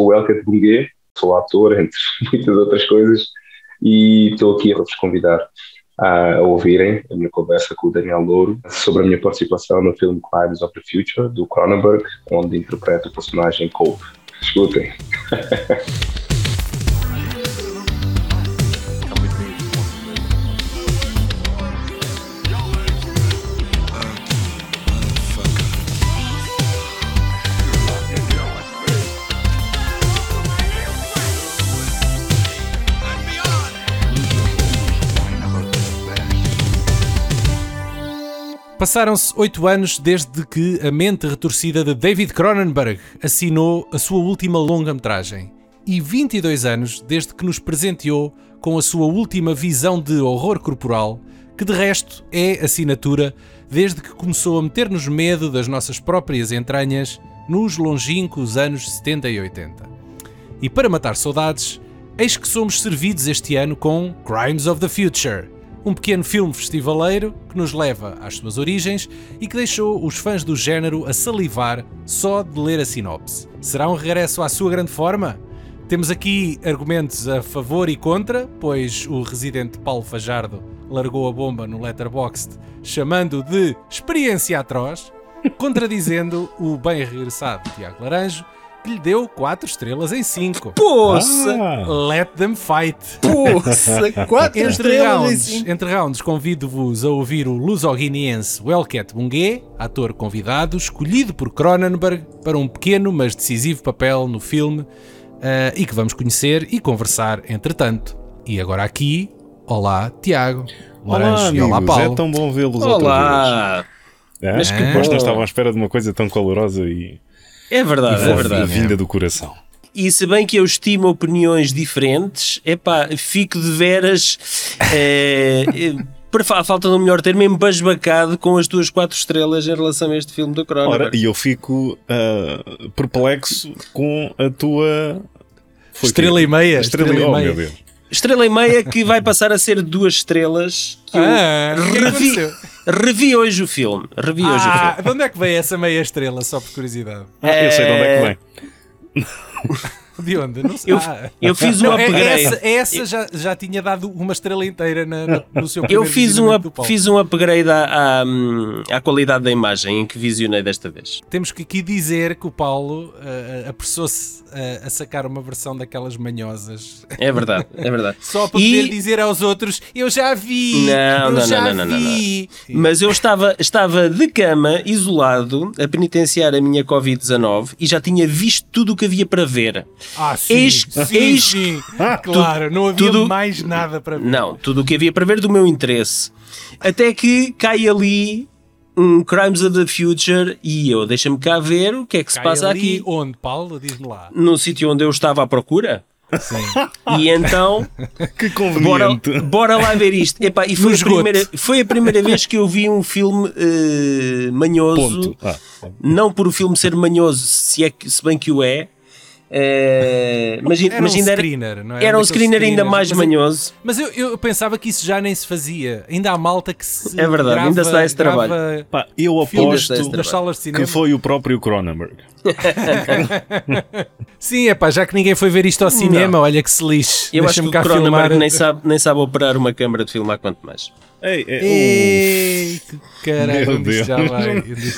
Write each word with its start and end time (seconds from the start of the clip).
sou 0.00 0.06
o 0.06 0.14
Elket 0.14 0.42
Bungue, 0.44 0.88
sou 1.16 1.36
ator, 1.36 1.78
entre 1.78 1.98
muitas 2.32 2.56
outras 2.56 2.86
coisas, 2.86 3.28
e 3.82 4.30
estou 4.32 4.56
aqui 4.56 4.72
a 4.72 4.76
vos 4.76 4.94
convidar 4.94 5.46
a 5.98 6.40
ouvirem 6.40 7.04
a 7.10 7.14
minha 7.14 7.28
conversa 7.28 7.74
com 7.76 7.88
o 7.88 7.92
Daniel 7.92 8.20
Louro 8.20 8.58
sobre 8.68 9.02
a 9.02 9.06
minha 9.06 9.20
participação 9.20 9.82
no 9.82 9.94
filme 9.94 10.18
Crimes 10.32 10.62
of 10.62 10.72
the 10.72 10.80
Future, 10.80 11.28
do 11.28 11.46
Cronenberg, 11.46 12.02
onde 12.30 12.56
interpreto 12.56 13.10
o 13.10 13.12
personagem 13.12 13.68
Cope. 13.68 14.02
Escutem. 14.40 14.90
Passaram-se 38.80 39.34
oito 39.36 39.66
anos 39.66 39.98
desde 39.98 40.46
que 40.46 40.80
a 40.82 40.90
mente 40.90 41.26
retorcida 41.26 41.84
de 41.84 41.94
David 41.94 42.32
Cronenberg 42.32 42.98
assinou 43.22 43.86
a 43.92 43.98
sua 43.98 44.20
última 44.20 44.58
longa-metragem. 44.58 45.52
E 45.86 46.00
22 46.00 46.64
anos 46.64 47.04
desde 47.06 47.34
que 47.34 47.44
nos 47.44 47.58
presenteou 47.58 48.34
com 48.58 48.78
a 48.78 48.82
sua 48.82 49.04
última 49.04 49.52
visão 49.52 50.00
de 50.00 50.14
horror 50.14 50.58
corporal, 50.60 51.20
que 51.58 51.64
de 51.66 51.74
resto 51.74 52.24
é 52.32 52.52
assinatura 52.64 53.34
desde 53.70 54.00
que 54.00 54.14
começou 54.14 54.58
a 54.58 54.62
meter-nos 54.62 55.06
medo 55.06 55.50
das 55.50 55.68
nossas 55.68 56.00
próprias 56.00 56.50
entranhas 56.50 57.20
nos 57.50 57.76
longínquos 57.76 58.56
anos 58.56 58.90
70 58.92 59.28
e 59.28 59.40
80. 59.40 59.90
E 60.62 60.70
para 60.70 60.88
matar 60.88 61.16
saudades, 61.16 61.78
eis 62.16 62.38
que 62.38 62.48
somos 62.48 62.80
servidos 62.80 63.28
este 63.28 63.56
ano 63.56 63.76
com 63.76 64.14
Crimes 64.24 64.66
of 64.66 64.80
the 64.80 64.88
Future 64.88 65.59
um 65.84 65.94
pequeno 65.94 66.22
filme 66.22 66.52
festivaleiro 66.52 67.34
que 67.48 67.56
nos 67.56 67.72
leva 67.72 68.18
às 68.20 68.36
suas 68.36 68.58
origens 68.58 69.08
e 69.40 69.46
que 69.46 69.56
deixou 69.56 70.04
os 70.04 70.16
fãs 70.16 70.44
do 70.44 70.54
género 70.54 71.06
a 71.06 71.12
salivar 71.12 71.84
só 72.04 72.42
de 72.42 72.58
ler 72.58 72.80
a 72.80 72.84
sinopse. 72.84 73.48
Será 73.60 73.88
um 73.88 73.94
regresso 73.94 74.42
à 74.42 74.48
sua 74.48 74.70
grande 74.70 74.90
forma? 74.90 75.40
Temos 75.88 76.10
aqui 76.10 76.58
argumentos 76.64 77.26
a 77.26 77.42
favor 77.42 77.88
e 77.88 77.96
contra, 77.96 78.46
pois 78.60 79.06
o 79.06 79.22
residente 79.22 79.78
Paulo 79.78 80.04
Fajardo 80.04 80.62
largou 80.88 81.28
a 81.28 81.32
bomba 81.32 81.66
no 81.66 81.80
Letterboxd, 81.80 82.58
chamando 82.82 83.42
de 83.42 83.76
experiência 83.88 84.60
atroz, 84.60 85.12
contradizendo 85.58 86.48
o 86.58 86.76
bem 86.76 87.04
regressado 87.04 87.68
Tiago 87.74 88.02
Laranjo, 88.02 88.44
lhe 88.88 88.98
deu 88.98 89.28
4 89.28 89.66
estrelas 89.68 90.12
em 90.12 90.22
5. 90.22 90.72
Poça! 90.72 91.56
Ah. 91.60 91.86
Let 92.08 92.30
them 92.36 92.54
fight! 92.56 92.96
Poça! 93.20 94.12
4 94.26 94.58
Entre 94.58 94.70
estrelas 94.72 95.00
em 95.00 95.06
rounds, 95.24 95.42
5. 95.42 95.70
entre 95.70 95.92
rounds 95.94 96.22
convido-vos 96.22 97.04
a 97.04 97.08
ouvir 97.10 97.46
o 97.48 97.52
luso-guineense 97.52 98.62
Welket 98.64 99.12
Bungue, 99.14 99.62
ator 99.78 100.12
convidado, 100.12 100.76
escolhido 100.76 101.34
por 101.34 101.50
Cronenberg 101.52 102.24
para 102.44 102.56
um 102.56 102.66
pequeno 102.68 103.12
mas 103.12 103.34
decisivo 103.34 103.82
papel 103.82 104.26
no 104.28 104.40
filme 104.40 104.86
eh, 105.42 105.72
e 105.76 105.84
que 105.86 105.94
vamos 105.94 106.12
conhecer 106.12 106.68
e 106.70 106.80
conversar 106.80 107.42
entretanto. 107.50 108.16
E 108.46 108.60
agora 108.60 108.82
aqui, 108.84 109.30
olá 109.66 110.10
Tiago, 110.22 110.64
Olá, 111.04 111.18
Laranjo 111.18 111.48
amigos. 111.48 111.58
e 111.58 111.70
olá 111.70 111.82
Paulo. 111.82 112.12
É 112.12 112.14
tão 112.16 112.30
bom 112.30 112.52
vê-los 112.52 112.74
outra 112.76 112.90
Olá! 113.06 113.72
vez. 113.76 113.86
É? 114.42 114.56
Mas 114.56 114.70
que 114.70 114.82
Aposto 114.82 115.04
bom. 115.04 115.10
não 115.10 115.16
estavam 115.18 115.40
à 115.42 115.44
espera 115.44 115.70
de 115.70 115.76
uma 115.78 115.88
coisa 115.88 116.12
tão 116.14 116.28
calorosa 116.28 116.82
e, 116.84 117.20
É 117.70 117.84
verdade, 117.84 118.28
é 118.28 118.34
verdade. 118.34 118.72
vinda 118.72 118.96
do 118.96 119.06
coração. 119.06 119.54
E 119.94 120.10
se 120.12 120.26
bem 120.26 120.46
que 120.46 120.56
eu 120.56 120.64
estimo 120.64 121.08
opiniões 121.08 121.72
diferentes, 121.72 122.60
epá, 122.64 123.08
fico 123.16 123.60
de 123.60 123.70
veras, 123.72 124.38
para 126.30 126.44
fa- 126.44 126.60
a 126.60 126.64
falta 126.64 126.88
de 126.88 126.94
um 126.94 126.98
melhor 126.98 127.20
termo, 127.20 127.42
embasbacado 127.42 128.38
com 128.38 128.56
as 128.56 128.68
tuas 128.68 128.88
quatro 128.88 129.16
estrelas 129.16 129.66
em 129.66 129.74
relação 129.74 130.12
a 130.12 130.16
este 130.16 130.32
filme 130.32 130.54
do 130.54 130.60
Ora, 130.60 130.66
Cronenberg. 130.66 131.16
e 131.18 131.24
eu 131.24 131.34
fico 131.34 131.98
ah, 132.08 132.62
perplexo 132.94 133.72
com 133.92 134.32
a 134.38 134.48
tua. 134.48 135.22
Foi 135.92 136.06
Estrela 136.08 136.38
quê? 136.38 136.44
e 136.44 136.46
meia, 136.46 136.80
Estrela, 136.80 137.10
estrela 137.10 137.26
e 137.26 137.28
oh, 137.30 137.36
meia. 137.36 137.46
meu 137.46 137.56
Deus. 137.56 137.72
Estrela 138.10 138.44
e 138.44 138.48
meia 138.48 138.82
que 138.82 139.04
vai 139.04 139.20
passar 139.22 139.52
a 139.52 139.58
ser 139.58 139.80
duas 139.82 140.14
estrelas. 140.14 140.98
Que 141.06 141.16
eu 141.18 141.22
Ah, 141.24 141.76
o 141.78 141.92
que 141.92 141.98
é 141.98 142.00
revi, 142.10 142.52
revi 142.86 143.36
hoje 143.36 143.62
o 143.62 143.68
filme. 143.68 144.08
Revi 144.16 144.42
hoje 144.44 144.66
o 144.66 144.68
Ah, 144.70 144.94
filme. 144.96 145.02
de 145.04 145.10
onde 145.10 145.22
é 145.24 145.28
que 145.28 145.38
veio 145.38 145.58
essa 145.58 145.78
meia 145.78 146.00
estrela, 146.00 146.42
só 146.42 146.60
por 146.60 146.70
curiosidade? 146.72 147.26
Ah, 147.42 147.62
eu 147.62 147.70
sei 147.70 147.84
de 147.84 147.90
onde 147.92 148.02
é 148.02 148.16
que 148.16 148.22
vem. 148.26 149.26
De 150.20 150.36
onde? 150.38 150.62
Não 150.62 150.76
sei. 150.76 150.92
Eu, 150.92 150.98
Ah. 150.98 151.30
eu 151.40 151.54
fiz 151.54 151.80
um 151.80 151.84
Não, 151.84 151.98
é- 151.98 152.04
upgrade. 152.06 152.42
essa, 152.46 152.60
essa 152.66 153.06
já, 153.06 153.26
já 153.32 153.56
tinha 153.56 153.80
dado 153.82 154.08
uma 154.10 154.32
estrela 154.32 154.64
inteira 154.64 155.04
na- 155.06 155.42
no 155.54 155.66
seu 155.68 155.84
Eu 155.88 156.04
fiz 156.04 156.38
um, 156.38 156.54
up- 156.54 156.70
fiz 156.86 157.06
um 157.06 157.18
upgrade 157.18 157.68
à, 157.70 158.22
à, 158.92 158.96
à 158.96 159.00
qualidade 159.00 159.44
da 159.44 159.50
imagem 159.50 160.00
em 160.00 160.06
que 160.06 160.18
visionei 160.18 160.62
desta 160.62 160.90
vez. 160.90 161.20
Temos 161.30 161.52
que 161.52 161.62
aqui 161.62 161.82
dizer 161.82 162.34
que 162.36 162.46
o 162.46 162.50
Paulo 162.50 163.14
ah, 163.20 163.68
apressou-se 163.70 164.42
ah, 164.52 164.86
a 164.86 164.90
sacar 164.90 165.26
uma 165.26 165.40
versão 165.40 165.76
daquelas 165.76 166.16
manhosas 166.16 167.06
É 167.18 167.30
verdade, 167.32 167.66
é 167.76 167.90
verdade. 167.90 168.16
só 168.22 168.48
para 168.48 168.60
E- 168.60 168.64
poder 168.82 168.88
dizer 168.90 169.20
aos 169.20 169.40
outros: 169.42 169.80
Eu 169.94 170.10
já 170.10 170.34
vi! 170.34 170.86
Não, 170.86 171.26
eu 171.26 171.32
não, 171.32 171.46
já 171.46 171.60
não, 171.60 171.74
não, 171.74 171.84
não, 171.86 171.86
não, 171.86 171.98
vi! 171.98 172.48
Mas 172.68 173.00
eu 173.02 173.10
estava, 173.10 173.54
estava 173.58 174.08
de 174.10 174.28
cama, 174.28 174.80
isolado, 174.84 175.72
a 175.78 175.86
penitenciar 175.88 176.54
a 176.54 176.60
minha 176.60 176.84
Covid-19 176.84 177.74
e 177.78 177.86
já 177.86 178.00
tinha 178.00 178.26
visto 178.26 178.66
tudo 178.70 178.92
o 178.92 178.96
que 178.96 179.04
havia 179.04 179.24
para 179.26 179.44
ver. 179.46 179.86
Ah, 180.16 180.36
sim! 180.36 180.54
Eis- 180.54 180.86
sim, 180.90 181.16
eis- 181.16 181.44
sim. 181.44 181.82
Claro, 182.22 182.70
não 182.70 182.88
havia 182.88 183.06
tudo- 183.06 183.26
mais 183.28 183.62
nada 183.62 184.00
para 184.00 184.18
ver. 184.18 184.24
Não, 184.24 184.54
tudo 184.56 184.80
o 184.80 184.84
que 184.84 184.94
havia 184.94 185.12
para 185.12 185.24
ver 185.24 185.40
do 185.40 185.48
meu 185.50 185.66
interesse. 185.66 186.30
Até 186.80 187.12
que 187.14 187.52
cai 187.52 187.86
ali 187.88 188.48
um 188.96 189.22
Crimes 189.22 189.62
of 189.62 189.72
the 189.78 189.86
Future 189.86 190.58
e 190.62 190.90
eu, 190.90 191.06
deixa-me 191.06 191.38
cá 191.38 191.58
ver 191.60 191.94
o 191.94 192.06
que 192.06 192.18
é 192.18 192.24
que 192.24 192.32
se 192.32 192.38
Cai 192.38 192.44
passa 192.44 192.68
ali 192.68 192.78
aqui. 192.78 193.02
Onde, 193.06 193.36
Paulo? 193.38 193.78
Diz-me 193.80 194.06
lá. 194.08 194.28
No 194.34 194.58
sítio 194.58 194.90
onde 194.90 195.04
eu 195.04 195.10
estava 195.10 195.42
à 195.42 195.46
procura. 195.46 196.04
Sim. 196.40 196.56
E 197.18 197.28
então, 197.28 197.84
Que 198.38 198.48
bora, 198.80 199.08
conveniente. 199.08 199.40
bora 199.40 199.76
lá 199.76 199.94
ver 199.96 200.14
isto. 200.14 200.40
Epá, 200.40 200.64
e 200.64 200.76
foi 200.76 200.94
a, 200.94 200.98
primeira, 200.98 201.48
foi 201.56 201.80
a 201.80 201.84
primeira 201.84 202.22
vez 202.22 202.46
que 202.46 202.56
eu 202.56 202.68
vi 202.68 202.88
um 202.88 203.02
filme 203.02 203.50
eh, 203.56 204.50
manhoso. 204.52 205.32
Ponto. 205.32 205.36
Ah, 205.42 205.56
Não 206.00 206.32
por 206.32 206.46
o 206.46 206.52
filme 206.52 206.76
ser 206.76 206.94
manhoso, 206.94 207.44
se, 207.44 207.82
é 207.82 207.90
que- 207.90 208.08
se 208.08 208.22
bem 208.22 208.38
que 208.38 208.52
o 208.52 208.62
é. 208.62 208.88
Eh, 209.52 210.60
mas, 210.62 210.80
Era 210.82 211.00
mas 211.02 211.12
um 211.12 211.16
ainda 211.16 211.32
era, 211.32 211.40
screener, 211.40 211.84
não 211.84 211.96
é? 211.96 212.04
era 212.04 212.18
um 212.18 212.24
screener 212.24 212.62
ainda 212.62 212.84
mais 212.84 213.10
Mas- 213.10 213.18
manhoso. 213.18 213.72
Mas 213.82 213.98
eu, 213.98 214.08
eu 214.12 214.38
pensava 214.38 214.78
que 214.78 214.88
isso 214.88 215.04
já 215.04 215.20
nem 215.20 215.34
se 215.34 215.46
fazia. 215.46 216.04
Ainda 216.08 216.30
há 216.30 216.38
malta 216.38 216.72
que 216.72 216.86
se. 216.86 217.20
É 217.20 217.26
verdade, 217.26 217.50
grava, 217.54 217.68
ainda 217.68 217.84
se 217.84 217.92
dá 217.92 218.04
esse 218.04 218.14
trabalho. 218.16 218.84
pá, 218.90 219.06
eu 219.18 219.40
aposto 219.40 220.10
nas 220.16 220.28
salas 220.28 220.56
de 220.56 220.62
cinema. 220.62 220.84
que 220.84 220.90
foi 220.90 221.12
o 221.12 221.18
próprio 221.18 221.58
Cronenberg. 221.60 222.14
Sim, 224.38 224.68
é 224.68 224.74
pá, 224.74 224.90
já 224.90 225.06
que 225.06 225.14
ninguém 225.14 225.34
foi 225.34 225.50
ver 225.50 225.66
isto 225.66 225.82
ao 225.84 225.90
cinema, 225.90 226.38
olha 226.40 226.62
que 226.62 226.70
se 226.70 226.82
lixe. 226.84 227.28
Eu 227.36 227.44
acho 227.44 227.62
que 227.62 227.68
o 227.68 227.70
Cronenberg 227.70 228.36
nem 228.36 228.48
sabe, 228.50 228.80
nem 228.84 228.98
sabe 228.98 229.20
operar 229.20 229.56
uma 229.56 229.72
câmara 229.74 230.04
de 230.04 230.12
filmar, 230.12 230.38
quanto 230.38 230.64
mais. 230.64 230.90
Ei, 231.22 231.44
ei, 231.46 231.58
Ei, 231.62 232.80
que 232.88 233.30
caralho, 233.30 233.66
Meu 233.72 233.78
Deus. 233.80 234.06
já 234.08 234.16
vai? 234.16 234.54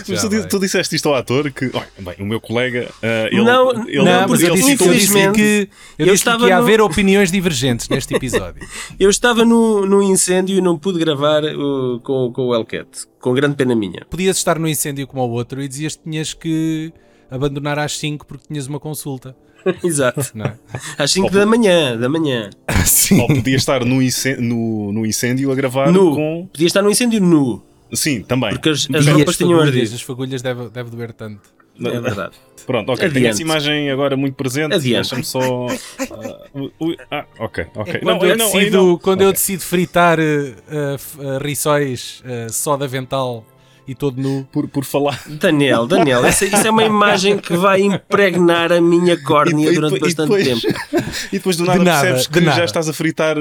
Mas 0.08 0.22
tu, 0.22 0.30
vai? 0.30 0.46
tu 0.46 0.60
disseste 0.60 0.94
isto 0.94 1.08
ao 1.08 1.16
ator 1.16 1.50
que, 1.50 1.68
olha, 1.74 1.88
bem, 1.98 2.14
o 2.20 2.24
meu 2.24 2.40
colega, 2.40 2.88
ah, 3.02 3.26
ele, 3.26 3.42
Não, 3.42 3.72
ele, 3.88 4.04
Não, 4.04 4.28
mas 4.28 4.40
ele 4.40 4.50
eu 4.50 4.54
disse, 4.54 4.68
citou- 4.70 4.86
eu 4.86 4.92
disse 4.92 5.06
infelizmente, 5.08 5.34
que, 5.36 5.68
eu 5.98 6.06
eu 6.06 6.12
disse 6.12 6.22
que 6.24 6.30
estava 6.30 6.46
ia 6.48 6.54
no- 6.56 6.62
haver 6.62 6.80
opiniões 6.80 7.32
divergentes 7.32 7.88
neste 7.88 8.14
episódio. 8.14 8.64
Eu 9.00 9.10
estava 9.10 9.44
no, 9.44 9.84
no 9.84 10.00
incêndio 10.00 10.56
e 10.56 10.60
não 10.60 10.78
pude 10.78 11.00
gravar 11.00 11.42
uh, 11.42 11.98
com, 12.04 12.32
com 12.32 12.42
o 12.46 12.54
Hellcat, 12.54 12.86
com 13.20 13.34
grande 13.34 13.56
pena 13.56 13.74
minha. 13.74 14.06
Podias 14.08 14.36
estar 14.36 14.60
no 14.60 14.68
incêndio 14.68 15.08
como 15.08 15.22
o 15.22 15.30
outro 15.30 15.60
e 15.60 15.66
dizias 15.66 15.96
que 15.96 16.04
tinhas 16.04 16.32
que 16.32 16.92
abandonar 17.32 17.78
às 17.78 17.98
5 17.98 18.26
porque 18.26 18.46
tinhas 18.48 18.66
uma 18.66 18.78
consulta. 18.78 19.34
Exato. 19.82 20.30
Não 20.34 20.46
é? 20.46 20.58
Às 20.98 21.10
5 21.12 21.30
da 21.30 21.46
manhã, 21.46 21.96
da 21.96 22.08
manhã. 22.08 22.50
Sim. 22.84 23.20
ou 23.20 23.28
podia 23.28 23.56
estar 23.56 23.84
no 23.84 24.02
incêndio, 24.02 24.42
no, 24.42 24.92
no 24.92 25.06
incêndio 25.06 25.50
a 25.50 25.54
gravar 25.54 25.90
Nu. 25.90 26.14
com. 26.14 26.48
Podia 26.52 26.66
estar 26.66 26.82
no 26.82 26.90
incêndio 26.90 27.20
nu, 27.20 27.62
Sim, 27.92 28.22
também. 28.22 28.50
porque 28.50 28.70
as, 28.70 28.88
as 28.92 29.06
as 29.06 29.14
roupas 29.14 29.36
tinham 29.36 29.60
ardido. 29.60 29.94
as 29.94 30.02
fagulhas 30.02 30.42
deve, 30.42 30.68
deve 30.68 30.90
doer 30.90 31.12
tanto. 31.12 31.40
É 31.80 32.00
verdade. 32.00 32.34
Pronto, 32.66 32.92
ok. 32.92 32.98
Tenho 33.08 33.10
Adiante. 33.10 33.28
essa 33.28 33.42
imagem 33.42 33.90
agora 33.90 34.16
muito 34.16 34.34
presente. 34.34 34.78
Deixa-me 34.78 35.24
só. 35.24 35.40
ah, 36.10 36.48
ui, 36.80 36.96
ah, 37.10 37.24
ok, 37.38 37.66
ok. 37.74 37.94
É 37.94 37.98
Quando, 37.98 38.26
eu, 38.26 38.36
decido, 38.36 39.00
quando 39.02 39.20
eu 39.22 39.32
decido 39.32 39.62
fritar 39.62 40.18
uh, 40.20 40.22
uh, 40.22 41.36
uh, 41.36 41.38
rissóis 41.38 42.22
uh, 42.24 42.52
só 42.52 42.76
de 42.76 42.84
avental 42.84 43.44
e 43.86 43.94
todo 43.94 44.20
nu. 44.20 44.46
Por, 44.52 44.68
por 44.68 44.84
falar. 44.84 45.20
Daniel, 45.26 45.86
Daniel, 45.86 46.26
isso, 46.26 46.44
isso 46.44 46.66
é 46.66 46.70
uma 46.70 46.84
imagem 46.84 47.38
que 47.38 47.56
vai 47.56 47.80
impregnar 47.82 48.72
a 48.72 48.80
minha 48.80 49.16
córnea 49.22 49.68
E- 49.68 49.72
e- 49.72 49.74
durante 49.74 49.96
e 49.96 50.00
bastante 50.00 50.28
depois- 50.30 50.62
tempo. 50.62 50.78
E 51.32 51.36
depois 51.38 51.56
do 51.56 51.64
nada, 51.64 51.78
De 51.78 51.84
nada, 51.84 52.00
percebes 52.00 52.22
de 52.22 52.28
que 52.30 52.40
nada. 52.40 52.56
já 52.58 52.64
estás 52.64 52.88
a 52.88 52.92
fritar 52.92 53.36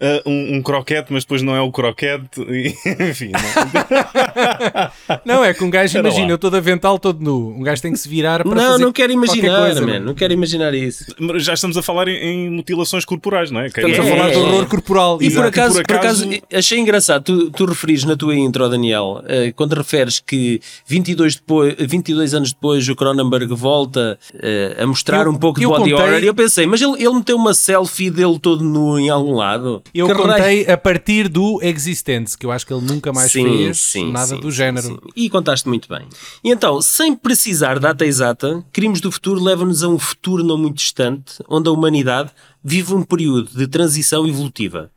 uh, 0.00 0.28
um, 0.28 0.56
um 0.56 0.62
croquete, 0.62 1.12
mas 1.12 1.24
depois 1.24 1.42
não 1.42 1.54
é 1.54 1.60
o 1.60 1.70
croquete. 1.70 2.40
E, 2.48 2.74
enfim, 3.10 3.30
não. 3.32 3.40
Não, 5.24 5.44
é 5.44 5.52
que 5.54 5.62
um 5.64 5.70
gajo, 5.70 5.98
imagina, 5.98 6.26
lá. 6.26 6.30
eu 6.32 6.38
todo 6.38 6.56
avental, 6.56 6.98
todo 6.98 7.22
nu. 7.22 7.54
Um 7.56 7.62
gajo 7.62 7.82
tem 7.82 7.92
que 7.92 7.98
se 7.98 8.08
virar 8.08 8.42
para 8.44 8.54
Não, 8.54 8.72
fazer 8.72 8.84
não 8.84 8.92
quero 8.92 9.12
qualquer 9.14 9.28
imaginar, 9.36 9.60
coisa, 9.60 9.86
man, 9.86 10.00
não 10.00 10.14
quero 10.14 10.32
imaginar 10.32 10.74
isso. 10.74 11.04
Mas 11.18 11.44
já 11.44 11.54
estamos 11.54 11.76
a 11.76 11.82
falar 11.82 12.08
em, 12.08 12.16
em 12.16 12.50
mutilações 12.50 13.04
corporais, 13.04 13.50
não 13.50 13.60
é? 13.60 13.66
Estamos 13.66 13.96
É, 13.96 14.00
a 14.00 14.04
falar 14.04 14.28
é, 14.28 14.32
de 14.32 14.38
horror 14.38 14.62
é. 14.62 14.66
corporal. 14.66 15.18
E 15.20 15.30
por 15.30 15.44
acaso, 15.44 15.74
por 15.76 15.86
por 15.86 15.96
acaso, 15.96 16.24
acaso- 16.24 16.42
achei 16.52 16.78
engraçado, 16.78 17.22
tu, 17.24 17.50
tu 17.50 17.64
referis 17.66 18.04
na 18.04 18.16
tua 18.16 18.34
intro, 18.36 18.68
Daniel, 18.68 19.22
eh, 19.26 19.52
quando 19.54 19.74
referes 19.74 20.20
que 20.20 20.60
22, 20.86 21.36
depois, 21.36 21.74
22 21.78 22.34
anos 22.34 22.52
depois 22.52 22.88
o 22.88 22.94
Cronenberg 22.96 23.52
volta 23.54 24.18
eh, 24.34 24.76
a 24.78 24.86
mostrar 24.86 25.24
Eu- 25.26 25.32
um 25.32 25.36
pouco 25.36 25.58
de 25.60 25.66
body 25.66 25.78
contei- 25.90 25.94
horror, 25.94 26.22
e 26.22 26.26
eu 26.26 26.34
pensei, 26.34 26.66
mas 26.66 26.80
ele, 26.80 26.94
ele 27.02 27.14
meteu 27.14 27.36
uma 27.36 27.54
selfie 27.54 28.10
dele 28.10 28.38
todo 28.38 28.62
nu 28.64 28.98
em 28.98 29.08
algum 29.10 29.34
lado? 29.34 29.82
Eu 29.94 30.14
contei 30.14 30.66
a 30.70 30.76
partir 30.76 31.28
do 31.28 31.60
Existence, 31.62 32.36
que 32.36 32.46
eu 32.46 32.52
acho 32.52 32.66
que 32.66 32.72
ele 32.72 32.84
nunca 32.84 33.12
mais 33.12 33.32
Sim, 33.32 33.44
fez 33.44 33.78
sim, 33.78 34.12
nada 34.12 34.34
sim, 34.34 34.40
do 34.40 34.50
género. 34.50 34.86
sim. 34.86 34.98
E 35.16 35.28
contaste 35.28 35.68
muito 35.68 35.88
bem. 35.88 36.06
E 36.44 36.50
então, 36.50 36.80
sem 36.80 37.14
precisar 37.14 37.78
data 37.78 38.04
exata, 38.04 38.64
Crimes 38.72 39.00
do 39.00 39.10
Futuro 39.10 39.42
leva-nos 39.42 39.82
a 39.82 39.88
um 39.88 39.98
futuro 39.98 40.44
não 40.44 40.56
muito 40.56 40.76
distante, 40.76 41.42
onde 41.48 41.68
a 41.68 41.72
humanidade 41.72 42.30
vive 42.62 42.94
um 42.94 43.02
período 43.02 43.50
de 43.56 43.66
transição 43.66 44.26
evolutiva, 44.26 44.90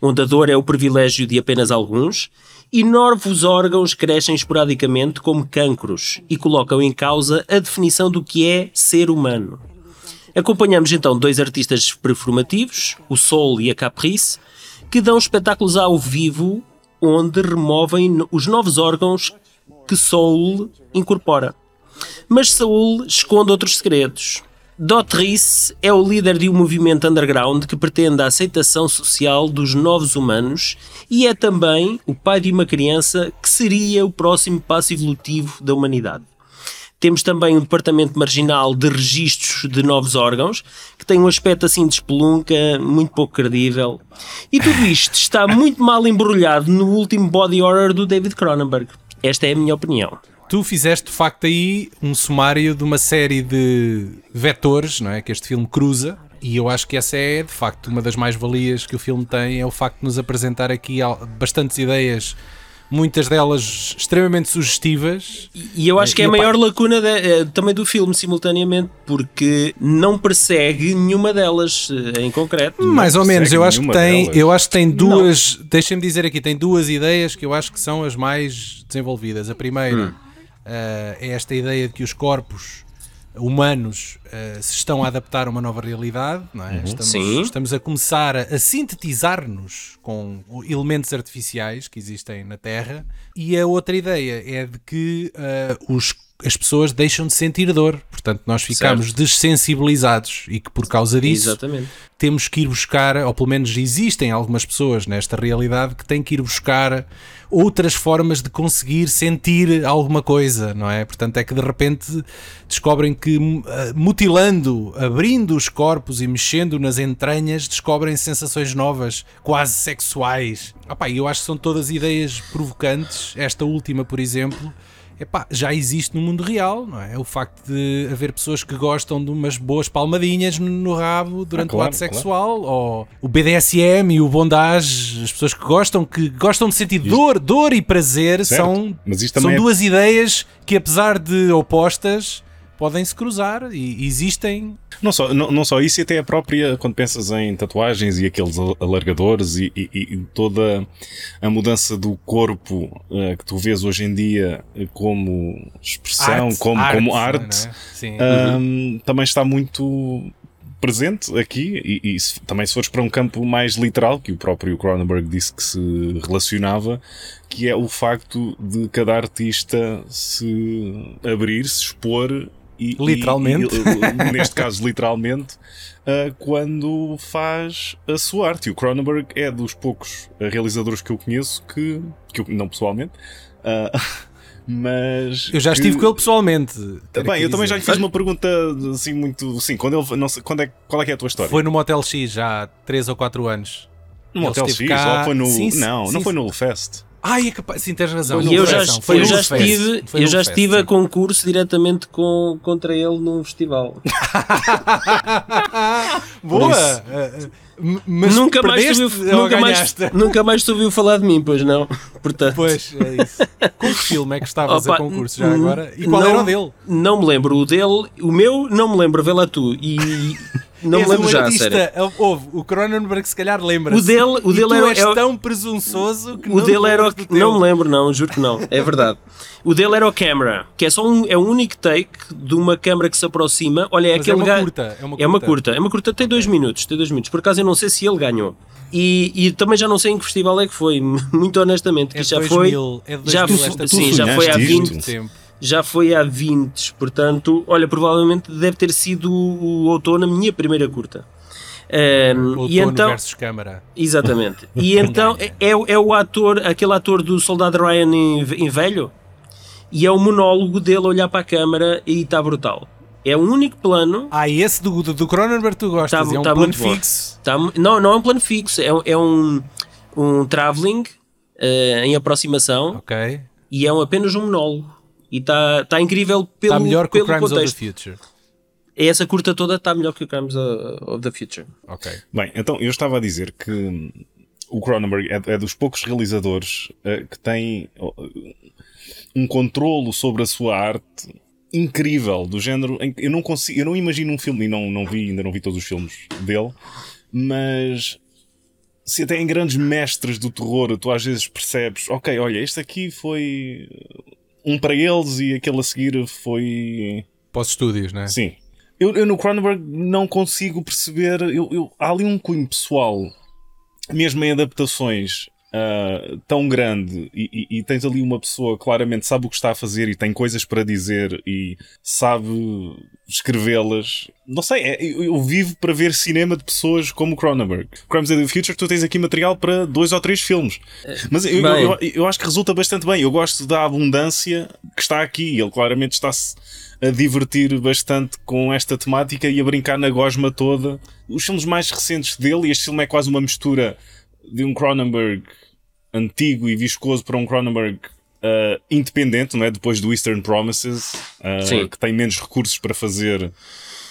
onde 0.00 0.22
a 0.22 0.24
dor 0.24 0.48
é 0.48 0.56
o 0.56 0.62
privilégio 0.62 1.26
de 1.26 1.38
apenas 1.38 1.70
alguns 1.70 2.30
e 2.72 2.84
novos 2.84 3.44
órgãos 3.44 3.94
crescem 3.94 4.34
esporadicamente 4.34 5.20
como 5.20 5.46
cancros 5.46 6.20
e 6.28 6.36
colocam 6.36 6.82
em 6.82 6.92
causa 6.92 7.44
a 7.48 7.58
definição 7.58 8.10
do 8.10 8.22
que 8.22 8.46
é 8.46 8.70
ser 8.74 9.10
humano. 9.10 9.58
Acompanhamos 10.38 10.92
então 10.92 11.18
dois 11.18 11.40
artistas 11.40 11.92
performativos, 11.92 12.96
o 13.08 13.16
Soul 13.16 13.60
e 13.60 13.72
a 13.72 13.74
Caprice, 13.74 14.38
que 14.88 15.00
dão 15.00 15.18
espetáculos 15.18 15.76
ao 15.76 15.98
vivo 15.98 16.62
onde 17.02 17.42
removem 17.42 18.24
os 18.30 18.46
novos 18.46 18.78
órgãos 18.78 19.34
que 19.88 19.96
Soul 19.96 20.70
incorpora. 20.94 21.56
Mas 22.28 22.52
Saul 22.52 23.04
esconde 23.04 23.50
outros 23.50 23.78
segredos. 23.78 24.44
Dotrice 24.78 25.76
é 25.82 25.92
o 25.92 26.08
líder 26.08 26.38
de 26.38 26.48
um 26.48 26.54
movimento 26.54 27.08
underground 27.08 27.64
que 27.64 27.74
pretende 27.74 28.22
a 28.22 28.26
aceitação 28.26 28.88
social 28.88 29.48
dos 29.48 29.74
novos 29.74 30.14
humanos 30.14 30.76
e 31.10 31.26
é 31.26 31.34
também 31.34 31.98
o 32.06 32.14
pai 32.14 32.40
de 32.40 32.52
uma 32.52 32.64
criança 32.64 33.32
que 33.42 33.48
seria 33.48 34.06
o 34.06 34.12
próximo 34.12 34.60
passo 34.60 34.92
evolutivo 34.92 35.64
da 35.64 35.74
humanidade. 35.74 36.22
Temos 37.00 37.22
também 37.22 37.56
um 37.56 37.60
departamento 37.60 38.18
marginal 38.18 38.74
de 38.74 38.88
registros 38.88 39.70
de 39.70 39.84
novos 39.84 40.16
órgãos, 40.16 40.64
que 40.98 41.06
tem 41.06 41.20
um 41.20 41.28
aspecto 41.28 41.64
assim 41.64 41.86
de 41.86 41.94
espelunca, 41.94 42.54
muito 42.80 43.12
pouco 43.12 43.34
credível. 43.34 44.00
E 44.50 44.58
tudo 44.58 44.84
isto 44.84 45.14
está 45.14 45.46
muito 45.46 45.80
mal 45.80 46.06
embrulhado 46.08 46.70
no 46.72 46.86
último 46.86 47.30
body 47.30 47.62
horror 47.62 47.94
do 47.94 48.04
David 48.04 48.34
Cronenberg. 48.34 48.88
Esta 49.22 49.46
é 49.46 49.52
a 49.52 49.56
minha 49.56 49.74
opinião. 49.74 50.18
Tu 50.48 50.64
fizeste 50.64 51.10
de 51.10 51.16
facto 51.16 51.46
aí 51.46 51.88
um 52.02 52.14
sumário 52.14 52.74
de 52.74 52.82
uma 52.82 52.98
série 52.98 53.42
de 53.42 54.08
vetores, 54.32 55.00
não 55.00 55.10
é? 55.10 55.22
Que 55.22 55.30
este 55.30 55.46
filme 55.46 55.66
cruza. 55.66 56.18
E 56.40 56.56
eu 56.56 56.68
acho 56.68 56.88
que 56.88 56.96
essa 56.96 57.16
é 57.16 57.42
de 57.42 57.52
facto 57.52 57.88
uma 57.88 58.00
das 58.00 58.16
mais-valias 58.16 58.86
que 58.86 58.96
o 58.96 58.98
filme 58.98 59.24
tem, 59.24 59.60
é 59.60 59.66
o 59.66 59.70
facto 59.70 59.98
de 59.98 60.04
nos 60.04 60.18
apresentar 60.18 60.70
aqui 60.70 61.00
bastantes 61.38 61.78
ideias, 61.78 62.36
muitas 62.90 63.28
delas 63.28 63.94
extremamente 63.98 64.48
sugestivas. 64.48 65.50
E 65.74 65.86
eu 65.88 65.98
acho 66.00 66.14
que 66.16 66.22
é 66.22 66.24
a 66.24 66.28
maior 66.28 66.56
lacuna 66.56 67.00
de- 67.00 67.06
eh, 67.08 67.44
também 67.52 67.74
do 67.74 67.84
filme, 67.84 68.14
simultaneamente, 68.14 68.90
porque 69.06 69.74
não 69.80 70.16
persegue 70.18 70.94
nenhuma 70.94 71.32
delas 71.34 71.88
eh, 72.16 72.22
em 72.22 72.30
concreto. 72.30 72.82
Mais 72.82 73.14
ou 73.14 73.24
menos, 73.24 73.52
eu 73.52 73.62
acho 73.62 73.80
que 73.82 73.88
tem, 73.90 74.22
delas. 74.24 74.36
eu 74.36 74.50
acho 74.50 74.66
que 74.66 74.72
tem 74.72 74.90
duas, 74.90 75.58
deixem-me 75.70 76.02
dizer 76.02 76.24
aqui, 76.24 76.40
tem 76.40 76.56
duas 76.56 76.88
ideias 76.88 77.36
que 77.36 77.44
eu 77.44 77.52
acho 77.52 77.72
que 77.72 77.78
são 77.80 78.04
as 78.04 78.16
mais 78.16 78.84
desenvolvidas. 78.88 79.50
A 79.50 79.54
primeira 79.54 80.14
eh, 80.64 81.16
é 81.20 81.28
esta 81.28 81.54
ideia 81.54 81.88
de 81.88 81.94
que 81.94 82.02
os 82.02 82.12
corpos 82.12 82.84
humanos 83.38 84.18
eh, 84.32 84.58
se 84.60 84.74
estão 84.74 85.02
a 85.04 85.08
adaptar 85.08 85.46
a 85.46 85.50
uma 85.50 85.60
nova 85.60 85.80
realidade, 85.80 86.44
não 86.52 86.66
é? 86.66 86.82
Estamos, 86.84 87.06
Sim. 87.06 87.42
estamos 87.42 87.72
a 87.72 87.80
começar 87.80 88.36
a, 88.36 88.42
a 88.42 88.58
sintetizar-nos 88.58 89.98
com 90.02 90.42
elementos 90.68 91.12
artificiais 91.12 91.88
que 91.88 91.98
existem 91.98 92.44
na 92.44 92.56
Terra. 92.56 93.06
E 93.34 93.58
a 93.58 93.66
outra 93.66 93.96
ideia 93.96 94.42
é 94.46 94.66
de 94.66 94.78
que 94.80 95.32
eh, 95.34 95.76
os 95.88 96.14
as 96.44 96.56
pessoas 96.56 96.92
deixam 96.92 97.26
de 97.26 97.34
sentir 97.34 97.72
dor, 97.72 98.00
portanto, 98.12 98.42
nós 98.46 98.62
ficamos 98.62 99.12
dessensibilizados 99.12 100.44
e 100.46 100.60
que 100.60 100.70
por 100.70 100.86
causa 100.86 101.20
disso 101.20 101.48
Exatamente. 101.48 101.88
temos 102.16 102.46
que 102.46 102.60
ir 102.60 102.68
buscar, 102.68 103.16
ou 103.16 103.34
pelo 103.34 103.48
menos 103.48 103.76
existem 103.76 104.30
algumas 104.30 104.64
pessoas 104.64 105.06
nesta 105.06 105.36
realidade 105.36 105.96
que 105.96 106.06
têm 106.06 106.22
que 106.22 106.34
ir 106.34 106.42
buscar 106.42 107.04
outras 107.50 107.94
formas 107.94 108.42
de 108.42 108.50
conseguir 108.50 109.08
sentir 109.08 109.84
alguma 109.84 110.22
coisa, 110.22 110.74
não 110.74 110.90
é? 110.90 111.04
Portanto, 111.04 111.36
é 111.38 111.44
que 111.44 111.54
de 111.54 111.60
repente 111.60 112.24
descobrem 112.66 113.14
que 113.14 113.36
eh, 113.66 113.92
mutilando, 113.94 114.94
abrindo 114.96 115.56
os 115.56 115.68
corpos 115.68 116.20
e 116.20 116.26
mexendo 116.26 116.78
nas 116.78 116.98
entranhas, 116.98 117.66
descobrem 117.66 118.16
sensações 118.16 118.74
novas, 118.74 119.24
quase 119.42 119.74
sexuais. 119.74 120.74
Opá, 120.88 121.08
e 121.08 121.16
eu 121.16 121.26
acho 121.26 121.40
que 121.40 121.46
são 121.46 121.56
todas 121.56 121.90
ideias 121.90 122.40
provocantes. 122.52 123.32
Esta 123.36 123.64
última, 123.64 124.04
por 124.04 124.20
exemplo, 124.20 124.72
epá, 125.20 125.46
já 125.50 125.74
existe 125.74 126.14
no 126.14 126.20
mundo 126.20 126.42
real, 126.42 126.86
não 126.86 127.00
é? 127.00 127.18
O 127.18 127.24
facto 127.24 127.66
de 127.66 128.08
haver 128.10 128.32
pessoas 128.32 128.62
que 128.62 128.74
gostam 128.76 129.22
de 129.24 129.30
umas 129.30 129.56
boas 129.56 129.88
palmadinhas 129.88 130.58
no- 130.58 130.68
no 130.68 130.94
rabo 130.94 131.44
durante 131.44 131.68
Ah, 131.68 131.70
claro, 131.70 131.84
o 131.84 131.88
ato 131.88 131.96
sexual, 131.96 132.62
ou 132.62 133.08
o 133.20 133.28
BDSM 133.28 134.14
e 134.14 134.20
o 134.20 134.28
bondage, 134.28 135.22
as 135.24 135.32
pessoas 135.32 135.54
que 135.54 135.64
gostam, 135.64 136.04
que 136.04 136.28
gostam 136.30 136.68
de 136.68 136.74
sentir 136.74 136.98
dor, 137.00 137.38
dor 137.38 137.72
e 137.72 137.82
prazer, 137.82 138.44
Certo, 138.44 138.62
são, 138.64 138.98
isto 139.06 139.40
são 139.40 139.50
é- 139.50 139.56
duas 139.56 139.80
ideias 139.80 140.46
que, 140.64 140.76
apesar 140.76 141.18
de 141.18 141.50
opostas, 141.52 142.42
podem 142.76 143.04
se 143.04 143.14
cruzar 143.14 143.68
e 143.72 144.06
existem. 144.06 144.78
Não 145.00 145.12
só, 145.12 145.32
não, 145.32 145.50
não 145.50 145.64
só 145.64 145.80
isso, 145.80 146.00
e 146.00 146.02
até 146.02 146.18
a 146.18 146.22
própria, 146.24 146.76
quando 146.76 146.94
pensas 146.94 147.30
em 147.30 147.54
tatuagens 147.54 148.18
e 148.18 148.26
aqueles 148.26 148.58
al- 148.58 148.76
alargadores 148.80 149.56
e, 149.56 149.72
e- 149.76 149.88
e 149.94 150.16
toda 150.34 150.86
a 151.40 151.48
mudança 151.50 151.96
do 151.96 152.16
corpo 152.26 153.00
eh, 153.10 153.36
que 153.36 153.44
tu 153.44 153.56
vês 153.58 153.84
hoje 153.84 154.04
em 154.04 154.14
dia 154.14 154.64
eh, 154.74 154.86
como 154.92 155.70
expressão, 155.80 156.48
arte, 156.48 156.58
como 156.58 156.80
arte, 156.80 156.94
como 156.96 157.10
é? 157.16 157.20
arte 157.20 157.70
Sim. 157.94 158.16
hum, 158.58 159.00
também 159.04 159.22
está 159.24 159.44
muito 159.44 160.30
presente 160.80 161.36
aqui 161.36 161.80
e, 161.84 162.14
e 162.14 162.20
se- 162.20 162.40
também 162.40 162.64
se 162.64 162.72
fores 162.74 162.88
para 162.88 163.02
um 163.02 163.08
campo 163.10 163.44
mais 163.44 163.74
literal 163.74 164.20
que 164.20 164.30
o 164.30 164.36
próprio 164.36 164.76
Cronenberg 164.78 165.28
disse 165.28 165.52
que 165.52 165.62
se 165.62 165.78
relacionava 166.24 167.00
que 167.48 167.68
é 167.68 167.74
o 167.74 167.88
facto 167.88 168.56
de 168.60 168.88
cada 168.88 169.16
artista 169.16 170.00
se 170.08 171.16
abrir, 171.24 171.66
se 171.68 171.82
expor 171.84 172.48
e, 172.78 172.96
Literalmente. 172.98 173.74
e- 173.74 174.28
e- 174.28 174.32
neste 174.32 174.54
caso 174.54 174.86
literalmente 174.86 175.54
uh, 176.06 176.32
quando 176.38 177.16
faz 177.18 177.96
a 178.06 178.16
sua 178.18 178.48
arte 178.48 178.66
e 178.68 178.70
o 178.70 178.74
Cronenberg 178.74 179.26
é 179.34 179.50
dos 179.50 179.74
poucos 179.74 180.30
uh, 180.40 180.48
realizadores 180.50 181.00
que 181.02 181.10
eu 181.10 181.18
conheço 181.18 181.62
que, 181.72 182.00
que 182.32 182.40
eu, 182.40 182.46
não 182.48 182.68
pessoalmente 182.68 183.12
uh, 183.64 183.98
mas 184.70 185.50
Eu 185.52 185.60
já 185.60 185.72
que- 185.72 185.78
estive 185.78 185.98
com 185.98 186.06
ele 186.06 186.14
pessoalmente. 186.14 186.74
Bem, 187.24 187.42
eu 187.42 187.50
também 187.50 187.66
já 187.66 187.76
lhe 187.76 187.82
fiz 187.82 187.96
uma 187.96 188.10
pergunta 188.10 188.46
assim 188.92 189.14
muito. 189.14 189.58
Sim, 189.60 189.76
quando 189.78 189.98
ele. 189.98 190.16
Não 190.16 190.28
sei, 190.28 190.42
quando 190.42 190.60
é, 190.60 190.70
qual 190.86 191.00
é 191.00 191.04
que 191.06 191.10
é 191.10 191.14
a 191.14 191.16
tua 191.16 191.26
história? 191.28 191.48
Foi 191.50 191.62
no 191.62 191.70
Motel 191.70 192.02
X 192.02 192.32
já 192.32 192.64
há 192.64 192.66
3 192.66 193.08
ou 193.08 193.16
4 193.16 193.46
anos. 193.48 193.88
no 194.34 194.46
esteve 194.50 194.70
X? 194.72 194.88
cá- 194.88 195.18
Ou 195.20 195.24
foi 195.24 195.34
no. 195.34 195.46
Sim, 195.46 195.70
não, 195.78 196.06
sim, 196.06 196.12
não 196.12 196.20
foi 196.20 196.32
no 196.34 196.52
Fest. 196.52 197.02
Ai, 197.22 197.48
é 197.48 197.50
capaz. 197.50 197.82
Sim, 197.82 197.94
tens 197.94 198.12
razão. 198.12 198.40
E 198.40 198.54
eu 198.54 198.64
já, 198.64 198.78
eu 198.78 199.24
já 199.24 199.42
Fest. 199.42 199.52
estive, 199.52 200.02
Foi 200.06 200.22
eu 200.22 200.26
já 200.26 200.38
Fest, 200.38 200.50
estive 200.50 200.76
a 200.76 200.84
concurso 200.84 201.44
diretamente 201.44 202.06
com, 202.08 202.58
contra 202.62 202.94
ele 202.94 203.18
num 203.18 203.42
festival. 203.42 204.00
Boa! 206.42 206.76
Eh, 207.10 207.32
eh, 207.44 207.48
Mas 208.06 208.34
nunca, 208.34 208.62
mais 208.62 208.96
tu 208.96 209.02
ouviu, 209.04 209.36
ou 209.36 209.42
nunca, 209.44 209.60
mais, 209.60 209.96
nunca 210.12 210.42
mais 210.44 210.62
tu 210.64 210.72
ouviu 210.72 210.90
falar 210.90 211.18
de 211.18 211.24
mim, 211.26 211.42
pois 211.42 211.62
não. 211.62 211.86
Portanto, 212.22 212.54
Pois, 212.56 212.94
é 212.98 213.22
isso. 213.22 213.42
Com 213.78 213.88
que 213.88 213.94
filme 213.94 214.36
é 214.36 214.40
que 214.40 214.46
estavas 214.46 214.84
Opa, 214.86 214.94
a 214.94 214.98
concurso 214.98 215.38
já 215.38 215.52
agora? 215.52 215.92
E 215.96 216.04
qual 216.06 216.22
não- 216.22 216.28
era 216.30 216.40
o 216.40 216.44
dele? 216.44 216.72
Não 216.86 217.20
me 217.20 217.26
lembro. 217.26 217.56
O 217.56 217.66
dele, 217.66 218.08
o 218.20 218.32
meu, 218.32 218.68
não 218.70 218.88
me 218.92 218.96
lembro, 218.96 219.22
vê 219.22 219.32
lá 219.32 219.46
tu. 219.46 219.74
E, 219.74 220.36
Não 220.82 221.00
me 221.00 221.06
lembro 221.06 221.26
um 221.26 221.28
já, 221.28 221.40
a 221.40 221.44
artista. 221.44 221.70
sério. 221.70 222.12
Houve, 222.18 222.48
o 222.52 222.62
Cronenberg 222.64 223.28
se 223.28 223.34
calhar 223.34 223.62
lembra 223.64 223.96
O 223.96 224.00
dele- 224.02 224.40
o 224.44 224.52
dele 224.52 224.68
tu 224.68 224.74
era- 224.74 224.88
és 224.88 224.98
é 224.98 225.14
tão 225.14 225.36
presunçoso 225.36 226.38
que 226.38 226.48
O 226.48 226.56
não 226.58 226.64
dele 226.64 226.86
era 226.88 227.08
o... 227.08 227.12
Não 227.30 227.54
me 227.54 227.60
lembro, 227.60 227.88
não, 227.88 228.12
juro 228.12 228.32
que 228.32 228.40
não. 228.40 228.60
É 228.70 228.80
verdade. 228.82 229.18
O 229.64 229.74
dele 229.74 229.96
era 229.96 230.06
o 230.08 230.12
camera, 230.12 230.66
que 230.76 230.86
é 230.86 230.90
só 230.90 231.06
um, 231.06 231.24
é 231.28 231.36
um 231.36 231.48
único 231.48 231.76
take 231.76 232.08
de 232.34 232.54
uma 232.54 232.76
câmara 232.76 233.10
que 233.10 233.16
se 233.16 233.24
aproxima. 233.26 233.88
Olha, 233.90 234.08
é 234.08 234.10
Mas 234.16 234.18
é 234.18 234.20
aquele 234.20 234.36
uma 234.36 234.46
ga- 234.46 234.60
curta, 234.60 234.96
é 235.00 235.04
uma 235.04 235.16
É 235.18 235.26
uma 235.26 235.40
curta. 235.40 235.46
curta. 235.46 235.70
É 235.72 235.80
uma 235.80 235.90
curta, 235.90 236.14
tem 236.14 236.28
dois 236.28 236.46
minutos. 236.46 236.86
Tem 236.86 236.96
dois 236.96 237.10
minutos. 237.10 237.30
Por 237.30 237.40
acaso 237.40 237.60
eu 237.60 237.64
não 237.64 237.74
sei 237.74 237.88
se 237.90 238.06
ele 238.06 238.16
ganhou. 238.16 238.56
E, 238.92 239.32
e 239.34 239.52
também 239.52 239.76
já 239.76 239.86
não 239.86 239.98
sei 239.98 240.12
em 240.12 240.18
que 240.18 240.24
festival 240.24 240.58
é 240.60 240.66
que 240.66 240.72
foi, 240.74 241.00
muito 241.32 241.60
honestamente, 241.60 242.12
que 242.14 242.18
É 242.18 242.22
de 242.22 242.28
já 242.28 242.38
2000, 242.38 243.02
foi. 243.04 243.14
é 243.14 243.16
de 243.18 243.30
já 243.30 243.40
2000 243.46 243.58
foi- 243.58 243.68
esta 243.68 243.86
sim, 243.88 243.96
curta. 244.04 244.16
já 244.16 244.24
foi 244.34 244.48
há 244.48 244.52
sonhaste 244.54 244.66
20, 244.74 244.90
isto? 244.98 245.06
tempo. 245.06 245.30
Já 245.60 245.82
foi 245.82 246.14
há 246.14 246.22
20, 246.22 246.94
portanto, 246.94 247.64
olha, 247.66 247.86
provavelmente 247.88 248.50
deve 248.50 248.76
ter 248.76 248.92
sido 248.92 249.30
o 249.32 249.86
outono 249.86 250.24
a 250.24 250.28
minha 250.28 250.52
primeira 250.52 250.88
curta. 250.88 251.24
Um, 251.90 252.48
Outono 252.50 252.68
e 252.68 252.80
então, 252.80 253.08
versus 253.08 253.32
câmara. 253.34 253.82
exatamente. 253.96 254.68
E 254.76 254.98
então 254.98 255.36
é, 255.40 255.52
é 255.86 255.98
o 255.98 256.12
ator, 256.12 256.58
aquele 256.66 256.92
ator 256.92 257.22
do 257.22 257.40
Soldado 257.40 257.78
Ryan 257.82 258.14
em, 258.14 258.40
em 258.42 258.68
velho, 258.68 259.10
e 259.90 260.04
é 260.04 260.10
o 260.10 260.18
monólogo 260.18 260.80
dele 260.80 261.06
olhar 261.06 261.28
para 261.28 261.40
a 261.40 261.44
câmara 261.44 262.02
e 262.06 262.20
está 262.20 262.42
brutal. 262.42 262.86
É 263.24 263.34
um 263.36 263.50
único 263.50 263.76
plano. 263.78 264.28
Ah, 264.30 264.46
esse 264.48 264.82
do, 264.82 265.02
do, 265.02 265.14
do 265.14 265.26
Cronenberg 265.26 265.76
tu 265.76 265.90
gostas, 265.90 266.28
Tá- 266.28 266.34
é 266.34 266.38
um 266.38 266.42
tá 266.42 266.54
plano 266.54 266.72
fixo. 266.74 267.40
Tá, 267.42 267.56
não, 267.76 267.98
não 268.00 268.12
é 268.12 268.16
um 268.16 268.22
plano 268.22 268.40
fixo, 268.40 268.82
é, 268.82 268.92
um- 268.92 269.02
é 269.06 269.16
um, 269.16 269.62
um 270.16 270.44
travelling 270.44 271.04
eh, 271.58 272.02
em 272.04 272.14
aproximação 272.14 272.96
Ok. 272.98 273.40
e 273.70 273.86
é 273.86 273.92
um- 273.92 274.00
apenas 274.02 274.34
um 274.34 274.42
monólogo. 274.42 274.97
E 275.30 275.38
está 275.38 275.84
tá 275.84 276.00
incrível 276.00 276.44
pelo, 276.44 276.74
Está 276.74 276.84
melhor 276.84 277.08
que 277.08 277.20
o 277.20 277.24
Crimes 277.24 277.50
contexto. 277.50 277.74
of 277.74 277.86
the 277.86 277.86
Future. 277.86 278.16
Essa 278.96 279.26
curta 279.26 279.54
toda 279.54 279.76
está 279.76 279.94
melhor 279.94 280.12
que 280.12 280.24
o 280.24 280.26
Crimes 280.26 280.54
of 280.56 281.20
the 281.22 281.30
Future. 281.30 281.66
Ok. 281.86 282.10
Bem, 282.32 282.50
então 282.54 282.80
eu 282.80 282.90
estava 282.90 283.18
a 283.18 283.20
dizer 283.20 283.52
que 283.52 284.12
o 284.68 284.80
Cronenberg 284.80 285.28
é, 285.30 285.54
é 285.54 285.58
dos 285.58 285.74
poucos 285.74 286.02
realizadores 286.02 286.90
eh, 287.04 287.24
que 287.30 287.38
tem 287.38 287.88
oh, 287.98 288.12
um 289.36 289.46
controlo 289.46 290.12
sobre 290.12 290.42
a 290.42 290.46
sua 290.46 290.76
arte 290.76 291.34
incrível, 291.72 292.46
do 292.46 292.60
género 292.60 292.98
em 293.00 293.12
que 293.12 293.26
eu 293.26 293.30
não 293.30 293.42
consigo, 293.42 293.78
eu 293.78 293.84
não 293.84 293.96
imagino 293.96 294.32
um 294.32 294.38
filme, 294.38 294.64
e 294.64 294.68
não, 294.68 294.90
não 294.90 295.06
vi, 295.06 295.28
ainda 295.28 295.42
não 295.42 295.52
vi 295.52 295.60
todos 295.60 295.78
os 295.78 295.84
filmes 295.84 296.26
dele, 296.40 296.70
mas 297.30 298.18
se 299.04 299.22
até 299.22 299.40
em 299.40 299.46
grandes 299.46 299.76
mestres 299.76 300.38
do 300.38 300.50
terror 300.50 300.96
tu 300.98 301.10
às 301.10 301.24
vezes 301.24 301.46
percebes, 301.46 302.08
ok, 302.08 302.38
olha, 302.38 302.58
este 302.58 302.80
aqui 302.80 303.10
foi 303.10 303.88
um 304.68 304.78
para 304.78 304.94
eles 304.94 305.38
e 305.40 305.54
aquele 305.54 305.80
a 305.80 305.82
seguir 305.82 306.26
foi 306.26 307.24
Para 307.52 307.62
os 307.62 307.68
estúdios, 307.68 308.12
não 308.12 308.22
é? 308.22 308.28
Sim. 308.28 308.54
Eu, 309.00 309.14
eu 309.16 309.24
no 309.26 309.38
Cronenberg 309.38 309.80
não 309.86 310.26
consigo 310.26 310.82
perceber. 310.82 311.40
Eu, 311.42 311.68
eu- 311.72 311.92
há 311.98 312.10
ali 312.10 312.24
um 312.24 312.38
cunho 312.38 312.66
pessoal, 312.66 313.20
mesmo 314.12 314.44
em 314.44 314.50
adaptações 314.52 315.46
ah, 315.72 316.36
tão 316.46 316.68
grande, 316.68 317.30
e, 317.34 317.66
e- 317.70 317.78
e 317.78 317.82
tens 317.82 318.04
ali 318.04 318.22
uma 318.22 318.40
pessoa 318.40 318.78
que 318.78 318.84
claramente 318.84 319.26
sabe 319.26 319.46
o 319.46 319.50
que 319.50 319.56
está 319.56 319.70
a 319.70 319.74
fazer 319.74 320.08
e 320.08 320.14
tem 320.14 320.32
coisas 320.32 320.64
para 320.64 320.82
dizer 320.84 321.42
e 321.46 321.76
sabe 322.02 322.96
escrevê-las. 323.28 324.30
Não 324.46 324.62
sei, 324.62 324.82
é- 324.82 325.04
eu, 325.04 325.24
eu 325.24 325.42
vivo 325.42 325.76
para 325.76 325.92
ver 325.92 326.14
cinema 326.14 326.56
de 326.56 326.64
pessoas 326.64 327.12
como 327.12 327.36
Cronenberg. 327.36 327.88
Crimes 328.08 328.30
of 328.30 328.40
the 328.42 328.48
Future, 328.48 328.76
tu 328.76 328.88
tens 328.88 329.02
aqui 329.02 329.18
material 329.18 329.56
para 329.56 329.84
dois 329.86 330.12
ou 330.12 330.20
três 330.20 330.40
filmes. 330.40 330.80
Mas 331.30 331.44
eu, 331.44 331.62
bem. 331.62 331.82
eu, 331.82 331.98
eu 332.14 332.26
acho 332.26 332.38
que 332.38 332.44
resulta 332.46 332.72
bastante 332.72 333.06
bem. 333.06 333.20
Eu 333.20 333.30
gosto 333.30 333.66
da 333.66 333.84
abundância 333.84 334.68
que 334.96 335.02
está 335.02 335.22
aqui. 335.22 335.58
Ele 335.60 335.70
claramente 335.70 336.12
está-se 336.12 336.54
a 337.00 337.10
divertir 337.10 337.78
bastante 337.78 338.38
com 338.44 338.72
esta 338.72 338.96
temática 338.98 339.48
e 339.48 339.60
a 339.60 339.64
brincar 339.64 339.98
na 339.98 340.08
gosma 340.10 340.50
toda. 340.50 340.98
Os 341.28 341.44
filmes 341.44 341.64
mais 341.66 341.90
recentes 341.90 342.36
dele, 342.38 342.68
e 342.68 342.70
este 342.70 342.84
filme 342.86 343.04
é 343.04 343.06
quase 343.06 343.28
uma 343.28 343.40
mistura 343.40 343.96
de 344.44 344.64
um 344.64 344.74
Cronenberg 344.74 345.42
antigo 346.12 346.68
e 346.68 346.76
viscoso 346.76 347.24
para 347.24 347.36
um 347.36 347.46
Cronenberg 347.46 347.98
uh, 348.42 348.80
independente, 348.90 349.56
não 349.56 349.64
é? 349.64 349.70
Depois 349.70 350.00
do 350.00 350.12
Eastern 350.12 350.40
Promises, 350.42 351.14
uh, 351.40 351.88
que 351.88 351.98
tem 351.98 352.12
menos 352.12 352.40
recursos 352.40 352.78
para 352.78 352.94
fazer 352.94 353.52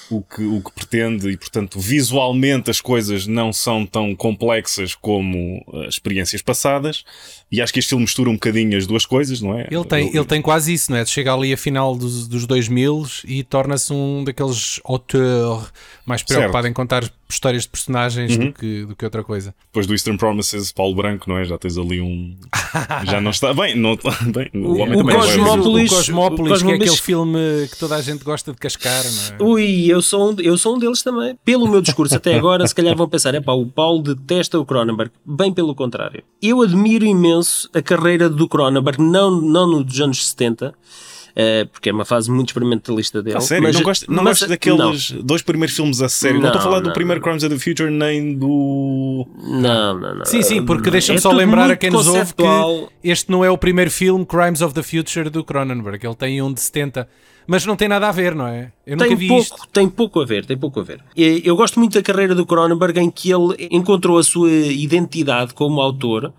o 0.10 0.22
que, 0.22 0.42
o 0.42 0.62
que 0.62 0.72
pretende 0.72 1.30
e, 1.30 1.38
portanto, 1.38 1.80
visualmente 1.80 2.70
as 2.70 2.80
coisas 2.80 3.28
não 3.28 3.52
são 3.52 3.86
tão 3.86 4.16
complexas 4.16 4.96
como 4.96 5.64
uh, 5.68 5.84
experiências 5.84 6.42
passadas. 6.42 7.04
E 7.52 7.62
acho 7.62 7.74
que 7.74 7.80
este 7.80 7.90
filme 7.90 8.04
mistura 8.04 8.30
um 8.30 8.34
bocadinho 8.34 8.78
as 8.78 8.88
duas 8.88 9.06
coisas, 9.06 9.42
não 9.42 9.58
é? 9.58 9.68
Ele 9.70 9.86
tem, 9.86 10.08
ele 10.16 10.26
tem 10.26 10.42
quase 10.42 10.74
isso, 10.74 10.92
não 10.92 10.98
é? 10.98 11.06
Chega 11.06 11.34
ali 11.34 11.52
a 11.54 11.58
final 11.58 11.96
dos, 11.96 12.28
dos 12.28 12.46
2000 12.46 13.06
e 13.26 13.44
torna-se 13.44 13.92
um 13.92 14.24
daqueles 14.24 14.80
auteurs 14.84 15.72
mais 16.06 16.24
preocupado 16.24 16.64
Certo. 16.64 16.68
em 16.68 16.74
contar 16.74 17.12
histórias 17.30 17.64
de 17.64 17.70
personagens 17.70 18.38
Uhum. 18.38 18.46
do, 18.48 18.54
que, 18.54 18.86
do 18.86 18.96
que 18.96 19.06
outra 19.06 19.24
coisa. 19.24 19.54
Depois 19.68 19.86
do 19.86 19.94
Eastern 19.94 20.18
Promises, 20.18 20.72
Paulo 20.72 20.96
Branco, 20.96 21.30
não 21.30 21.38
é? 21.38 21.46
Já 21.46 21.58
tens 21.58 21.78
ali 21.78 22.00
um. 22.02 22.36
Já 23.06 23.20
não 23.22 23.32
está. 23.32 23.54
Bem, 23.54 23.76
não... 23.76 23.96
bem 24.32 24.50
o, 24.54 24.78
homem 24.80 24.96
o 24.96 25.06
também 25.06 25.16
ver. 25.20 25.38
Cosmópolis- 25.38 25.92
o 25.92 25.96
Cosmópolis, 25.96 26.40
o 26.62 26.66
que 26.66 26.72
é 26.72 26.78
Cosmópolis- 26.78 26.82
aquele 26.82 26.98
filme 27.02 27.40
que 27.70 27.78
toda 27.78 27.96
a 27.96 28.02
gente 28.02 28.24
gosta 28.24 28.52
de 28.52 28.58
cascar, 28.58 29.04
não 29.40 29.48
é? 29.48 29.50
Ui, 29.52 29.86
eu 29.88 30.02
sou, 30.02 30.32
um, 30.32 30.36
eu 30.40 30.58
sou 30.58 30.76
um 30.76 30.80
deles 30.80 31.02
também. 31.02 31.38
Pelo 31.44 31.68
meu 31.68 31.82
discurso 31.82 32.16
até 32.16 32.36
agora, 32.36 32.66
se 32.68 32.74
calhar 32.76 32.96
vão 32.96 33.08
pensar: 33.10 33.34
é 33.36 33.42
pá, 33.42 33.52
o 33.54 33.66
Paulo 33.66 34.02
detesta 34.02 34.60
o 34.60 34.66
Cronenberg. 34.66 35.12
Bem 35.26 35.52
pelo 35.54 35.76
contrário. 35.76 36.24
Eu 36.42 36.62
admiro 36.62 37.06
imenso 37.06 37.70
a 37.74 37.82
carreira 37.82 38.30
do 38.30 38.48
Cronenberg, 38.48 39.02
não, 39.02 39.42
não 39.42 39.68
no 39.68 39.84
dos 39.84 40.00
anos 40.00 40.28
70, 40.30 40.74
eh, 41.40 41.66
porque 41.72 41.90
é 41.90 41.94
uma 41.94 42.04
fase 42.04 42.32
muito 42.32 42.48
experimentalista 42.50 43.22
dele. 43.22 43.38
A 43.38 43.42
sério, 43.42 43.64
mas- 43.68 43.76
não 43.76 43.84
gosto, 43.84 44.12
não 44.12 44.24
mas- 44.24 44.40
gosto 44.40 44.50
daqueles 44.50 45.12
dois 45.24 45.44
primeiros 45.44 45.76
filmes 45.76 46.02
a 46.02 46.10
sério. 46.10 46.38
Não, 46.38 46.42
Não, 46.44 46.50
estou 46.50 46.60
a 46.62 46.64
falar 46.64 46.80
do 46.80 46.88
não, 46.88 46.94
primeiro 46.94 47.22
Crimes 47.22 47.44
of 47.44 47.54
the 47.56 47.60
Future 47.64 47.92
nem 47.92 48.34
do. 48.36 49.28
Não, 49.44 50.00
não, 50.00 50.16
não. 50.16 50.26
Sim, 50.26 50.42
sim, 50.42 50.66
porque 50.66 50.90
deixa-me 50.90 51.20
É 51.20 51.22
só 51.22 51.32
lembrar 51.32 51.70
a 51.70 51.76
quem 51.76 51.92
nos 51.92 52.08
ouve 52.08 52.34
que 52.34 52.88
este 53.04 53.30
não 53.32 53.46
é 53.46 53.52
o 53.52 53.58
primeiro 53.58 53.92
filme 53.92 54.26
Crimes 54.26 54.62
of 54.64 54.74
the 54.74 54.82
Future 54.82 55.30
do 55.30 55.44
Cronenberg. 55.44 56.04
Ele 56.04 56.16
tem 56.16 56.42
um 56.42 56.52
de 56.52 56.60
70, 56.60 57.08
mas 57.46 57.66
não 57.68 57.76
tem 57.76 57.88
nada 57.88 58.10
a 58.10 58.12
ver, 58.12 58.34
não 58.34 58.48
é? 58.48 58.72
Eu 58.86 58.98
nunca 58.98 59.08
Tem 59.08 59.16
vi 59.16 59.28
pouco, 59.28 59.44
isto. 59.44 59.68
tem 59.72 59.88
pouco 59.88 60.20
a 60.22 60.26
ver, 60.26 60.44
tem 60.46 60.58
pouco 60.58 60.80
a 60.80 60.84
ver. 60.84 61.02
Eu 61.16 61.56
gosto 61.56 61.78
muito 61.80 61.94
da 61.94 62.02
carreira 62.02 62.34
do 62.34 62.48
Cronenberg 62.48 63.00
em 63.00 63.12
que 63.12 63.32
ele 63.32 63.68
encontrou 63.70 64.18
a 64.18 64.24
sua 64.24 64.50
identidade 64.50 65.54
como 65.54 65.80
autor 65.82 66.34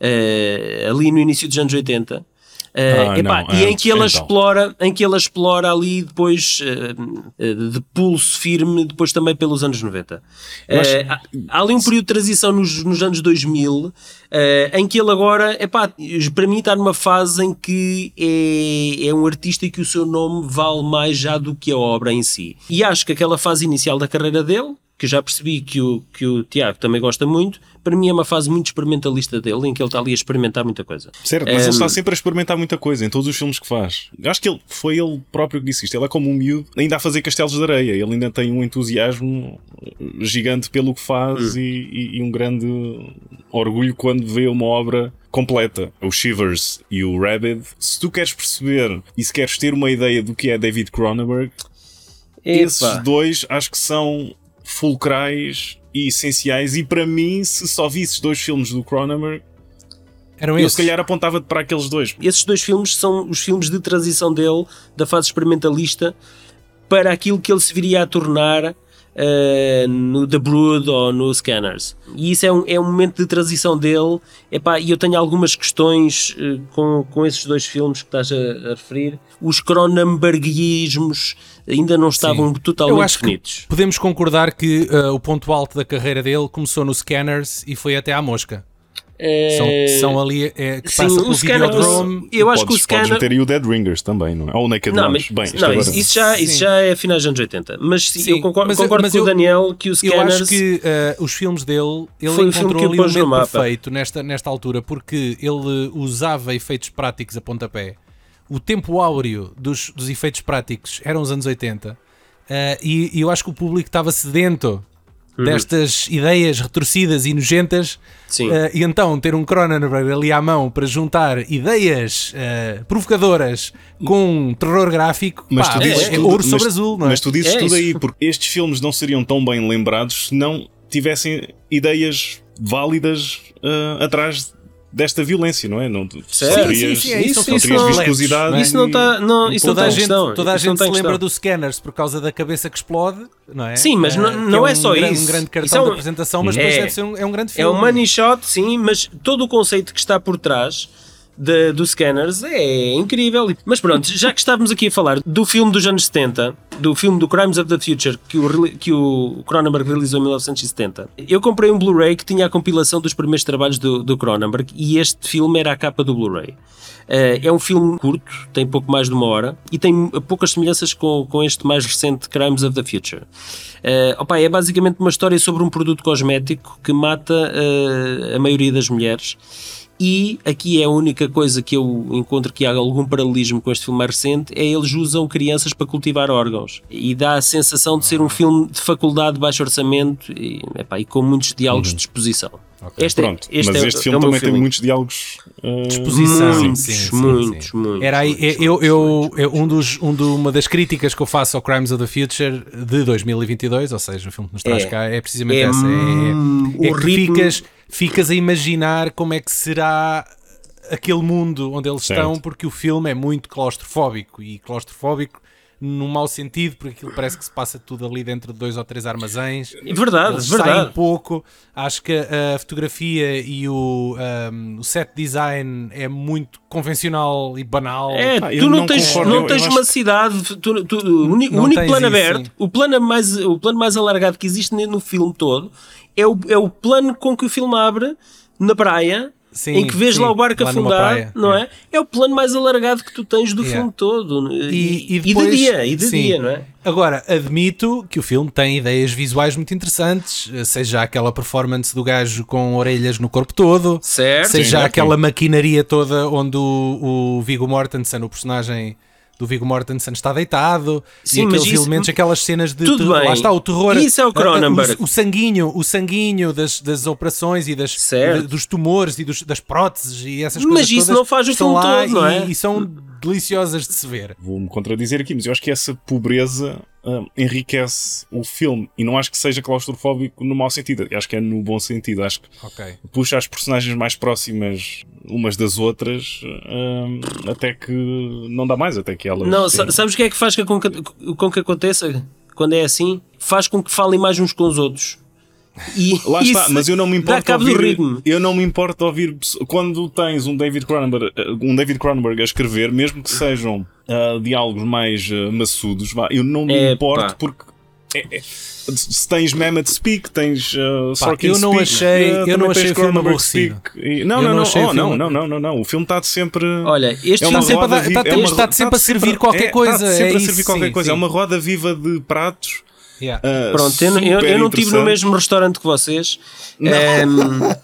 eh, 0.00 0.86
ali 0.88 1.10
no 1.10 1.18
início 1.18 1.48
dos 1.48 1.58
anos 1.58 1.74
80. 1.74 2.24
Eh, 2.78 3.06
Ah, 3.08 3.18
epá, 3.18 3.42
não, 3.48 3.54
e 3.54 3.64
em 3.64 3.68
antes, 3.72 3.82
que 3.82 3.88
ele 3.88 3.96
então. 3.96 4.06
explora, 4.06 4.76
em 4.78 4.92
que 4.92 5.02
ele 5.02 5.16
explora 5.16 5.72
ali 5.72 6.02
depois 6.02 6.58
eh, 6.62 6.94
eh, 7.38 7.54
de 7.54 7.80
pulso 7.94 8.38
firme, 8.38 8.84
depois 8.84 9.12
também 9.14 9.34
pelos 9.34 9.64
anos 9.64 9.80
90. 9.82 10.22
Eu 10.68 10.80
acho- 10.80 10.90
Eh, 10.90 11.06
há, 11.08 11.20
há 11.48 11.62
ali 11.62 11.72
um 11.74 11.80
período 11.80 12.02
de 12.02 12.12
transição 12.12 12.52
nos, 12.52 12.84
nos 12.84 13.02
anos 13.02 13.22
2000 13.22 13.92
eh, 14.30 14.70
em 14.74 14.86
que 14.86 15.00
ele 15.00 15.10
agora, 15.10 15.56
epá, 15.62 15.90
para 16.34 16.46
mim 16.46 16.58
está 16.58 16.76
numa 16.76 16.92
fase 16.92 17.42
em 17.42 17.54
que 17.54 18.12
é, 18.16 19.06
é 19.08 19.14
um 19.14 19.26
artista 19.26 19.64
e 19.64 19.70
que 19.70 19.80
o 19.80 19.84
seu 19.84 20.04
nome 20.04 20.46
vale 20.46 20.82
mais 20.82 21.16
já 21.16 21.38
do 21.38 21.54
que 21.54 21.72
a 21.72 21.78
obra 21.78 22.12
em 22.12 22.22
si. 22.22 22.56
E 22.68 22.84
acho 22.84 23.06
que 23.06 23.12
aquela 23.12 23.38
fase 23.38 23.64
inicial 23.64 23.98
da 23.98 24.06
carreira 24.06 24.42
dele, 24.44 24.74
que 24.98 25.06
já 25.06 25.22
percebi 25.22 25.60
que 25.60 25.78
o, 25.80 26.02
que 26.12 26.26
o 26.26 26.42
Tiago 26.42 26.78
também 26.78 27.00
gosta 27.00 27.26
muito, 27.26 27.60
para 27.84 27.94
mim 27.94 28.08
é 28.08 28.12
uma 28.14 28.24
fase 28.24 28.48
muito 28.48 28.66
experimentalista 28.68 29.40
dele, 29.42 29.68
em 29.68 29.74
que 29.74 29.82
ele 29.82 29.88
está 29.88 29.98
ali 29.98 30.10
a 30.10 30.14
experimentar 30.14 30.64
muita 30.64 30.82
coisa. 30.84 31.10
Certo, 31.22 31.44
mas 31.44 31.54
Ehm, 31.56 31.60
ele 31.64 31.68
está 31.70 31.88
sempre 31.88 32.12
a 32.12 32.14
experimentar 32.14 32.56
muita 32.56 32.78
coisa 32.78 33.04
em 33.04 33.10
todos 33.10 33.26
os 33.28 33.36
filmes 33.36 33.58
que 33.58 33.66
faz. 33.66 34.08
Acho 34.24 34.40
que 34.40 34.48
ele 34.48 34.58
foi 34.66 34.98
ele 34.98 35.20
próprio 35.30 35.60
que 35.60 35.66
disse 35.66 35.84
isto. 35.84 35.94
Ele 35.94 36.04
é 36.06 36.08
como 36.08 36.30
um 36.30 36.34
miúdo, 36.34 36.66
ainda 36.76 36.96
a 36.96 36.98
fazer 36.98 37.20
castelos 37.20 37.52
de 37.52 37.62
areia. 37.62 37.92
Ele 37.92 38.12
ainda 38.14 38.30
tem 38.30 38.50
um 38.50 38.64
entusiasmo 38.64 39.60
gigante 40.20 40.70
pelo 40.70 40.94
que 40.94 41.00
faz 41.02 41.54
Hum. 41.54 41.58
e, 41.60 42.16
e- 42.16 42.22
um 42.22 42.30
grande 42.30 42.66
orgulho 43.52 43.94
quando 43.94 44.26
vê 44.26 44.46
uma 44.48 44.64
obra 44.64 45.12
completa. 45.30 45.92
O 46.00 46.10
Shivers 46.10 46.80
e 46.90 47.04
o 47.04 47.20
Rabid. 47.20 47.62
Se 47.78 48.00
tu 48.00 48.10
queres 48.10 48.32
perceber 48.32 49.02
e 49.16 49.22
se 49.22 49.30
queres 49.32 49.58
ter 49.58 49.74
uma 49.74 49.90
ideia 49.90 50.22
do 50.22 50.34
que 50.34 50.48
é 50.48 50.56
David 50.56 50.90
Cronenberg, 50.90 51.52
esses 52.44 52.80
Epá. 52.80 52.96
dois 52.98 53.44
acho 53.48 53.70
que 53.70 53.76
são 53.78 54.34
fulcrais 54.66 55.78
e 55.94 56.08
essenciais. 56.08 56.76
E 56.76 56.84
para 56.84 57.06
mim, 57.06 57.42
se 57.44 57.66
só 57.68 57.88
visses 57.88 58.20
dois 58.20 58.40
filmes 58.40 58.70
do 58.70 58.82
Cronenberg, 58.82 59.42
Eram 60.38 60.58
eu 60.58 60.66
esses. 60.66 60.72
se 60.76 60.82
calhar 60.82 60.98
apontava-te 61.00 61.44
para 61.44 61.60
aqueles 61.60 61.88
dois. 61.88 62.16
esses 62.20 62.44
dois 62.44 62.62
filmes 62.62 62.94
são 62.96 63.30
os 63.30 63.40
filmes 63.40 63.70
de 63.70 63.80
transição 63.80 64.34
dele, 64.34 64.66
da 64.96 65.06
fase 65.06 65.28
experimentalista, 65.28 66.14
para 66.88 67.12
aquilo 67.12 67.40
que 67.40 67.50
ele 67.50 67.60
se 67.60 67.72
viria 67.72 68.02
a 68.02 68.06
tornar 68.06 68.74
eh, 69.18 69.86
no 69.88 70.26
The 70.26 70.38
Brood 70.38 70.90
ou 70.90 71.10
no 71.12 71.32
Scanners. 71.32 71.96
E 72.14 72.30
isso 72.32 72.44
é 72.44 72.52
um, 72.52 72.64
é 72.66 72.78
um 72.78 72.84
momento 72.84 73.16
de 73.16 73.26
transição 73.26 73.76
dele. 73.76 74.20
Epá, 74.52 74.78
e 74.78 74.90
eu 74.90 74.96
tenho 74.98 75.18
algumas 75.18 75.54
questões 75.56 76.36
eh, 76.38 76.60
com, 76.74 77.04
com 77.10 77.24
esses 77.24 77.46
dois 77.46 77.64
filmes 77.64 78.02
que 78.02 78.08
estás 78.08 78.30
a, 78.30 78.36
a 78.36 78.68
referir. 78.70 79.18
Os 79.40 79.60
cronenbergismos 79.60 81.34
ainda 81.68 81.96
não 81.96 82.08
estavam 82.08 82.48
Eu 82.48 82.60
totalmente 82.60 83.02
acho 83.04 83.18
que 83.18 83.24
definidos. 83.24 83.66
podemos 83.68 83.98
concordar 83.98 84.52
que 84.54 84.88
uh, 84.90 85.12
o 85.12 85.18
ponto 85.20 85.52
alto 85.52 85.76
da 85.76 85.84
carreira 85.84 86.22
dele 86.22 86.48
começou 86.48 86.84
no 86.84 86.94
Scanners 86.94 87.64
e 87.66 87.74
foi 87.74 87.96
até 87.96 88.12
à 88.12 88.20
mosca. 88.22 88.64
São, 89.56 89.66
Eh, 89.66 89.86
são 89.98 90.20
ali 90.20 90.52
é, 90.56 90.80
que 90.82 90.90
sim, 90.90 91.04
passa 91.04 91.14
o 91.14 91.22
pelo 91.22 91.34
scanner- 91.34 91.68
Videodrome. 91.72 92.28
eu 92.30 92.50
acho 92.50 92.64
que 92.64 92.64
o 92.64 92.68
podes, 92.72 92.86
podes 92.86 93.06
scanner. 93.06 93.12
meter 93.14 93.30
aí 93.32 93.40
o 93.40 93.46
Dead 93.46 93.64
Ringers 93.64 94.02
também, 94.02 94.34
não 94.34 94.50
é? 94.50 94.54
Ou 94.54 94.66
o 94.66 94.68
Naked 94.68 94.94
Não, 94.94 95.08
Lunch. 95.10 95.32
mas, 95.32 95.50
Bem, 95.52 95.60
não, 95.60 95.68
agora... 95.70 95.90
isso, 95.98 96.14
já, 96.14 96.38
isso 96.38 96.52
Sim. 96.52 96.58
já 96.58 96.80
é 96.82 96.94
finais 96.94 97.22
dos 97.22 97.28
anos 97.28 97.40
80. 97.40 97.78
Mas 97.80 98.10
sim, 98.10 98.20
Sim, 98.20 98.30
eu 98.32 98.40
concordo, 98.42 98.68
mas- 98.68 98.76
concordo 98.76 99.02
mas 99.04 99.12
com 99.12 99.18
eu- 99.18 99.22
o 99.22 99.26
Daniel 99.26 99.74
que 99.78 99.88
o 99.88 99.92
Eu 99.92 99.96
Scanners. 99.96 100.34
acho 100.42 100.46
que 100.46 100.80
eh, 100.84 101.16
os 101.18 101.32
filmes 101.32 101.64
dele, 101.64 102.06
ele 102.20 102.32
Foi 102.34 102.44
encontrou 102.48 102.74
que 102.76 102.84
o 102.86 102.88
ali 102.90 102.98
o 102.98 103.02
pôs 103.02 103.14
no 103.14 103.20
momento 103.26 103.30
mapa. 103.40 103.46
perfeito 103.58 103.90
nesta, 103.90 104.22
nesta 104.22 104.50
altura, 104.50 104.82
porque 104.82 105.38
ele 105.40 105.90
usava 105.94 106.54
efeitos 106.54 106.90
práticos 106.90 107.38
a 107.38 107.40
pontapé. 107.40 107.94
O 108.50 108.60
tempo 108.60 109.00
áureo 109.00 109.50
dos, 109.58 109.90
dos 109.96 110.10
efeitos 110.10 110.42
práticos 110.42 111.00
eram 111.04 111.22
os 111.22 111.32
anos 111.32 111.46
80 111.46 111.96
eh, 112.50 112.78
e, 112.82 113.10
e 113.18 113.20
eu 113.22 113.30
acho 113.30 113.42
que 113.42 113.50
o 113.50 113.54
público 113.54 113.88
estava 113.88 114.12
sedento 114.12 114.84
Uhum. 115.38 115.44
destas 115.44 116.06
ideias 116.10 116.60
retorcidas 116.60 117.26
e 117.26 117.34
nojentas 117.34 117.98
Sim. 118.26 118.50
eh, 118.50 118.70
e 118.72 118.82
então 118.82 119.20
ter 119.20 119.34
um 119.34 119.44
Cronenberg 119.44 120.10
ali 120.10 120.32
à 120.32 120.40
mão 120.40 120.70
para 120.70 120.86
juntar 120.86 121.38
ideias 121.50 122.32
eh, 122.34 122.80
provocadoras 122.88 123.72
com 124.04 124.48
um 124.48 124.54
terror 124.54 124.90
gráfico 124.90 125.44
Mas 125.50 125.68
pá, 125.68 125.74
tu 125.74 125.80
dizes 125.80 126.02
é, 126.04 126.06
é 126.06 126.10
tudo, 126.16 126.24
ouro 126.28 126.38
mas- 126.38 126.46
sobre 126.50 126.66
azul, 126.68 126.96
não 126.98 127.06
é? 127.06 127.10
Mas 127.10 127.20
tu 127.20 127.30
dizes 127.30 127.54
É 127.54 127.58
tudo 127.58 127.66
isso. 127.66 127.74
aí, 127.74 127.98
porque 127.98 128.24
estes 128.24 128.48
filmes 128.52 128.80
não 128.80 128.90
seriam 128.90 129.22
tão 129.22 129.44
bem 129.44 129.68
lembrados 129.68 130.28
se 130.28 130.34
não 130.34 130.66
tivessem 130.88 131.48
ideias 131.70 132.40
válidas 132.58 133.40
ah, 133.62 134.04
atrás 134.04 134.54
desta 134.96 135.22
violência, 135.22 135.68
não 135.68 135.78
é? 135.80 135.88
Não, 135.90 136.08
Certo. 136.26 136.54
terias, 136.68 136.78
Sim, 136.78 136.94
sim, 136.94 137.08
sim, 137.08 137.12
é 137.12 137.26
isso, 137.26 137.44
filmes 137.44 137.62
viscosidade. 137.98 138.60
Isso 138.62 138.74
não 138.74 138.86
está. 138.86 139.20
Não, 139.20 139.52
isso 139.52 139.66
não 139.66 139.74
toda 139.74 139.86
a 139.86 139.88
está 139.88 139.94
em 139.96 140.00
gente, 140.00 140.08
questão. 140.08 140.34
toda 140.34 140.50
a 140.50 140.54
não 140.54 140.58
gente 140.58 140.72
está 140.72 140.84
se 140.86 140.90
em 140.90 140.94
lembra 140.94 141.10
questão. 141.12 141.18
dos 141.26 141.32
scanners 141.34 141.78
por 141.80 141.92
causa 141.92 142.18
da 142.20 142.32
cabeça 142.32 142.70
que 142.70 142.76
explode, 142.78 143.26
não 143.54 143.66
é? 143.66 143.76
Sim, 143.76 143.96
mas 143.96 144.16
Eh, 144.16 144.18
não- 144.18 144.32
não 144.48 144.66
é 144.66 144.72
é 144.72 144.74
só 144.74 144.94
gran- 144.94 145.10
isso. 145.10 145.22
um 145.22 145.26
grande 145.26 145.46
cartão 145.50 145.66
Isso 145.66 145.76
é 145.76 145.80
um- 145.80 145.84
de 145.84 145.90
apresentação, 145.90 146.42
mas 146.42 146.56
depois 146.56 146.74
É. 146.74 146.78
deve 146.78 146.90
ser 146.90 147.02
um, 147.02 147.16
é 147.16 147.26
um 147.26 147.30
grande 147.30 147.52
É 147.52 147.54
filme. 147.56 147.76
um 147.76 147.80
money 147.80 148.06
shot, 148.06 148.46
sim, 148.46 148.78
mas 148.78 149.10
todo 149.22 149.44
o 149.44 149.48
conceito 149.48 149.92
que 149.92 150.00
está 150.00 150.18
por 150.18 150.38
trás 150.38 150.88
de, 151.36 151.72
dos 151.72 151.90
scanners 151.90 152.42
é 152.42 152.94
incrível. 152.94 153.54
Mas 153.64 153.80
pronto, 153.80 154.06
já 154.06 154.32
que 154.32 154.40
estávamos 154.40 154.70
aqui 154.70 154.88
a 154.88 154.90
falar 154.90 155.20
do 155.24 155.44
filme 155.44 155.70
dos 155.70 155.86
anos 155.86 156.06
70, 156.06 156.54
do 156.78 156.94
filme 156.94 157.18
do 157.18 157.28
Crimes 157.28 157.58
of 157.58 157.68
the 157.68 157.78
Future 157.78 158.18
que 158.28 158.38
o, 158.38 158.78
que 158.78 158.92
o 158.92 159.42
Cronenberg 159.46 159.88
realizou 159.88 160.20
em 160.20 160.24
1970, 160.24 161.08
eu 161.28 161.40
comprei 161.40 161.70
um 161.70 161.78
Blu-ray 161.78 162.16
que 162.16 162.24
tinha 162.24 162.46
a 162.46 162.48
compilação 162.48 163.00
dos 163.00 163.14
primeiros 163.14 163.44
trabalhos 163.44 163.78
do, 163.78 164.02
do 164.02 164.16
Cronenberg 164.16 164.72
e 164.74 164.98
este 164.98 165.28
filme 165.28 165.60
era 165.60 165.72
a 165.72 165.76
capa 165.76 166.02
do 166.02 166.14
Blu-ray. 166.14 166.54
Eh, 167.08 167.40
é 167.44 167.52
um 167.52 167.58
filme 167.58 167.98
curto, 167.98 168.48
tem 168.52 168.66
pouco 168.66 168.90
mais 168.90 169.08
de 169.08 169.14
uma 169.14 169.26
hora 169.26 169.56
e 169.70 169.78
tem 169.78 170.08
poucas 170.26 170.52
semelhanças 170.52 170.92
com, 170.92 171.26
com 171.30 171.42
este 171.42 171.66
mais 171.66 171.86
recente 171.86 172.28
Crimes 172.28 172.62
of 172.62 172.74
the 172.74 172.82
Future. 172.82 173.22
Eh, 173.82 174.16
opa, 174.18 174.38
é 174.38 174.48
basicamente 174.48 174.96
uma 174.98 175.10
história 175.10 175.38
sobre 175.38 175.62
um 175.62 175.70
produto 175.70 176.02
cosmético 176.02 176.78
que 176.82 176.92
mata 176.92 177.52
eh, 177.54 178.36
a 178.36 178.38
maioria 178.38 178.72
das 178.72 178.88
mulheres. 178.88 179.36
E 179.98 180.38
aqui 180.44 180.80
é 180.80 180.84
a 180.84 180.90
única 180.90 181.28
coisa 181.28 181.62
que 181.62 181.76
eu 181.76 182.06
encontro 182.12 182.52
que 182.52 182.66
há 182.66 182.74
algum 182.74 183.04
paralelismo 183.04 183.60
com 183.60 183.72
este 183.72 183.86
filme 183.86 183.98
mais 183.98 184.10
recente 184.10 184.52
é 184.54 184.64
eles 184.64 184.92
usam 184.92 185.26
crianças 185.26 185.72
para 185.72 185.86
cultivar 185.86 186.30
órgãos 186.30 186.82
e 186.90 187.14
dá 187.14 187.34
a 187.34 187.42
sensação 187.42 187.98
de 187.98 188.04
ser 188.04 188.20
um 188.20 188.28
filme 188.28 188.66
de 188.66 188.80
faculdade 188.80 189.34
de 189.34 189.40
baixo 189.40 189.62
orçamento 189.62 190.32
e, 190.32 190.60
epá, 190.78 191.00
e 191.00 191.04
com 191.04 191.22
muitos 191.22 191.54
diálogos 191.54 191.94
de 191.94 192.00
exposição. 192.00 192.50
Este, 192.98 193.20
é- 193.20 193.24
Pronto, 193.24 193.48
este 193.50 193.72
mas 193.72 193.82
é- 193.84 193.88
este 193.88 193.98
é 193.98 194.02
filme 194.02 194.18
meu 194.18 194.26
também 194.30 194.40
tem 194.40 194.52
muitos 194.60 194.80
diálogos. 194.80 195.38
ah, 195.62 195.66
Exposição, 195.88 196.54
Muitos, 196.62 196.80
sim, 196.80 196.92
sim, 196.92 197.16
muitos, 197.16 197.66
sim. 197.70 197.76
muitos, 197.76 198.02
Era 198.02 198.18
aí, 198.18 198.36
muitos, 198.38 198.64
eu, 198.64 198.82
eu, 198.82 198.98
muitos, 199.00 199.38
eu- 199.38 199.54
um 199.54 199.66
dos, 199.68 199.98
um 200.02 200.14
de, 200.14 200.22
uma 200.22 200.52
das 200.52 200.66
críticas 200.66 201.14
que 201.14 201.20
eu 201.22 201.26
faço 201.26 201.56
ao 201.56 201.62
Crimes 201.62 201.90
of 201.92 202.02
the 202.02 202.06
Future 202.06 202.62
de 202.84 203.04
2022, 203.04 203.92
ou 203.92 203.98
seja, 203.98 204.28
o 204.28 204.32
filme 204.32 204.48
que 204.48 204.54
nos 204.54 204.62
traz 204.62 204.84
É. 204.84 204.86
cá, 204.86 205.04
é 205.04 205.20
precisamente 205.20 205.58
É, 205.60 205.62
essa. 205.62 205.86
É, 205.86 205.88
hum, 205.88 206.74
é, 206.80 206.86
é 206.88 206.90
o 206.92 206.96
que 206.98 207.04
ritmo- 207.06 207.36
ficas, 207.36 207.62
ficas 207.88 208.30
a 208.30 208.34
imaginar 208.34 209.10
como 209.12 209.34
é 209.34 209.40
que 209.40 209.50
será 209.50 210.24
aquele 210.90 211.22
mundo 211.22 211.72
onde 211.72 211.88
eles 211.88 212.04
Certo. 212.04 212.20
estão, 212.20 212.38
porque 212.40 212.66
o 212.66 212.70
filme 212.70 213.10
é 213.10 213.14
muito 213.14 213.48
claustrofóbico 213.48 214.42
e 214.42 214.58
claustrofóbico 214.60 215.40
num 215.80 216.08
mau 216.08 216.26
sentido, 216.26 216.76
porque 216.76 216.94
aquilo 216.96 217.12
parece 217.14 217.36
que 217.36 217.44
se 217.44 217.50
passa 217.50 217.78
tudo 217.78 218.06
ali 218.06 218.24
dentro 218.24 218.52
de 218.52 218.58
dois 218.58 218.76
ou 218.78 218.84
três 218.84 219.04
armazéns. 219.04 219.72
Verdade, 219.94 220.34
Eles 220.36 220.46
saem 220.46 220.62
verdade. 220.64 220.92
pouco. 220.94 221.44
Acho 221.74 222.02
que 222.02 222.12
a 222.54 222.58
fotografia 222.58 223.40
e 223.40 223.68
o, 223.68 224.16
um, 224.52 224.78
o 224.78 224.84
set 224.84 225.10
design 225.14 225.88
é 225.92 226.08
muito 226.08 226.60
convencional 226.68 227.58
e 227.58 227.64
banal. 227.64 228.10
É, 228.12 228.38
Ah, 228.38 228.48
tu 228.58 228.70
não, 228.70 228.78
não 228.78 228.86
tens, 228.86 229.08
concordo, 229.08 229.30
não 229.34 229.46
tens 229.46 229.66
uma 229.66 229.80
acho- 229.80 229.92
cidade, 229.92 230.56
tu, 230.56 230.84
tu- 230.84 230.96
o 231.06 231.26
único, 231.30 231.56
único 231.56 231.84
plano 231.86 232.06
isso, 232.06 232.16
aberto, 232.16 232.46
sim. 232.46 232.52
o 232.58 232.68
plano, 232.68 233.00
mais, 233.00 233.36
o 233.36 233.58
plano 233.58 233.78
mais 233.78 233.96
alargado 233.96 234.38
que 234.38 234.46
existe 234.46 234.74
no 234.74 234.98
filme 235.00 235.34
todo 235.36 235.70
é 236.16 236.26
o, 236.26 236.38
é 236.48 236.56
o 236.56 236.70
plano 236.70 237.14
com 237.14 237.36
que 237.36 237.44
o 237.44 237.48
filme 237.50 237.76
abre 237.76 238.16
na 238.58 238.74
praia. 238.74 239.32
Sim, 239.56 239.72
em 239.78 239.86
que 239.86 239.96
vês 239.96 240.14
sim, 240.16 240.20
lá 240.20 240.30
o 240.30 240.34
barco 240.34 240.62
lá 240.62 240.70
afundar, 240.70 241.32
não 241.34 241.52
é. 241.52 241.62
é? 241.62 241.68
É 241.96 242.00
o 242.00 242.04
plano 242.04 242.34
mais 242.34 242.54
alargado 242.54 243.02
que 243.02 243.12
tu 243.12 243.24
tens 243.24 243.52
do 243.54 243.64
filme 243.64 243.90
todo. 243.90 244.52
E, 244.52 245.16
e 245.16 245.18
de 245.18 245.28
depois- 245.34 245.56
dia, 245.56 245.84
e 245.86 245.96
de 245.96 246.04
sim. 246.04 246.22
dia, 246.22 246.42
não 246.42 246.50
é? 246.50 246.62
Agora, 246.84 247.24
admito 247.26 248.06
que 248.08 248.18
o 248.20 248.22
filme 248.22 248.48
tem 248.50 248.76
ideias 248.78 249.10
visuais 249.10 249.56
muito 249.56 249.74
interessantes, 249.74 250.50
seja 250.68 251.02
aquela 251.02 251.32
performance 251.32 251.92
do 251.94 252.04
gajo 252.04 252.44
com 252.44 252.76
orelhas 252.76 253.18
no 253.18 253.28
corpo 253.28 253.52
todo, 253.52 253.98
Certo? 254.02 254.50
seja 254.50 254.84
aquela 254.84 255.16
maquinaria 255.16 255.82
toda 255.82 256.28
onde 256.28 256.56
o, 256.56 257.38
o 257.38 257.42
Viggo 257.42 257.66
Mortensen, 257.66 258.22
o 258.22 258.28
personagem 258.28 258.96
do 259.38 259.46
Viggo 259.46 259.66
Mortensen, 259.66 260.12
está 260.12 260.32
deitado, 260.32 261.02
Sim, 261.24 261.42
e 261.42 261.44
mas 261.44 261.54
aqueles 261.54 261.72
isso- 261.72 261.82
elementos, 261.82 262.08
aquelas 262.08 262.42
cenas 262.42 262.72
de 262.74 262.84
tudo 262.84 262.98
terror. 263.04 263.18
bem. 263.18 263.28
Lá 263.28 263.34
está 263.34 263.52
o 263.52 263.60
terror. 263.60 263.96
Isso 263.96 264.20
é 264.20 264.26
o 264.26 264.32
Cronenberg. 264.32 264.96
O, 264.98 265.04
o 265.04 265.06
sanguinho, 265.06 265.72
o 265.74 265.84
sanguinho 265.84 266.52
das, 266.52 266.80
das 266.80 267.06
operações 267.06 267.68
e 267.68 267.74
das, 267.74 267.92
Certo. 268.00 268.42
de- 268.42 268.46
dos 268.48 268.66
tumores 268.66 269.18
e 269.18 269.24
dos- 269.24 269.42
das 269.42 269.60
próteses 269.60 270.22
e 270.24 270.42
essas 270.42 270.64
Mas 270.64 270.72
coisas. 270.72 270.90
isso 270.90 271.00
todas 271.06 271.16
não 271.18 271.24
faz 271.24 271.48
o 271.48 271.50
estão 271.50 271.68
filme 271.72 271.84
lá 271.86 272.02
todo, 272.02 272.12
não 272.14 272.30
e, 272.30 272.34
é? 272.38 272.44
e 272.46 272.54
são 272.54 272.90
deliciosas 273.20 273.86
de 273.86 273.94
se 273.94 274.06
ver. 274.06 274.36
Vou-me 274.38 274.68
contradizer 274.68 275.20
aqui, 275.20 275.34
mas 275.34 275.46
eu 275.46 275.52
acho 275.52 275.60
que 275.62 275.70
essa 275.70 275.94
pobreza 276.06 276.78
ah, 277.06 277.24
enriquece 277.36 278.26
o 278.30 278.42
filme 278.44 278.90
e 278.98 279.04
não 279.04 279.16
acho 279.16 279.30
que 279.30 279.38
seja 279.38 279.62
claustrofóbico 279.62 280.44
no 280.44 280.54
mau 280.54 280.68
sentido, 280.70 281.06
acho 281.16 281.28
que 281.28 281.36
é 281.36 281.40
no 281.40 281.62
bom 281.62 281.78
sentido. 281.78 282.22
Acho 282.24 282.40
que 282.40 282.48
Ok. 282.62 282.84
puxa 283.12 283.38
as 283.38 283.46
personagens 283.46 283.94
mais 283.96 284.14
próximas 284.14 285.04
umas 285.28 285.56
das 285.56 285.78
outras 285.78 286.40
ah, 286.66 287.50
até 287.50 287.72
que 287.74 287.92
não 288.50 288.66
dá 288.66 288.76
mais, 288.76 288.98
até 288.98 289.14
que 289.16 289.28
elas. 289.28 289.48
Não, 289.48 289.68
sa- 289.68 289.90
sabes 289.90 290.14
o 290.14 290.16
que 290.16 290.24
é 290.24 290.30
que 290.30 290.36
faz 290.36 290.54
com, 290.56 290.80
que, 290.80 290.90
com 291.34 291.50
que 291.50 291.60
aconteça 291.60 292.24
quando 292.54 292.72
é 292.74 292.82
assim? 292.82 293.20
Faz 293.38 293.68
com 293.68 293.82
que 293.82 293.90
falem 293.90 294.18
mais 294.18 294.38
uns 294.38 294.52
com 294.52 294.64
os 294.64 294.78
outros. 294.78 295.18
E 295.96 296.20
Lá 296.26 296.42
está, 296.42 296.68
mas 296.70 296.88
eu 296.88 296.96
não 296.96 297.06
me 297.06 297.16
importo 297.16 297.52
ouvir, 297.52 297.74
do 297.74 297.80
ritmo. 297.82 298.22
eu 298.24 298.40
não 298.40 298.54
me 298.54 298.62
importo 298.62 299.04
ouvir 299.04 299.36
quando 299.66 300.08
tens 300.08 300.46
um 300.46 300.56
David 300.56 300.86
Cronenberg, 300.86 301.32
um 301.60 301.74
David 301.76 301.98
Cronenberg 301.98 302.40
a 302.40 302.44
escrever, 302.44 302.90
mesmo 302.92 303.22
que 303.22 303.30
sejam 303.30 303.86
ah, 304.08 304.38
diálogos 304.42 304.82
mais 304.84 305.28
ah, 305.32 305.50
maçudos, 305.52 306.12
vá, 306.12 306.28
eu 306.30 306.42
não 306.44 306.64
me 306.66 306.74
Epá. 306.74 306.92
importo 306.94 307.36
porque 307.36 307.64
é- 308.14 308.36
é- 308.38 308.40
se 308.40 309.28
tens 309.28 309.52
Mehmet 309.52 309.90
Speak, 309.90 310.30
tens 310.30 310.72
uh, 310.74 311.14
Sorkin 311.16 311.48
eu 311.48 311.58
não 311.58 311.72
Speak, 311.72 311.82
achei- 311.82 312.30
ah, 312.30 312.44
eu 312.46 312.56
não 312.56 312.70
achei 312.70 312.84
o 312.84 312.94
filme 312.94 312.94
Cronenberg 312.94 313.28
aborrecido. 313.28 313.82
E- 313.96 314.24
não, 314.24 314.40
não, 314.40 314.54
não 314.54 314.56
não, 314.56 314.62
oh, 314.62 314.62
não, 314.62 314.62
filme- 314.92 315.16
não, 315.18 315.30
não, 315.30 315.48
não, 315.48 315.60
não, 315.60 315.80
o 315.80 315.84
filme 315.84 316.04
está 316.04 316.20
de 316.20 316.26
sempre 316.28 316.64
Olha, 316.64 317.10
este 317.24 317.44
é 317.44 317.48
filme 317.48 317.62
sempre 317.64 317.82
a 317.82 317.84
está- 318.06 318.20
é 318.30 318.38
está 318.44 318.72
sempre 318.72 318.96
a 318.96 318.98
servir 318.98 319.36
qualquer 319.36 319.64
é, 319.64 319.68
coisa, 319.70 320.06
Está 320.06 320.12
sempre 320.12 320.32
é 320.34 320.36
a 320.36 320.40
servir 320.40 320.64
qualquer 320.64 320.92
coisa. 320.92 321.10
É 321.10 321.14
uma 321.14 321.26
roda 321.26 321.58
viva 321.58 321.94
de 321.96 322.20
pratos. 322.20 322.85
Yeah. 323.20 323.42
ah, 323.46 323.72
Pronto, 323.72 324.02
eu, 324.04 324.10
não- 324.10 324.20
eu, 324.20 324.40
eu 324.40 324.58
não 324.58 324.68
estive 324.68 324.90
no 324.92 325.04
mesmo 325.04 325.32
restaurante 325.34 325.78
que 325.78 325.84
vocês. 325.86 326.38
Ehm, 326.80 327.36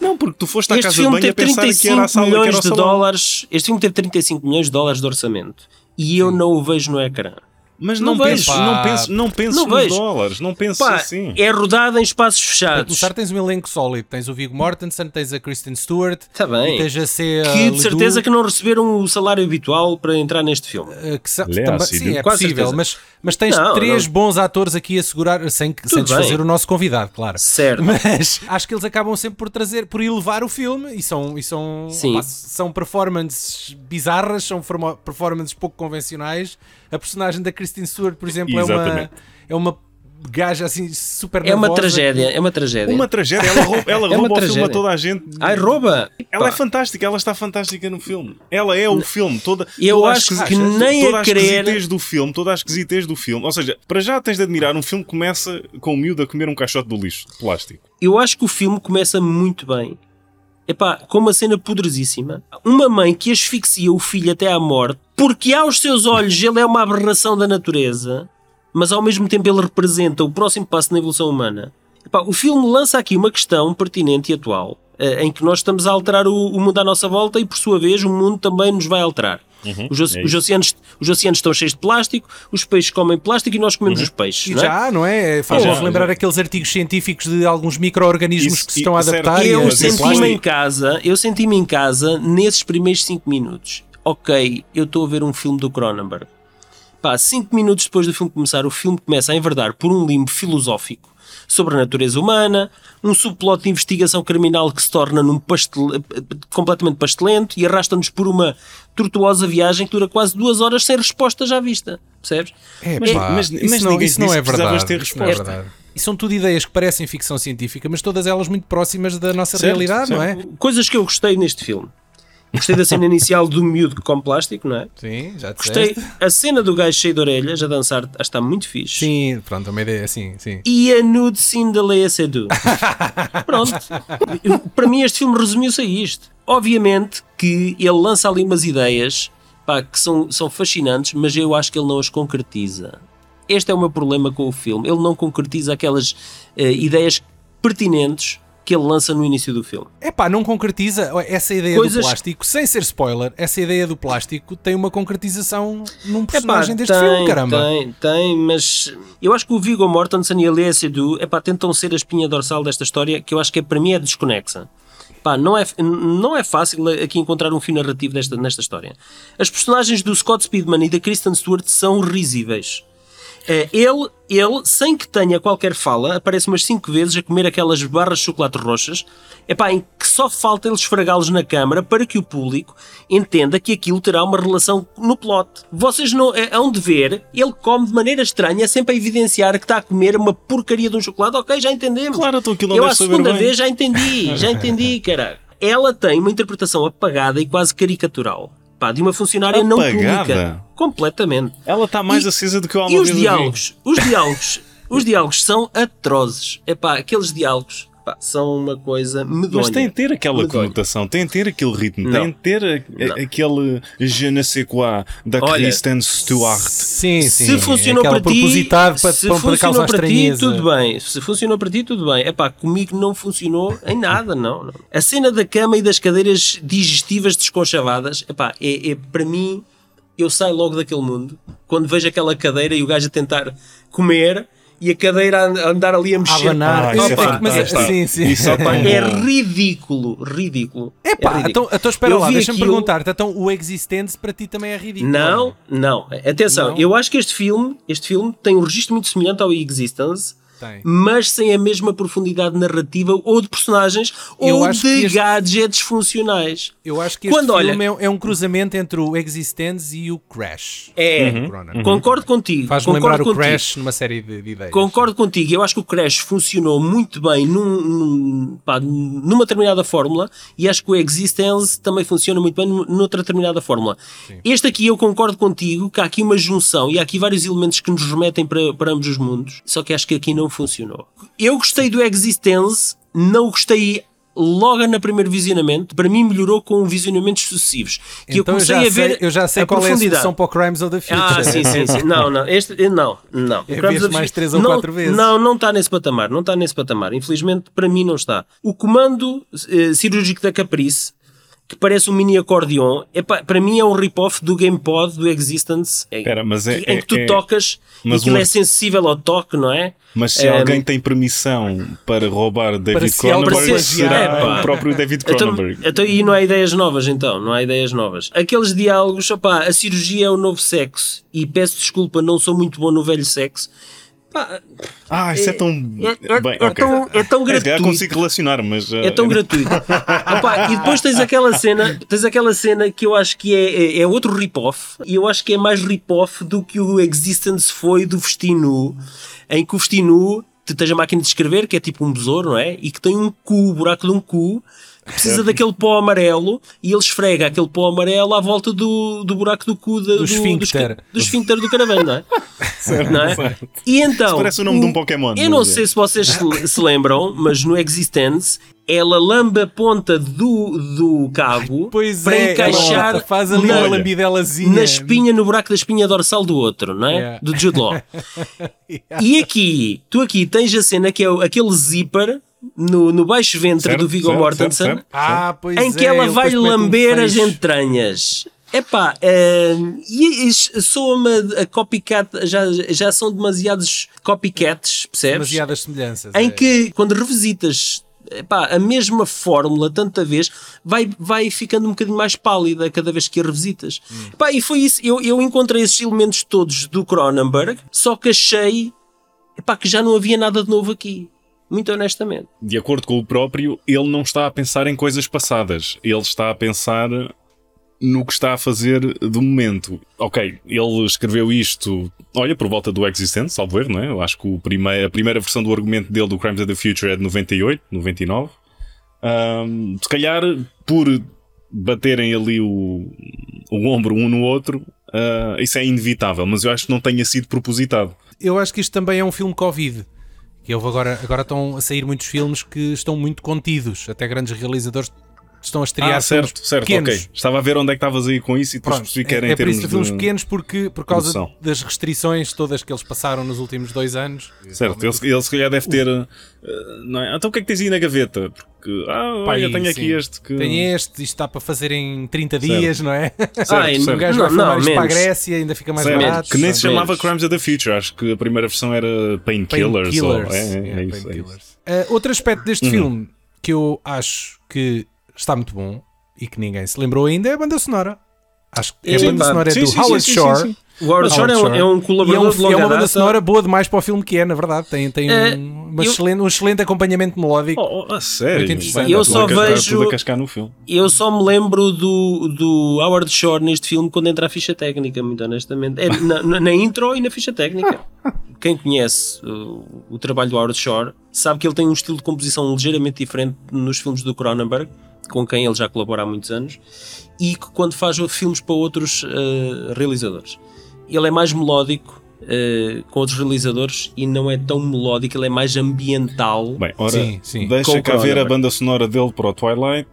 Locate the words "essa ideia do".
153.36-153.96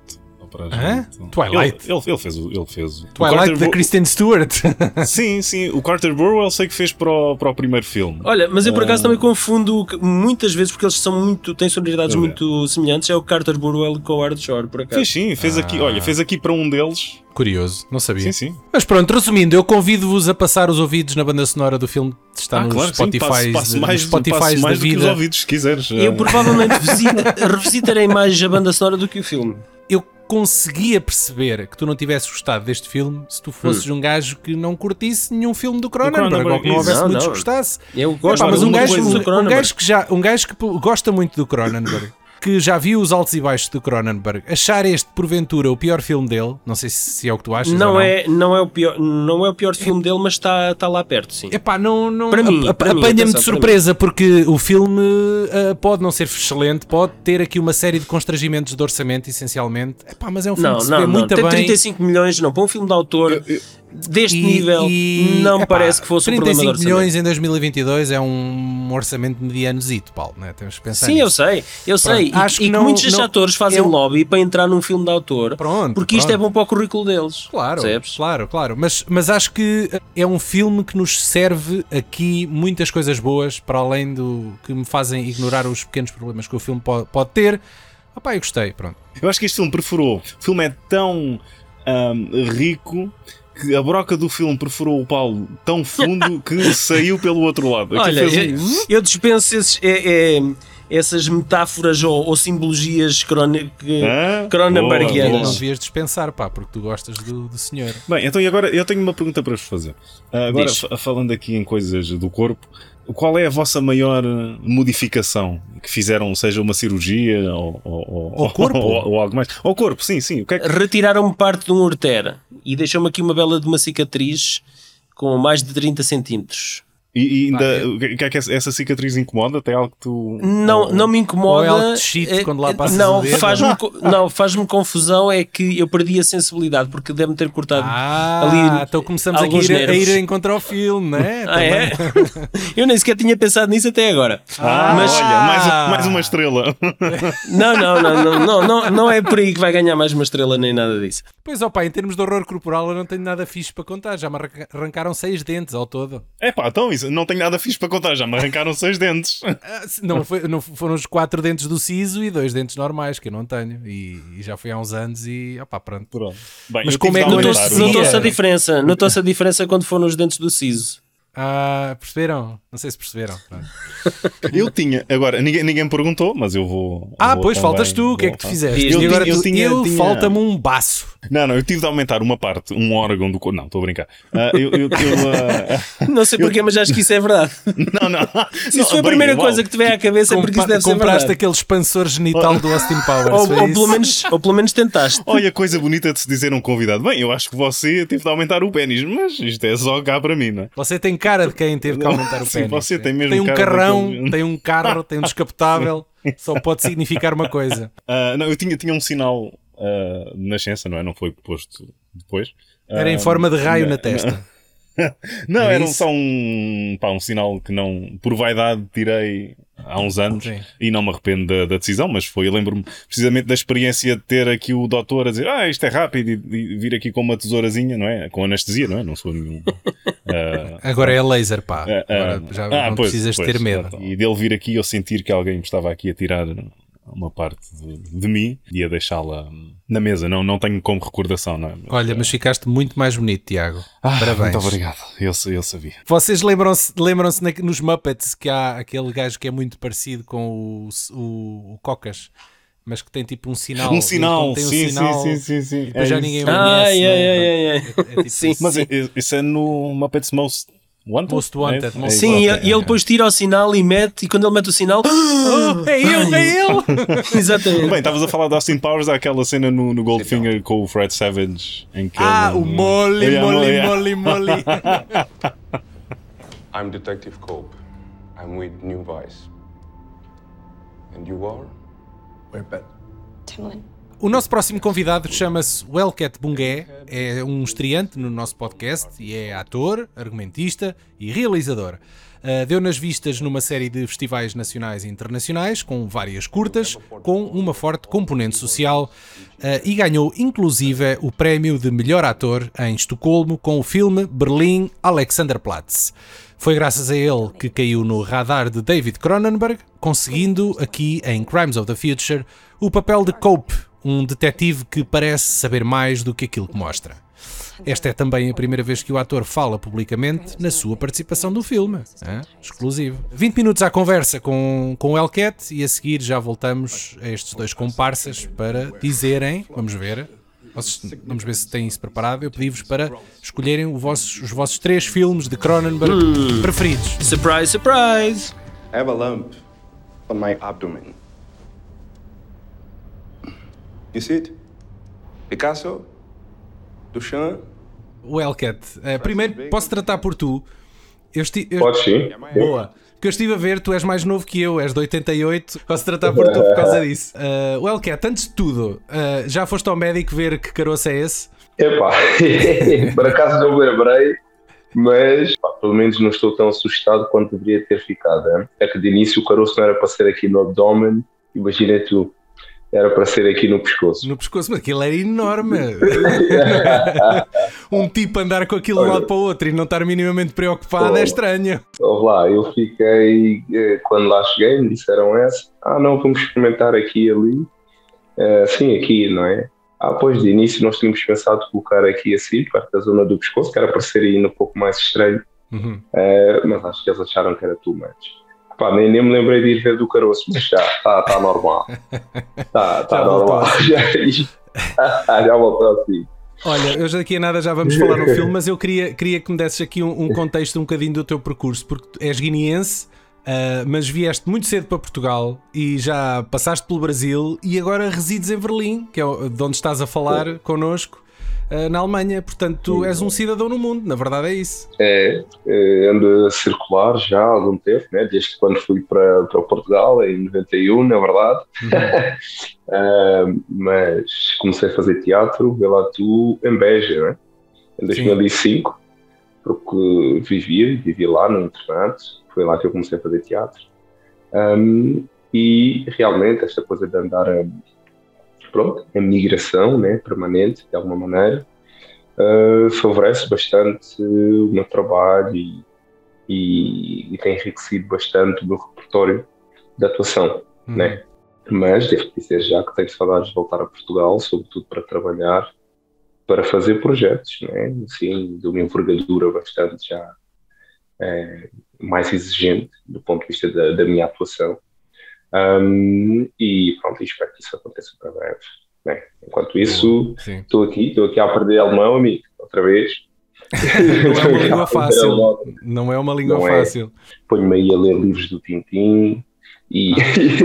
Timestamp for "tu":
31.78-31.86, 33.42-33.52, 47.44-47.56, 106.74-106.82, 130.02-130.38, 177.94-178.14, 178.40-178.48, 179.36-179.42, 350.36-350.64, 353.80-353.94, 356.52-356.62, 372.08-372.34, 422.82-423.06, 436.14-436.60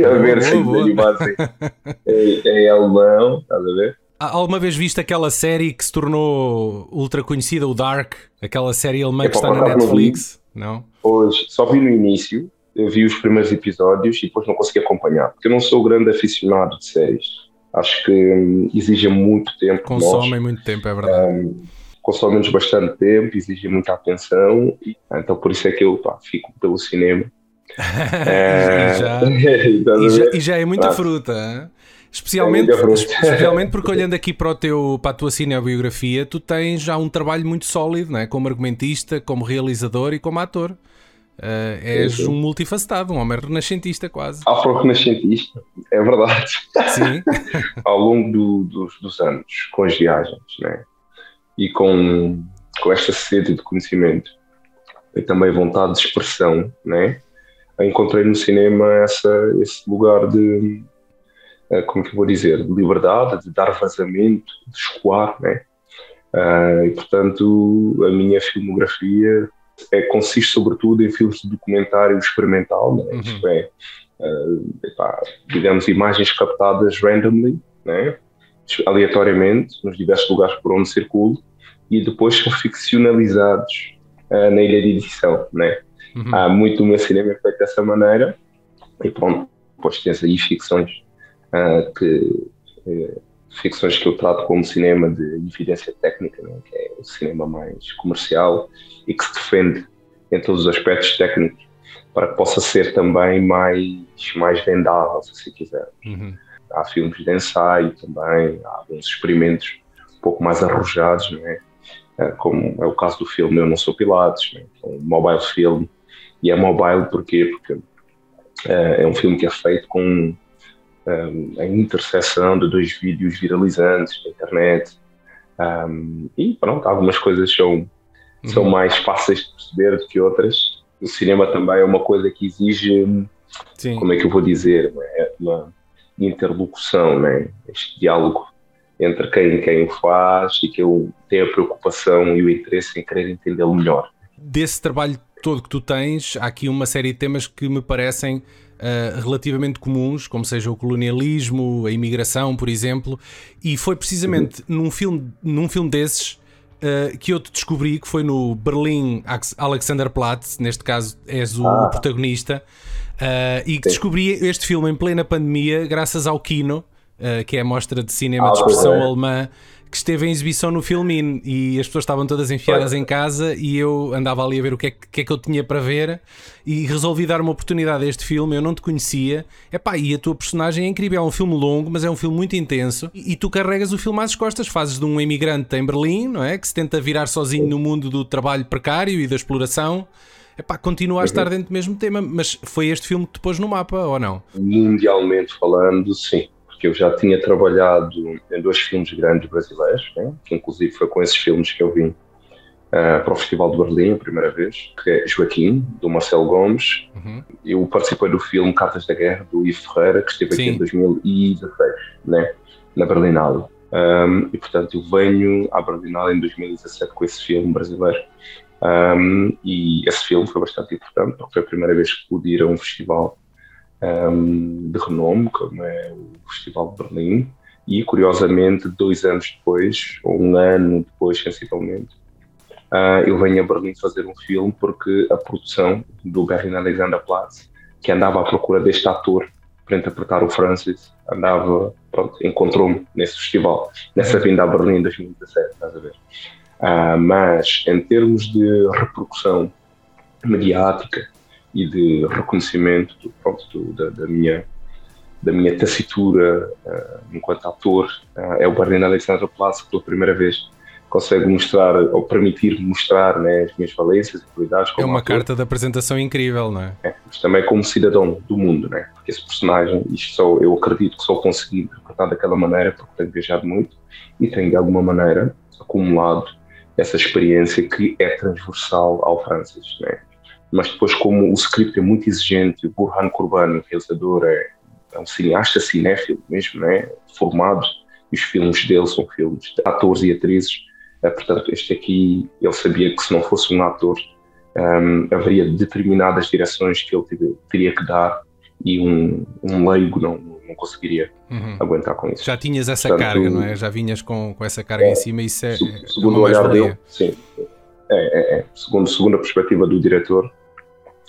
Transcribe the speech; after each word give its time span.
ah, 0.04 0.08
a 0.10 0.18
ver 0.18 0.42
se 0.42 0.56
em, 0.56 2.48
em 2.48 2.68
alemão, 2.68 3.38
estás 3.40 3.60
a 3.60 3.74
ver? 3.74 3.98
Alguma 4.18 4.60
vez 4.60 4.76
viste 4.76 5.00
aquela 5.00 5.30
série 5.30 5.72
que 5.72 5.84
se 5.84 5.90
tornou 5.90 6.88
ultra 6.92 7.24
conhecida, 7.24 7.66
o 7.66 7.74
Dark? 7.74 8.14
Aquela 8.40 8.72
série 8.72 9.02
alemã 9.02 9.24
é 9.24 9.28
que 9.28 9.34
está 9.34 9.52
na 9.52 9.74
Netflix? 9.74 10.40
Não? 10.54 10.84
Hoje, 11.02 11.46
só 11.48 11.66
vi 11.66 11.80
no 11.80 11.88
início, 11.88 12.48
eu 12.74 12.88
vi 12.88 13.04
os 13.04 13.14
primeiros 13.14 13.52
episódios 13.52 14.18
e 14.18 14.26
depois 14.26 14.46
não 14.46 14.54
consegui 14.54 14.80
acompanhar, 14.80 15.30
porque 15.30 15.48
eu 15.48 15.52
não 15.52 15.60
sou 15.60 15.82
grande 15.82 16.10
aficionado 16.10 16.78
de 16.78 16.86
séries. 16.86 17.26
Acho 17.72 18.04
que 18.04 18.12
hum, 18.12 18.70
exige 18.74 19.08
muito 19.08 19.50
tempo. 19.58 19.82
Consomem 19.82 20.40
muito 20.40 20.62
tempo, 20.62 20.86
é 20.86 20.94
verdade. 20.94 21.32
Um, 21.32 21.62
consomem-nos 22.02 22.48
bastante 22.50 22.96
tempo, 22.98 23.36
exige 23.36 23.68
muita 23.68 23.94
atenção, 23.94 24.76
e, 24.84 24.96
então 25.14 25.36
por 25.36 25.52
isso 25.52 25.68
é 25.68 25.72
que 25.72 25.84
eu 25.84 25.96
pá, 25.98 26.18
fico 26.22 26.52
pelo 26.60 26.76
cinema. 26.78 27.24
é... 28.26 28.90
e, 28.90 28.98
já, 28.98 29.22
e, 29.28 30.10
já, 30.10 30.30
e, 30.36 30.40
já, 30.40 30.56
é 30.58 30.64
muita 30.64 30.88
ah. 30.88 30.92
fruta. 30.92 31.32
Hein? 31.32 31.70
Especialmente, 32.10 32.70
é 32.70 32.74
especialmente 32.92 33.70
porque 33.70 33.90
olhando 33.90 34.12
aqui 34.12 34.34
para, 34.34 34.50
o 34.50 34.54
teu, 34.54 34.98
para 35.00 35.12
a 35.12 35.14
tua 35.14 35.30
cinebiografia, 35.30 36.26
tu 36.26 36.38
tens 36.38 36.82
já 36.82 36.98
um 36.98 37.08
trabalho 37.08 37.46
muito 37.46 37.64
sólido, 37.64 38.12
não 38.12 38.18
é? 38.18 38.26
como 38.26 38.48
argumentista, 38.48 39.18
como 39.18 39.44
realizador 39.44 40.12
e 40.12 40.18
como 40.18 40.38
ator. 40.38 40.76
Uh, 41.38 41.80
és 41.82 42.12
sim, 42.12 42.24
sim. 42.24 42.30
um 42.30 42.34
multifacetado, 42.34 43.12
um 43.12 43.16
homem 43.16 43.38
renascentista 43.38 44.08
quase. 44.08 44.42
Afro-renascentista, 44.46 45.62
é 45.90 46.02
verdade. 46.02 46.52
Sim. 46.88 47.22
Ao 47.84 47.98
longo 47.98 48.30
do, 48.30 48.64
dos, 48.64 49.00
dos, 49.00 49.20
anos, 49.20 49.46
com 49.72 49.84
as 49.84 49.98
viagens, 49.98 50.38
né? 50.60 50.84
E 51.58 51.70
com, 51.70 52.44
com 52.80 52.92
esta 52.92 53.12
sede 53.12 53.54
de 53.54 53.62
conhecimento 53.62 54.30
e 55.16 55.22
também 55.22 55.50
vontade 55.50 55.94
de 55.94 56.00
expressão, 56.00 56.72
né? 56.84 57.20
Encontrei 57.80 58.24
no 58.24 58.34
cinema 58.34 58.92
essa, 58.92 59.52
esse 59.60 59.88
lugar 59.90 60.28
de, 60.28 60.84
uh, 61.70 61.82
como 61.86 62.04
que 62.04 62.10
eu 62.10 62.16
vou 62.16 62.26
dizer, 62.26 62.64
de 62.64 62.72
liberdade, 62.72 63.42
de 63.42 63.50
dar 63.50 63.72
vazamento, 63.80 64.52
de 64.68 64.76
escoar, 64.76 65.36
né? 65.40 65.62
Uh, 66.32 66.86
e 66.86 66.90
portanto, 66.92 68.04
a 68.06 68.10
minha 68.10 68.40
filmografia 68.40 69.50
é, 69.92 70.02
consiste 70.02 70.52
sobretudo 70.52 71.02
em 71.02 71.10
filmes 71.10 71.40
de 71.40 71.50
documentário 71.50 72.18
experimental, 72.18 72.96
né? 72.96 73.04
uhum. 73.04 73.20
isto 73.20 73.48
é, 73.48 73.68
uh, 74.20 74.70
epá, 74.84 75.20
digamos, 75.48 75.88
imagens 75.88 76.32
captadas 76.32 77.00
randomly, 77.00 77.58
né? 77.84 78.16
aleatoriamente, 78.86 79.76
nos 79.84 79.96
diversos 79.96 80.28
lugares 80.30 80.54
por 80.56 80.72
onde 80.72 80.88
circulo, 80.88 81.42
e 81.90 82.04
depois 82.04 82.36
são 82.36 82.52
ficcionalizados 82.52 83.96
uh, 84.30 84.50
na 84.50 84.62
ilha 84.62 84.80
de 84.80 84.90
edição. 84.90 85.46
Né? 85.52 85.80
Uhum. 86.16 86.34
Há 86.34 86.48
muito 86.48 86.78
do 86.78 86.86
meu 86.86 86.98
cinema 86.98 87.32
é 87.32 87.34
feito 87.36 87.58
dessa 87.58 87.82
maneira, 87.82 88.36
e 89.02 89.10
pronto, 89.10 89.48
depois 89.76 90.02
tens 90.02 90.22
aí 90.22 90.38
ficções 90.38 90.90
uh, 91.52 91.92
que 91.94 92.50
ficções 93.60 93.98
que 93.98 94.06
eu 94.06 94.16
trato 94.16 94.46
como 94.46 94.64
cinema 94.64 95.10
de 95.10 95.22
evidência 95.36 95.94
técnica, 96.00 96.42
né? 96.42 96.56
que 96.64 96.76
é 96.76 96.92
o 96.98 97.04
cinema 97.04 97.46
mais 97.46 97.92
comercial 97.92 98.68
e 99.06 99.14
que 99.14 99.24
se 99.24 99.34
defende 99.34 99.86
em 100.30 100.40
todos 100.40 100.62
os 100.62 100.68
aspectos 100.68 101.16
técnicos 101.16 101.62
para 102.14 102.28
que 102.28 102.36
possa 102.36 102.60
ser 102.60 102.94
também 102.94 103.40
mais, 103.40 104.34
mais 104.36 104.64
vendável, 104.64 105.22
se 105.22 105.32
assim 105.32 105.50
quiser. 105.52 105.88
Uhum. 106.04 106.34
Há 106.72 106.84
filmes 106.84 107.16
de 107.16 107.34
ensaio 107.34 107.94
também, 107.96 108.60
há 108.64 108.76
alguns 108.78 109.06
experimentos 109.06 109.80
um 110.16 110.20
pouco 110.20 110.42
mais 110.42 110.62
arrojados, 110.62 111.30
né? 111.32 111.58
como 112.38 112.76
é 112.82 112.86
o 112.86 112.94
caso 112.94 113.18
do 113.18 113.26
filme 113.26 113.56
Eu 113.56 113.66
Não 113.66 113.76
Sou 113.76 113.94
Pilatos, 113.94 114.52
né? 114.54 114.64
um 114.84 114.98
mobile 115.02 115.40
film. 115.40 115.86
E 116.42 116.50
é 116.50 116.56
mobile 116.56 117.06
porquê? 117.10 117.50
porque 117.52 117.80
é, 118.66 119.02
é 119.02 119.06
um 119.06 119.14
filme 119.14 119.36
que 119.36 119.46
é 119.46 119.50
feito 119.50 119.88
com 119.88 120.34
um, 121.06 121.54
a 121.58 121.66
interseção 121.66 122.58
de 122.58 122.70
dois 122.70 122.92
vídeos 122.92 123.38
viralizantes 123.40 124.22
na 124.24 124.30
internet. 124.30 124.98
Um, 125.58 126.28
e 126.36 126.54
pronto, 126.54 126.88
algumas 126.88 127.18
coisas 127.18 127.54
são, 127.54 127.74
uhum. 127.74 127.88
são 128.46 128.64
mais 128.64 128.96
fáceis 128.98 129.40
de 129.40 129.52
perceber 129.52 129.98
do 129.98 130.06
que 130.06 130.20
outras. 130.20 130.82
O 131.00 131.06
cinema 131.06 131.46
também 131.48 131.80
é 131.80 131.84
uma 131.84 132.00
coisa 132.00 132.30
que 132.30 132.46
exige, 132.46 133.26
Sim. 133.76 133.96
como 133.96 134.12
é 134.12 134.16
que 134.16 134.26
eu 134.26 134.30
vou 134.30 134.40
dizer, 134.40 134.92
é 135.16 135.32
uma 135.40 135.72
interlocução, 136.18 137.18
né? 137.18 137.48
este 137.68 137.98
diálogo 137.98 138.46
entre 139.00 139.28
quem, 139.30 139.60
quem 139.60 139.84
o 139.84 139.90
faz 139.90 140.60
e 140.62 140.68
que 140.68 140.82
tem 141.28 141.40
a 141.40 141.46
preocupação 141.46 142.36
e 142.36 142.42
o 142.42 142.48
interesse 142.48 143.00
em 143.00 143.04
querer 143.04 143.28
entendê-lo 143.30 143.74
melhor. 143.74 144.10
Desse 144.38 144.80
trabalho 144.80 145.18
todo 145.42 145.62
que 145.62 145.68
tu 145.68 145.80
tens, 145.80 146.36
há 146.40 146.46
aqui 146.46 146.68
uma 146.68 146.86
série 146.86 147.12
de 147.12 147.18
temas 147.18 147.48
que 147.48 147.68
me 147.68 147.82
parecem 147.82 148.42
uh, 148.82 149.20
relativamente 149.20 149.78
comuns, 149.78 150.26
como 150.26 150.44
seja 150.44 150.70
o 150.70 150.76
colonialismo, 150.76 151.86
a 151.86 151.90
imigração, 151.90 152.56
por 152.56 152.68
exemplo, 152.68 153.18
e 153.62 153.76
foi 153.76 153.94
precisamente 153.94 154.62
uhum. 154.68 154.82
num 154.82 154.90
filme, 154.90 155.32
num 155.42 155.68
filme 155.68 155.88
desses 155.88 156.32
uh, 156.32 157.16
que 157.18 157.32
eu 157.32 157.38
te 157.38 157.52
descobri, 157.52 158.00
que 158.00 158.08
foi 158.08 158.24
no 158.24 158.54
Berlim 158.54 159.22
Alexanderplatz, 159.56 160.58
neste 160.58 160.82
caso 160.82 161.16
és 161.26 161.58
o 161.58 161.66
ah. 161.66 161.88
protagonista, 161.88 162.62
uh, 163.14 163.62
e 163.64 163.78
que 163.78 163.88
descobri 163.88 164.30
este 164.30 164.66
filme 164.66 164.90
em 164.90 164.94
plena 164.94 165.24
pandemia 165.24 165.86
graças 165.86 166.26
ao 166.26 166.38
Kino, 166.40 166.84
que 167.46 167.56
é 167.56 167.60
a 167.60 167.64
mostra 167.64 168.02
de 168.02 168.12
cinema 168.12 168.48
ah, 168.48 168.50
de 168.50 168.58
expressão 168.58 168.94
é. 168.94 169.00
alemã 169.00 169.48
que 169.92 169.98
esteve 169.98 170.26
em 170.26 170.30
exibição 170.30 170.70
no 170.70 170.80
Filmin 170.80 171.42
e 171.44 171.78
as 171.78 171.86
pessoas 171.86 172.04
estavam 172.04 172.26
todas 172.26 172.50
enfiadas 172.50 172.94
em 172.94 173.04
casa 173.04 173.54
e 173.54 173.76
eu 173.76 174.14
andava 174.14 174.42
ali 174.42 174.58
a 174.58 174.62
ver 174.62 174.72
o 174.72 174.78
que 174.78 174.86
é 174.86 174.90
que, 174.90 175.20
é 175.20 175.24
que 175.24 175.30
eu 175.30 175.36
tinha 175.36 175.62
para 175.62 175.80
ver 175.80 176.18
e 176.64 176.86
resolvi 176.86 177.26
dar 177.26 177.42
uma 177.42 177.52
oportunidade 177.52 178.02
a 178.02 178.08
este 178.08 178.24
filme. 178.24 178.56
Eu 178.56 178.62
não 178.62 178.74
te 178.74 178.80
conhecia. 178.80 179.44
Epá, 179.70 179.98
e 179.98 180.14
a 180.14 180.18
tua 180.18 180.34
personagem 180.34 180.86
é 180.86 180.88
incrível. 180.88 181.22
É 181.22 181.22
um 181.22 181.30
filme 181.30 181.52
longo, 181.54 181.90
mas 181.90 182.04
é 182.04 182.10
um 182.10 182.16
filme 182.16 182.34
muito 182.34 182.56
intenso. 182.56 183.10
E, 183.12 183.32
e 183.32 183.36
tu 183.36 183.50
carregas 183.50 183.92
o 183.92 183.98
filme 183.98 184.18
às 184.20 184.34
costas. 184.34 184.66
Fazes 184.66 184.98
de 184.98 185.04
um 185.04 185.20
imigrante 185.20 185.76
em 185.76 185.84
Berlim, 185.84 186.26
não 186.26 186.42
é? 186.42 186.56
Que 186.56 186.66
se 186.66 186.72
tenta 186.72 186.98
virar 186.98 187.26
sozinho 187.26 187.66
no 187.66 187.78
mundo 187.78 188.08
do 188.08 188.24
trabalho 188.24 188.64
precário 188.64 189.20
e 189.20 189.26
da 189.26 189.36
exploração. 189.36 190.08
Epá, 190.58 190.78
continua 190.78 191.20
a 191.20 191.24
estar 191.26 191.44
uhum. 191.44 191.50
dentro 191.50 191.66
do 191.66 191.72
mesmo 191.72 191.96
tema, 191.96 192.22
mas 192.22 192.58
foi 192.62 192.86
este 192.86 193.06
filme 193.06 193.26
que 193.26 193.34
te 193.34 193.40
pôs 193.40 193.58
no 193.58 193.68
mapa, 193.68 194.06
ou 194.06 194.18
não? 194.18 194.42
Mundialmente 194.54 195.52
falando, 195.58 196.14
sim 196.14 196.48
que 196.82 196.88
eu 196.88 196.92
já 196.94 197.14
tinha 197.14 197.40
trabalhado 197.40 198.10
em 198.50 198.60
dois 198.60 198.76
filmes 198.76 199.12
grandes 199.12 199.48
brasileiros, 199.48 200.12
né? 200.16 200.34
que 200.44 200.56
inclusive 200.56 200.90
foi 200.90 201.06
com 201.06 201.22
esses 201.22 201.36
filmes 201.36 201.70
que 201.70 201.80
eu 201.80 201.94
vim 201.94 202.08
uh, 202.08 203.22
para 203.22 203.32
o 203.32 203.36
Festival 203.36 203.70
de 203.70 203.76
Berlim 203.76 204.14
a 204.14 204.16
primeira 204.16 204.50
vez, 204.50 204.92
que 205.00 205.08
é 205.08 205.24
Joaquim, 205.28 205.86
do 206.00 206.10
Marcelo 206.10 206.44
Gomes. 206.44 207.08
Uhum. 207.14 207.44
Eu 207.64 207.86
participei 207.86 208.28
do 208.30 208.40
filme 208.40 208.74
Cartas 208.74 209.06
da 209.06 209.14
Guerra, 209.14 209.46
do 209.52 209.64
Ivo 209.64 209.94
Ferreira, 209.94 210.22
que 210.22 210.32
esteve 210.32 210.56
Sim. 210.56 210.62
aqui 210.62 210.70
em 210.70 210.78
2016, 210.78 211.94
né? 212.24 212.52
na 212.96 213.06
Berlinale. 213.06 213.62
Um, 213.92 214.48
e 214.52 214.58
portanto 214.58 214.96
eu 214.96 215.02
venho 215.02 215.68
à 215.70 215.80
Berlinale 215.82 216.36
em 216.36 216.40
2017 216.40 217.12
com 217.14 217.24
esse 217.24 217.44
filme 217.44 217.72
brasileiro. 217.72 218.24
Um, 218.82 219.56
e 219.62 220.02
esse 220.08 220.24
filme 220.24 220.48
foi 220.48 220.60
bastante 220.60 220.96
importante, 220.96 221.36
porque 221.36 221.52
foi 221.52 221.62
a 221.62 221.66
primeira 221.66 221.94
vez 221.94 222.12
que 222.12 222.28
pude 222.28 222.48
ir 222.52 222.60
a 222.60 222.66
um 222.66 222.76
festival 222.76 223.38
um, 224.02 224.90
de 224.90 224.98
renome, 224.98 225.48
como 225.50 225.84
é 225.84 226.12
o 226.12 226.48
Festival 226.48 226.90
de 226.90 227.02
Berlim, 227.02 227.52
E, 227.86 228.04
curiosamente, 228.04 228.88
dois 228.88 229.24
anos 229.24 229.56
depois, 229.58 230.20
ou 230.22 230.40
um 230.40 230.56
ano 230.56 231.04
depois, 231.04 231.42
sensivelmente, 231.42 232.14
uh, 232.92 233.26
eu 233.26 233.38
venho 233.38 233.62
a 233.62 233.66
Berlim 233.66 233.94
fazer 233.94 234.26
um 234.26 234.34
filme 234.36 234.72
porque 234.78 235.26
a 235.30 235.36
produção 235.36 236.04
do 236.24 236.46
Berlin 236.46 236.76
Alexanderplatz, 236.76 237.70
que 238.00 238.12
andava 238.12 238.40
à 238.40 238.44
procura 238.44 238.80
deste 238.80 239.08
ator 239.08 239.48
para 239.84 239.96
interpretar 239.96 240.44
o 240.44 240.50
Francis, 240.50 241.12
andava, 241.30 241.92
pronto, 242.10 242.36
encontrou-me 242.46 243.06
nesse 243.14 243.36
festival, 243.36 243.90
nessa 244.14 244.38
vinda 244.38 244.62
a 244.62 244.66
Berlim 244.66 244.98
em 244.98 245.02
2017, 245.02 245.70
estás 245.72 245.96
a 245.96 245.98
ver? 245.98 246.14
Uh, 246.78 247.18
mas, 247.18 247.84
em 247.88 248.00
termos 248.00 248.44
de 248.52 248.88
repercussão 248.92 249.72
mediática 250.44 251.28
e 251.74 251.86
de 251.88 252.26
reconhecimento 252.26 253.16
pronto, 253.42 253.64
do, 253.72 253.92
da, 253.92 254.10
da, 254.10 254.26
minha 254.26 254.64
da 255.42 255.52
minha 255.52 255.76
tacitura 255.76 256.70
uh, 256.86 257.36
enquanto 257.36 257.66
ator 257.66 258.06
uh, 258.36 258.54
é 258.60 258.68
o 258.68 258.72
Berlin 258.72 259.02
Alexandra 259.02 259.48
Platz 259.48 259.82
que 259.82 259.90
pela 259.90 260.02
primeira 260.02 260.34
vez 260.34 260.68
consegue 261.12 261.44
mostrar 261.44 261.94
ou 261.94 262.22
permitir 262.22 262.80
mostrar 262.80 263.38
né, 263.38 263.64
as 263.64 263.76
minhas 263.76 263.92
valências 263.92 264.40
e 264.40 264.46
qualidades. 264.46 264.94
é 264.98 265.04
uma 265.04 265.18
ator. 265.18 265.36
carta 265.36 265.54
de 265.54 265.60
apresentação 265.60 266.18
incrível, 266.18 266.70
não 266.70 266.80
é? 266.80 266.92
é? 267.02 267.14
Mas 267.26 267.38
também 267.38 267.66
como 267.66 267.84
cidadão 267.84 268.40
do 268.48 268.56
mundo, 268.56 268.88
né? 268.88 269.10
Porque 269.12 269.30
esse 269.30 269.44
personagem, 269.44 270.02
isto 270.10 270.36
só, 270.36 270.56
eu 270.56 270.72
acredito 270.72 271.18
que 271.18 271.22
só 271.22 271.34
consegui 271.34 271.82
interpretar 271.82 272.30
daquela 272.30 272.56
maneira 272.56 272.92
porque 272.92 273.12
tenho 273.18 273.30
viajado 273.30 273.66
muito 273.66 273.94
e 274.40 274.48
tenho 274.48 274.70
de 274.70 274.76
alguma 274.76 275.02
maneira 275.02 275.54
acumulado 275.78 276.46
essa 276.96 277.16
experiência 277.16 277.86
que 277.86 278.16
é 278.18 278.30
transversal 278.36 279.22
ao 279.22 279.44
Francis, 279.44 279.98
né? 280.00 280.18
Mas 280.72 280.90
depois 280.90 281.14
como 281.14 281.50
o 281.50 281.54
script 281.54 281.98
é 281.98 282.02
muito 282.02 282.28
exigente, 282.28 282.86
o 282.86 282.90
Burhan 282.90 283.28
Kurban, 283.28 283.78
o 283.78 283.84
realizador, 283.88 284.44
é, 284.44 284.70
é 285.12 285.18
um 285.18 285.26
cineasta 285.26 285.78
cinéfilo 285.80 286.42
mesmo, 286.48 286.80
né? 286.80 287.10
Formado 287.36 287.86
e 288.32 288.36
os 288.36 288.42
filmes 288.42 288.86
dele 288.86 289.06
são 289.06 289.26
filmes 289.28 289.74
de 289.74 289.82
atores 289.84 290.22
e 290.22 290.32
atrizes 290.32 290.90
é, 291.22 291.30
portanto, 291.30 291.72
este 291.72 291.92
aqui, 291.92 292.50
ele 292.60 292.72
sabia 292.72 293.14
que 293.14 293.22
se 293.22 293.32
não 293.32 293.42
fosse 293.42 293.72
um 293.74 293.82
ator, 293.82 294.16
um, 294.76 295.28
haveria 295.30 295.70
determinadas 295.70 296.46
direções 296.48 297.02
que 297.02 297.14
ele 297.14 297.24
teria 297.70 297.94
que 297.94 298.04
dar 298.04 298.42
e 298.84 299.00
um, 299.00 299.46
um 299.62 299.88
leigo 299.88 300.18
não, 300.18 300.36
não 300.38 300.74
conseguiria 300.74 301.30
uhum. 301.48 301.76
aguentar 301.78 302.16
com 302.16 302.28
isso. 302.28 302.44
Já 302.44 302.56
tinhas 302.56 302.88
essa 302.88 303.08
portanto, 303.08 303.26
carga, 303.26 303.50
não 303.50 303.62
é? 303.62 303.76
Já 303.76 303.88
vinhas 303.88 304.20
com, 304.20 304.52
com 304.54 304.64
essa 304.64 304.82
carga 304.82 305.04
é, 305.04 305.12
em 305.12 305.14
cima 305.14 305.42
e 305.42 305.46
isso 305.46 305.64
é, 305.64 305.76
segundo 305.76 306.38
é 306.38 306.38
o 306.38 306.42
olhar 306.42 306.68
dele, 306.68 306.98
sim. 307.06 307.36
É, 308.10 308.14
é, 308.14 308.58
é, 308.58 308.64
segundo, 308.74 309.08
segundo 309.08 309.36
a 309.36 309.38
perspectiva 309.38 309.86
do 309.86 310.00
diretor, 310.00 310.52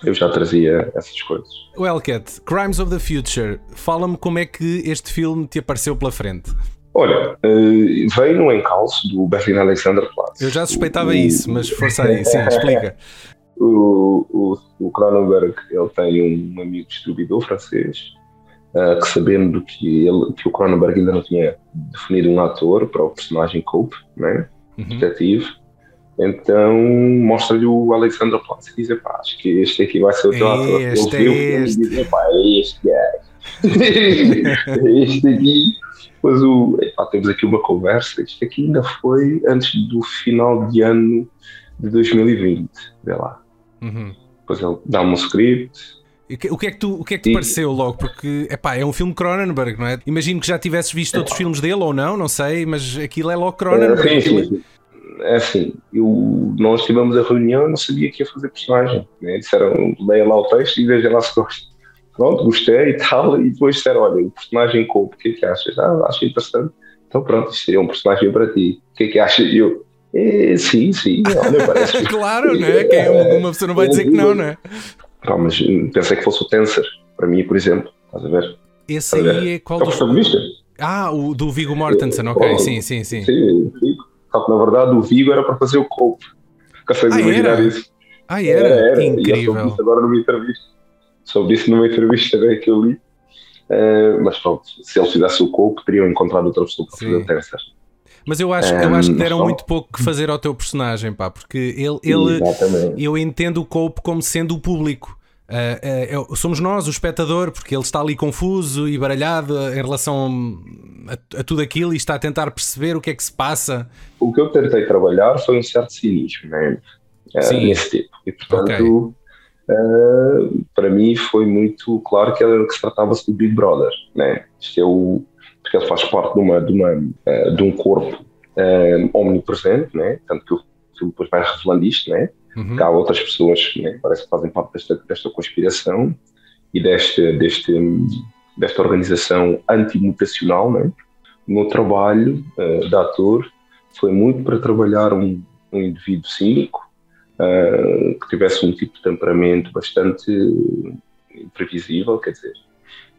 eu 0.03 0.13
já 0.13 0.29
trazia 0.29 0.91
essas 0.95 1.21
coisas. 1.21 1.49
Well, 1.77 1.99
Cat, 2.01 2.41
Crimes 2.41 2.79
of 2.79 2.91
the 2.91 2.99
Future, 2.99 3.59
fala-me 3.73 4.17
como 4.17 4.39
é 4.39 4.45
que 4.45 4.83
este 4.85 5.11
filme 5.11 5.47
te 5.47 5.59
apareceu 5.59 5.95
pela 5.95 6.11
frente. 6.11 6.51
Olha, 6.93 7.33
uh, 7.33 8.15
veio 8.15 8.37
no 8.37 8.51
encalço 8.51 9.07
do 9.09 9.27
Berlin 9.27 9.57
Alexanderplatz. 9.57 10.41
Eu 10.41 10.49
já 10.49 10.65
suspeitava 10.65 11.09
o, 11.09 11.13
isso, 11.13 11.49
mas 11.49 11.69
força 11.69 12.03
aí, 12.03 12.23
sim, 12.23 12.37
explica. 12.47 12.95
O, 13.57 14.25
o, 14.29 14.57
o 14.79 14.91
Cronenberg 14.91 15.55
ele 15.71 15.89
tem 15.89 16.55
um 16.57 16.61
amigo 16.61 16.87
distribuidor 16.87 17.41
francês 17.41 18.13
uh, 18.73 18.99
que, 18.99 19.07
sabendo 19.07 19.63
que, 19.63 20.07
ele, 20.07 20.33
que 20.33 20.47
o 20.47 20.51
Cronenberg 20.51 20.99
ainda 20.99 21.13
não 21.13 21.23
tinha 21.23 21.55
definido 21.73 22.29
um 22.29 22.39
ator 22.39 22.87
para 22.87 23.03
o 23.03 23.09
personagem 23.09 23.61
Cope, 23.61 23.95
né, 24.15 24.47
uhum. 24.77 24.99
detetive, 24.99 25.47
então 26.19 26.73
mostra-lhe 26.73 27.65
o 27.65 27.93
Alexander 27.93 28.39
Platz 28.39 28.67
e 28.67 28.75
diz: 28.75 29.01
pá, 29.01 29.17
acho 29.19 29.37
que 29.39 29.61
este 29.61 29.83
aqui 29.83 29.99
vai 29.99 30.13
ser 30.13 30.27
o 30.27 30.31
teu 30.31 30.47
ator. 30.47 30.81
Ele 30.81 30.95
viu 30.95 31.31
é 31.33 31.63
este. 31.63 31.81
e 31.81 31.89
diz: 31.89 32.07
pá, 32.07 32.25
é 32.29 32.59
este 32.59 32.79
gajo. 32.83 33.23
este 35.03 35.27
aqui 35.27 35.83
depois 36.23 36.41
o, 36.41 36.77
epá, 36.81 37.05
temos 37.07 37.27
aqui 37.27 37.45
uma 37.45 37.61
conversa, 37.61 38.21
isto 38.21 38.45
aqui 38.45 38.65
ainda 38.65 38.81
foi 38.81 39.41
antes 39.45 39.73
do 39.89 40.01
final 40.01 40.69
de 40.69 40.81
ano 40.81 41.27
de 41.77 41.89
2020, 41.89 42.69
vê 43.03 43.13
lá. 43.13 43.41
Uhum. 43.81 44.15
Depois 44.39 44.61
ele 44.61 44.77
dá-me 44.85 45.11
um 45.11 45.15
script. 45.15 46.01
O 46.49 46.57
que 46.57 46.67
é 46.67 46.71
que, 46.71 46.77
tu, 46.77 46.93
o 46.93 47.03
que, 47.03 47.15
é 47.15 47.17
que 47.17 47.23
te 47.23 47.29
e... 47.31 47.33
pareceu 47.33 47.73
logo? 47.73 47.97
Porque 47.97 48.47
epá, 48.49 48.77
é 48.77 48.85
um 48.85 48.93
filme 48.93 49.13
Cronenberg, 49.13 49.77
não 49.77 49.85
é? 49.85 49.99
Imagino 50.05 50.39
que 50.39 50.47
já 50.47 50.57
tivesses 50.57 50.93
visto 50.93 51.17
outros 51.17 51.35
filmes 51.35 51.59
dele 51.59 51.83
ou 51.83 51.93
não, 51.93 52.15
não 52.15 52.29
sei, 52.29 52.65
mas 52.65 52.97
aquilo 52.97 53.29
é 53.29 53.35
logo 53.35 53.57
Cronenberg. 53.57 54.07
É, 54.07 54.21
sim, 54.21 54.45
sim. 54.45 54.63
É 55.23 55.35
assim, 55.35 55.73
eu, 55.93 56.53
nós 56.59 56.83
tivemos 56.83 57.17
a 57.17 57.23
reunião 57.23 57.65
e 57.65 57.69
não 57.69 57.77
sabia 57.77 58.11
que 58.11 58.23
ia 58.23 58.29
fazer 58.29 58.49
personagem. 58.49 59.07
Né? 59.21 59.37
Disseram, 59.37 59.95
leia 59.99 60.27
lá 60.27 60.37
o 60.37 60.47
texto 60.47 60.79
e 60.79 60.85
veja 60.85 61.09
lá 61.11 61.21
se 61.21 61.33
gosta 61.35 61.73
pronto, 62.15 62.43
gostei 62.43 62.91
e 62.91 62.97
tal, 62.97 63.39
e 63.41 63.49
depois 63.49 63.75
disseram, 63.75 64.01
olha, 64.01 64.25
o 64.25 64.31
personagem 64.31 64.87
Cope, 64.87 65.15
o 65.15 65.17
que 65.17 65.29
é 65.29 65.31
que 65.33 65.45
achas? 65.45 65.77
Ah, 65.77 66.05
acho 66.07 66.25
interessante. 66.25 66.73
Então 67.07 67.23
pronto, 67.23 67.51
isto 67.51 67.65
seria 67.65 67.81
um 67.81 67.87
personagem 67.87 68.31
para 68.31 68.47
ti. 68.53 68.81
O 68.93 68.97
que 68.97 69.03
é 69.05 69.07
que 69.07 69.19
achas? 69.19 69.45
E 69.45 69.57
eu, 69.57 69.85
eh, 70.13 70.55
sim, 70.57 70.91
sim, 70.93 71.23
olha, 71.27 71.65
parece. 71.65 72.03
claro, 72.07 72.57
né? 72.57 72.83
Quem 72.85 72.99
é 72.99 73.37
uma 73.37 73.49
pessoa 73.49 73.67
não 73.67 73.75
vai 73.75 73.87
dizer 73.87 74.05
que 74.05 74.11
não, 74.11 74.33
né? 74.33 74.57
Não, 75.25 75.37
mas 75.37 75.59
pensei 75.93 76.17
que 76.17 76.23
fosse 76.23 76.43
o 76.43 76.47
Tensor, 76.47 76.83
para 77.17 77.27
mim, 77.27 77.43
por 77.43 77.55
exemplo. 77.55 77.91
Estás 78.07 78.25
a 78.25 78.29
ver? 78.29 78.57
Esse 78.87 79.15
aí 79.15 79.49
é 79.53 79.59
qual 79.59 79.79
é 79.79 79.83
o 79.83 79.85
dos... 79.87 80.63
Ah, 80.79 81.11
o 81.11 81.33
do 81.35 81.51
Vigo 81.51 81.75
Mortensen, 81.75 82.27
ok, 82.27 82.59
sim, 82.59 82.81
sim, 82.81 83.03
sim. 83.03 83.23
Sim, 83.23 83.71
Só 84.33 84.43
que 84.43 84.51
na 84.51 84.57
verdade 84.57 84.95
o 84.95 85.01
Vigo 85.01 85.31
era 85.31 85.43
para 85.43 85.55
fazer 85.57 85.77
o 85.77 85.85
Cope. 85.85 86.25
Consegues 86.87 87.15
ah, 87.15 87.21
imaginar 87.21 87.49
era? 87.51 87.61
isso? 87.61 87.93
Ah, 88.27 88.43
era? 88.43 88.67
era, 88.67 88.89
era. 88.91 89.03
Incrível. 89.03 89.55
E 89.55 89.81
agora 89.81 90.01
numa 90.01 90.17
entrevista 90.17 90.73
sobre 91.23 91.53
isso 91.53 91.69
numa 91.69 91.87
entrevista 91.87 92.37
que 92.57 92.69
eu 92.69 92.81
li. 92.83 92.93
Uh, 93.69 94.21
mas 94.23 94.37
pronto, 94.39 94.63
se 94.83 94.99
ele 94.99 95.09
fizesse 95.09 95.41
o 95.41 95.49
Cope, 95.49 95.85
teriam 95.85 96.09
encontrado 96.09 96.45
outra 96.45 96.63
pessoa 96.65 96.87
para 96.87 96.97
fazer 96.97 97.15
o 97.15 97.25
Tensor. 97.25 97.59
Mas 98.25 98.39
eu 98.39 98.53
acho, 98.53 98.73
eu 98.73 98.95
acho 98.95 99.11
que 99.11 99.17
deram 99.17 99.43
muito 99.43 99.65
pouco 99.65 99.89
que 99.93 100.03
fazer 100.03 100.29
ao 100.29 100.39
teu 100.39 100.53
personagem, 100.55 101.11
pá, 101.11 101.29
porque 101.29 101.75
ele, 101.77 101.99
ele 102.03 102.39
eu 102.97 103.17
entendo 103.17 103.61
o 103.61 103.65
Cope 103.65 104.01
como 104.01 104.21
sendo 104.21 104.55
o 104.55 104.59
público. 104.59 105.17
Uh, 105.49 106.31
uh, 106.31 106.35
somos 106.35 106.59
nós, 106.59 106.87
o 106.87 106.89
espectador, 106.89 107.51
porque 107.51 107.75
ele 107.75 107.83
está 107.83 107.99
ali 107.99 108.15
confuso 108.15 108.87
e 108.87 108.97
baralhado 108.97 109.57
em 109.73 109.75
relação 109.75 110.59
a, 111.07 111.39
a, 111.39 111.43
tudo 111.43 111.61
aquilo 111.61 111.93
e 111.93 111.97
está 111.97 112.15
a 112.15 112.19
tentar 112.19 112.49
perceber 112.51 112.95
o 112.95 113.01
que 113.01 113.09
é 113.09 113.13
que 113.13 113.23
se 113.23 113.31
passa. 113.31 113.89
O 114.19 114.31
que 114.31 114.39
eu 114.39 114.49
tentei 114.49 114.85
trabalhar 114.85 115.37
foi 115.39 115.59
um 115.59 115.63
certo 115.63 115.91
cinismo 115.91 116.49
né? 116.49 116.77
Uh, 117.35 117.53
nesse 117.53 117.89
tipo. 117.89 118.09
E 118.25 118.31
portanto, 118.31 119.07
okay. 119.07 119.23
Para 120.75 120.89
mim 120.89 121.15
foi 121.15 121.45
muito 121.45 121.99
claro 122.01 122.33
que, 122.33 122.43
era, 122.43 122.65
que 122.67 122.73
se 122.73 122.81
tratava-se 122.81 123.25
do 123.25 123.33
Big 123.33 123.53
Brother, 123.53 123.91
né? 124.13 124.45
Isto 124.59 124.81
é 124.81 124.83
o, 124.83 125.23
porque 125.61 125.77
ele 125.77 125.87
faz 125.87 126.03
parte 126.03 126.33
de, 126.33 126.39
uma, 126.41 126.61
de, 126.61 126.73
uma, 126.73 126.95
de 127.55 127.63
um 127.63 127.71
corpo 127.71 128.25
omnipresente, 129.13 129.95
né? 129.95 130.19
Tanto 130.27 130.45
que 130.45 130.53
o 130.53 130.63
filme 130.97 131.13
depois 131.13 131.29
vai 131.29 131.43
revelando 131.43 131.85
isto, 131.85 132.09
né? 132.09 132.29
Uhum. 132.55 132.75
Que 132.75 132.83
há 132.83 132.89
outras 132.89 133.19
pessoas, 133.19 133.73
né? 133.77 133.99
Parece 134.01 134.23
que 134.23 134.29
fazem 134.29 134.49
parte 134.49 134.73
desta, 134.73 134.95
desta 135.07 135.29
conspiração 135.29 136.15
e 136.73 136.81
deste, 136.81 137.33
deste, 137.37 137.73
desta 138.57 138.81
organização 138.81 139.59
antimutacional, 139.69 140.71
né? 140.71 140.91
O 141.47 141.53
meu 141.53 141.67
trabalho 141.67 142.43
de 142.57 142.95
ator 142.95 143.45
foi 143.99 144.11
muito 144.11 144.43
para 144.43 144.59
trabalhar 144.59 145.13
um, 145.13 145.41
um 145.71 145.81
indivíduo 145.81 146.27
cínico, 146.27 146.89
uh, 147.39 148.19
que 148.19 148.27
tivesse 148.29 148.65
um 148.65 148.71
tipo 148.71 148.95
de 148.95 149.01
temperamento 149.01 149.71
bastante 149.71 150.31
imprevisível, 151.33 152.17
quer 152.19 152.31
dizer, 152.31 152.53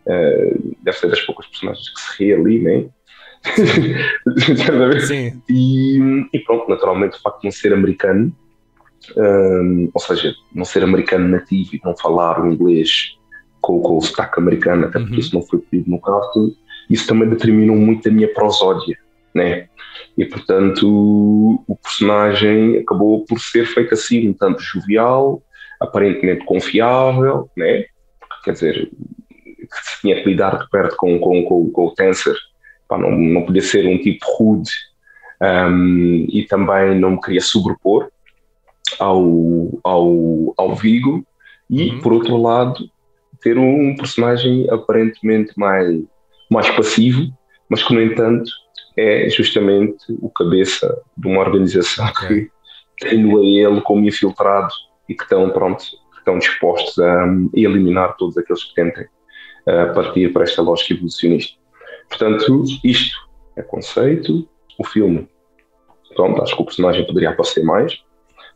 uh, 0.07 0.77
deve 0.83 0.99
ser 0.99 1.09
das 1.09 1.21
poucas 1.21 1.47
personagens 1.47 1.89
que 1.89 2.01
se 2.01 2.25
ri 2.25 2.33
ali, 2.33 2.59
né? 2.61 2.87
Sim. 5.07 5.43
e, 5.49 6.27
e, 6.33 6.39
pronto, 6.41 6.69
naturalmente 6.69 7.19
o 7.19 7.21
facto 7.21 7.41
de 7.41 7.47
não 7.47 7.53
ser 7.53 7.73
americano, 7.73 8.35
um, 9.17 9.91
ou 9.93 10.01
seja, 10.01 10.35
não 10.55 10.65
ser 10.65 10.83
americano 10.83 11.29
nativo 11.29 11.75
e 11.75 11.81
não 11.85 11.97
falar 11.97 12.43
o 12.43 12.53
inglês 12.53 13.17
com, 13.61 13.81
com 13.81 13.99
o 13.99 14.03
sotaque 14.03 14.39
americano, 14.39 14.87
até 14.87 14.99
porque 14.99 15.15
uhum. 15.15 15.21
isso 15.21 15.35
não 15.35 15.43
foi 15.43 15.59
pedido 15.59 15.91
no 15.91 16.01
cartoon, 16.01 16.53
isso 16.91 17.07
também 17.07 17.29
determinou 17.29 17.77
muito 17.77 18.09
a 18.09 18.13
minha 18.13 18.33
prosódia, 18.33 18.97
né? 19.35 19.69
E, 20.17 20.25
portanto, 20.25 20.85
o 21.67 21.77
personagem 21.83 22.79
acabou 22.79 23.25
por 23.25 23.41
ser 23.41 23.67
feito 23.67 23.95
assim, 23.95 24.29
um 24.29 24.33
tanto 24.33 24.61
jovial, 24.61 25.43
aparentemente 25.81 26.45
confiável, 26.45 27.49
né? 27.57 27.85
quer 28.45 28.53
dizer, 28.53 28.91
se 29.73 30.01
tinha 30.03 30.23
que 30.23 30.29
lidar 30.29 30.59
de 30.59 30.69
perto 30.69 30.97
com, 30.97 31.19
com, 31.19 31.45
com, 31.45 31.71
com 31.71 31.87
o 31.87 31.95
Tensor, 31.95 32.37
pá, 32.87 32.99
não, 32.99 33.11
não 33.11 33.43
podia 33.43 33.63
ser 33.63 33.87
um 33.87 33.99
tipo 33.99 34.25
rude 34.37 34.71
um, 35.41 36.27
e 36.29 36.47
também 36.49 36.99
não 36.99 37.13
me 37.13 37.21
queria 37.21 37.41
sobrepor 37.41 38.09
ao, 38.99 39.79
ao, 39.83 40.55
ao 40.57 40.75
Vigo 40.75 41.25
e, 41.69 41.91
uhum. 41.91 42.01
por 42.01 42.13
outro 42.13 42.37
lado, 42.37 42.89
ter 43.41 43.59
um 43.59 43.95
personagem 43.97 44.67
aparentemente 44.71 45.53
mais, 45.57 46.03
mais 46.51 46.69
passivo, 46.71 47.33
mas 47.69 47.83
que, 47.83 47.93
no 47.93 48.03
entanto, 48.03 48.51
é 48.97 49.29
justamente 49.29 50.05
o 50.21 50.31
cabeça 50.31 51.03
de 51.17 51.29
uma 51.29 51.41
organização 51.41 52.07
okay. 52.07 52.49
que 52.99 53.09
tem 53.09 53.25
a 53.25 53.69
ele 53.69 53.81
como 53.81 54.07
infiltrado 54.07 54.73
e 55.09 55.15
que 55.15 55.23
estão, 55.25 55.51
pronto, 55.51 55.85
estão 56.17 56.39
dispostos 56.39 56.99
a, 56.99 57.25
a, 57.25 57.29
eliminar 57.53 58.17
todos 58.17 58.39
aqueles 58.39 58.65
que 58.65 58.75
tentem 58.75 59.05
uh, 59.05 59.95
partir 59.95 60.33
para 60.33 60.45
esta 60.45 60.63
lógica 60.63 60.95
evolucionista. 60.95 61.59
Portanto, 62.09 62.65
isto 62.83 63.17
é 63.57 63.63
conceito. 63.63 64.49
O 64.79 64.85
filme, 64.85 65.29
pronto, 66.17 66.43
acho 66.43 66.57
que 66.57 66.63
o 66.63 66.65
personagem 66.65 67.07
poderia 67.07 67.31
aparecer 67.31 67.63
mais. 67.63 68.03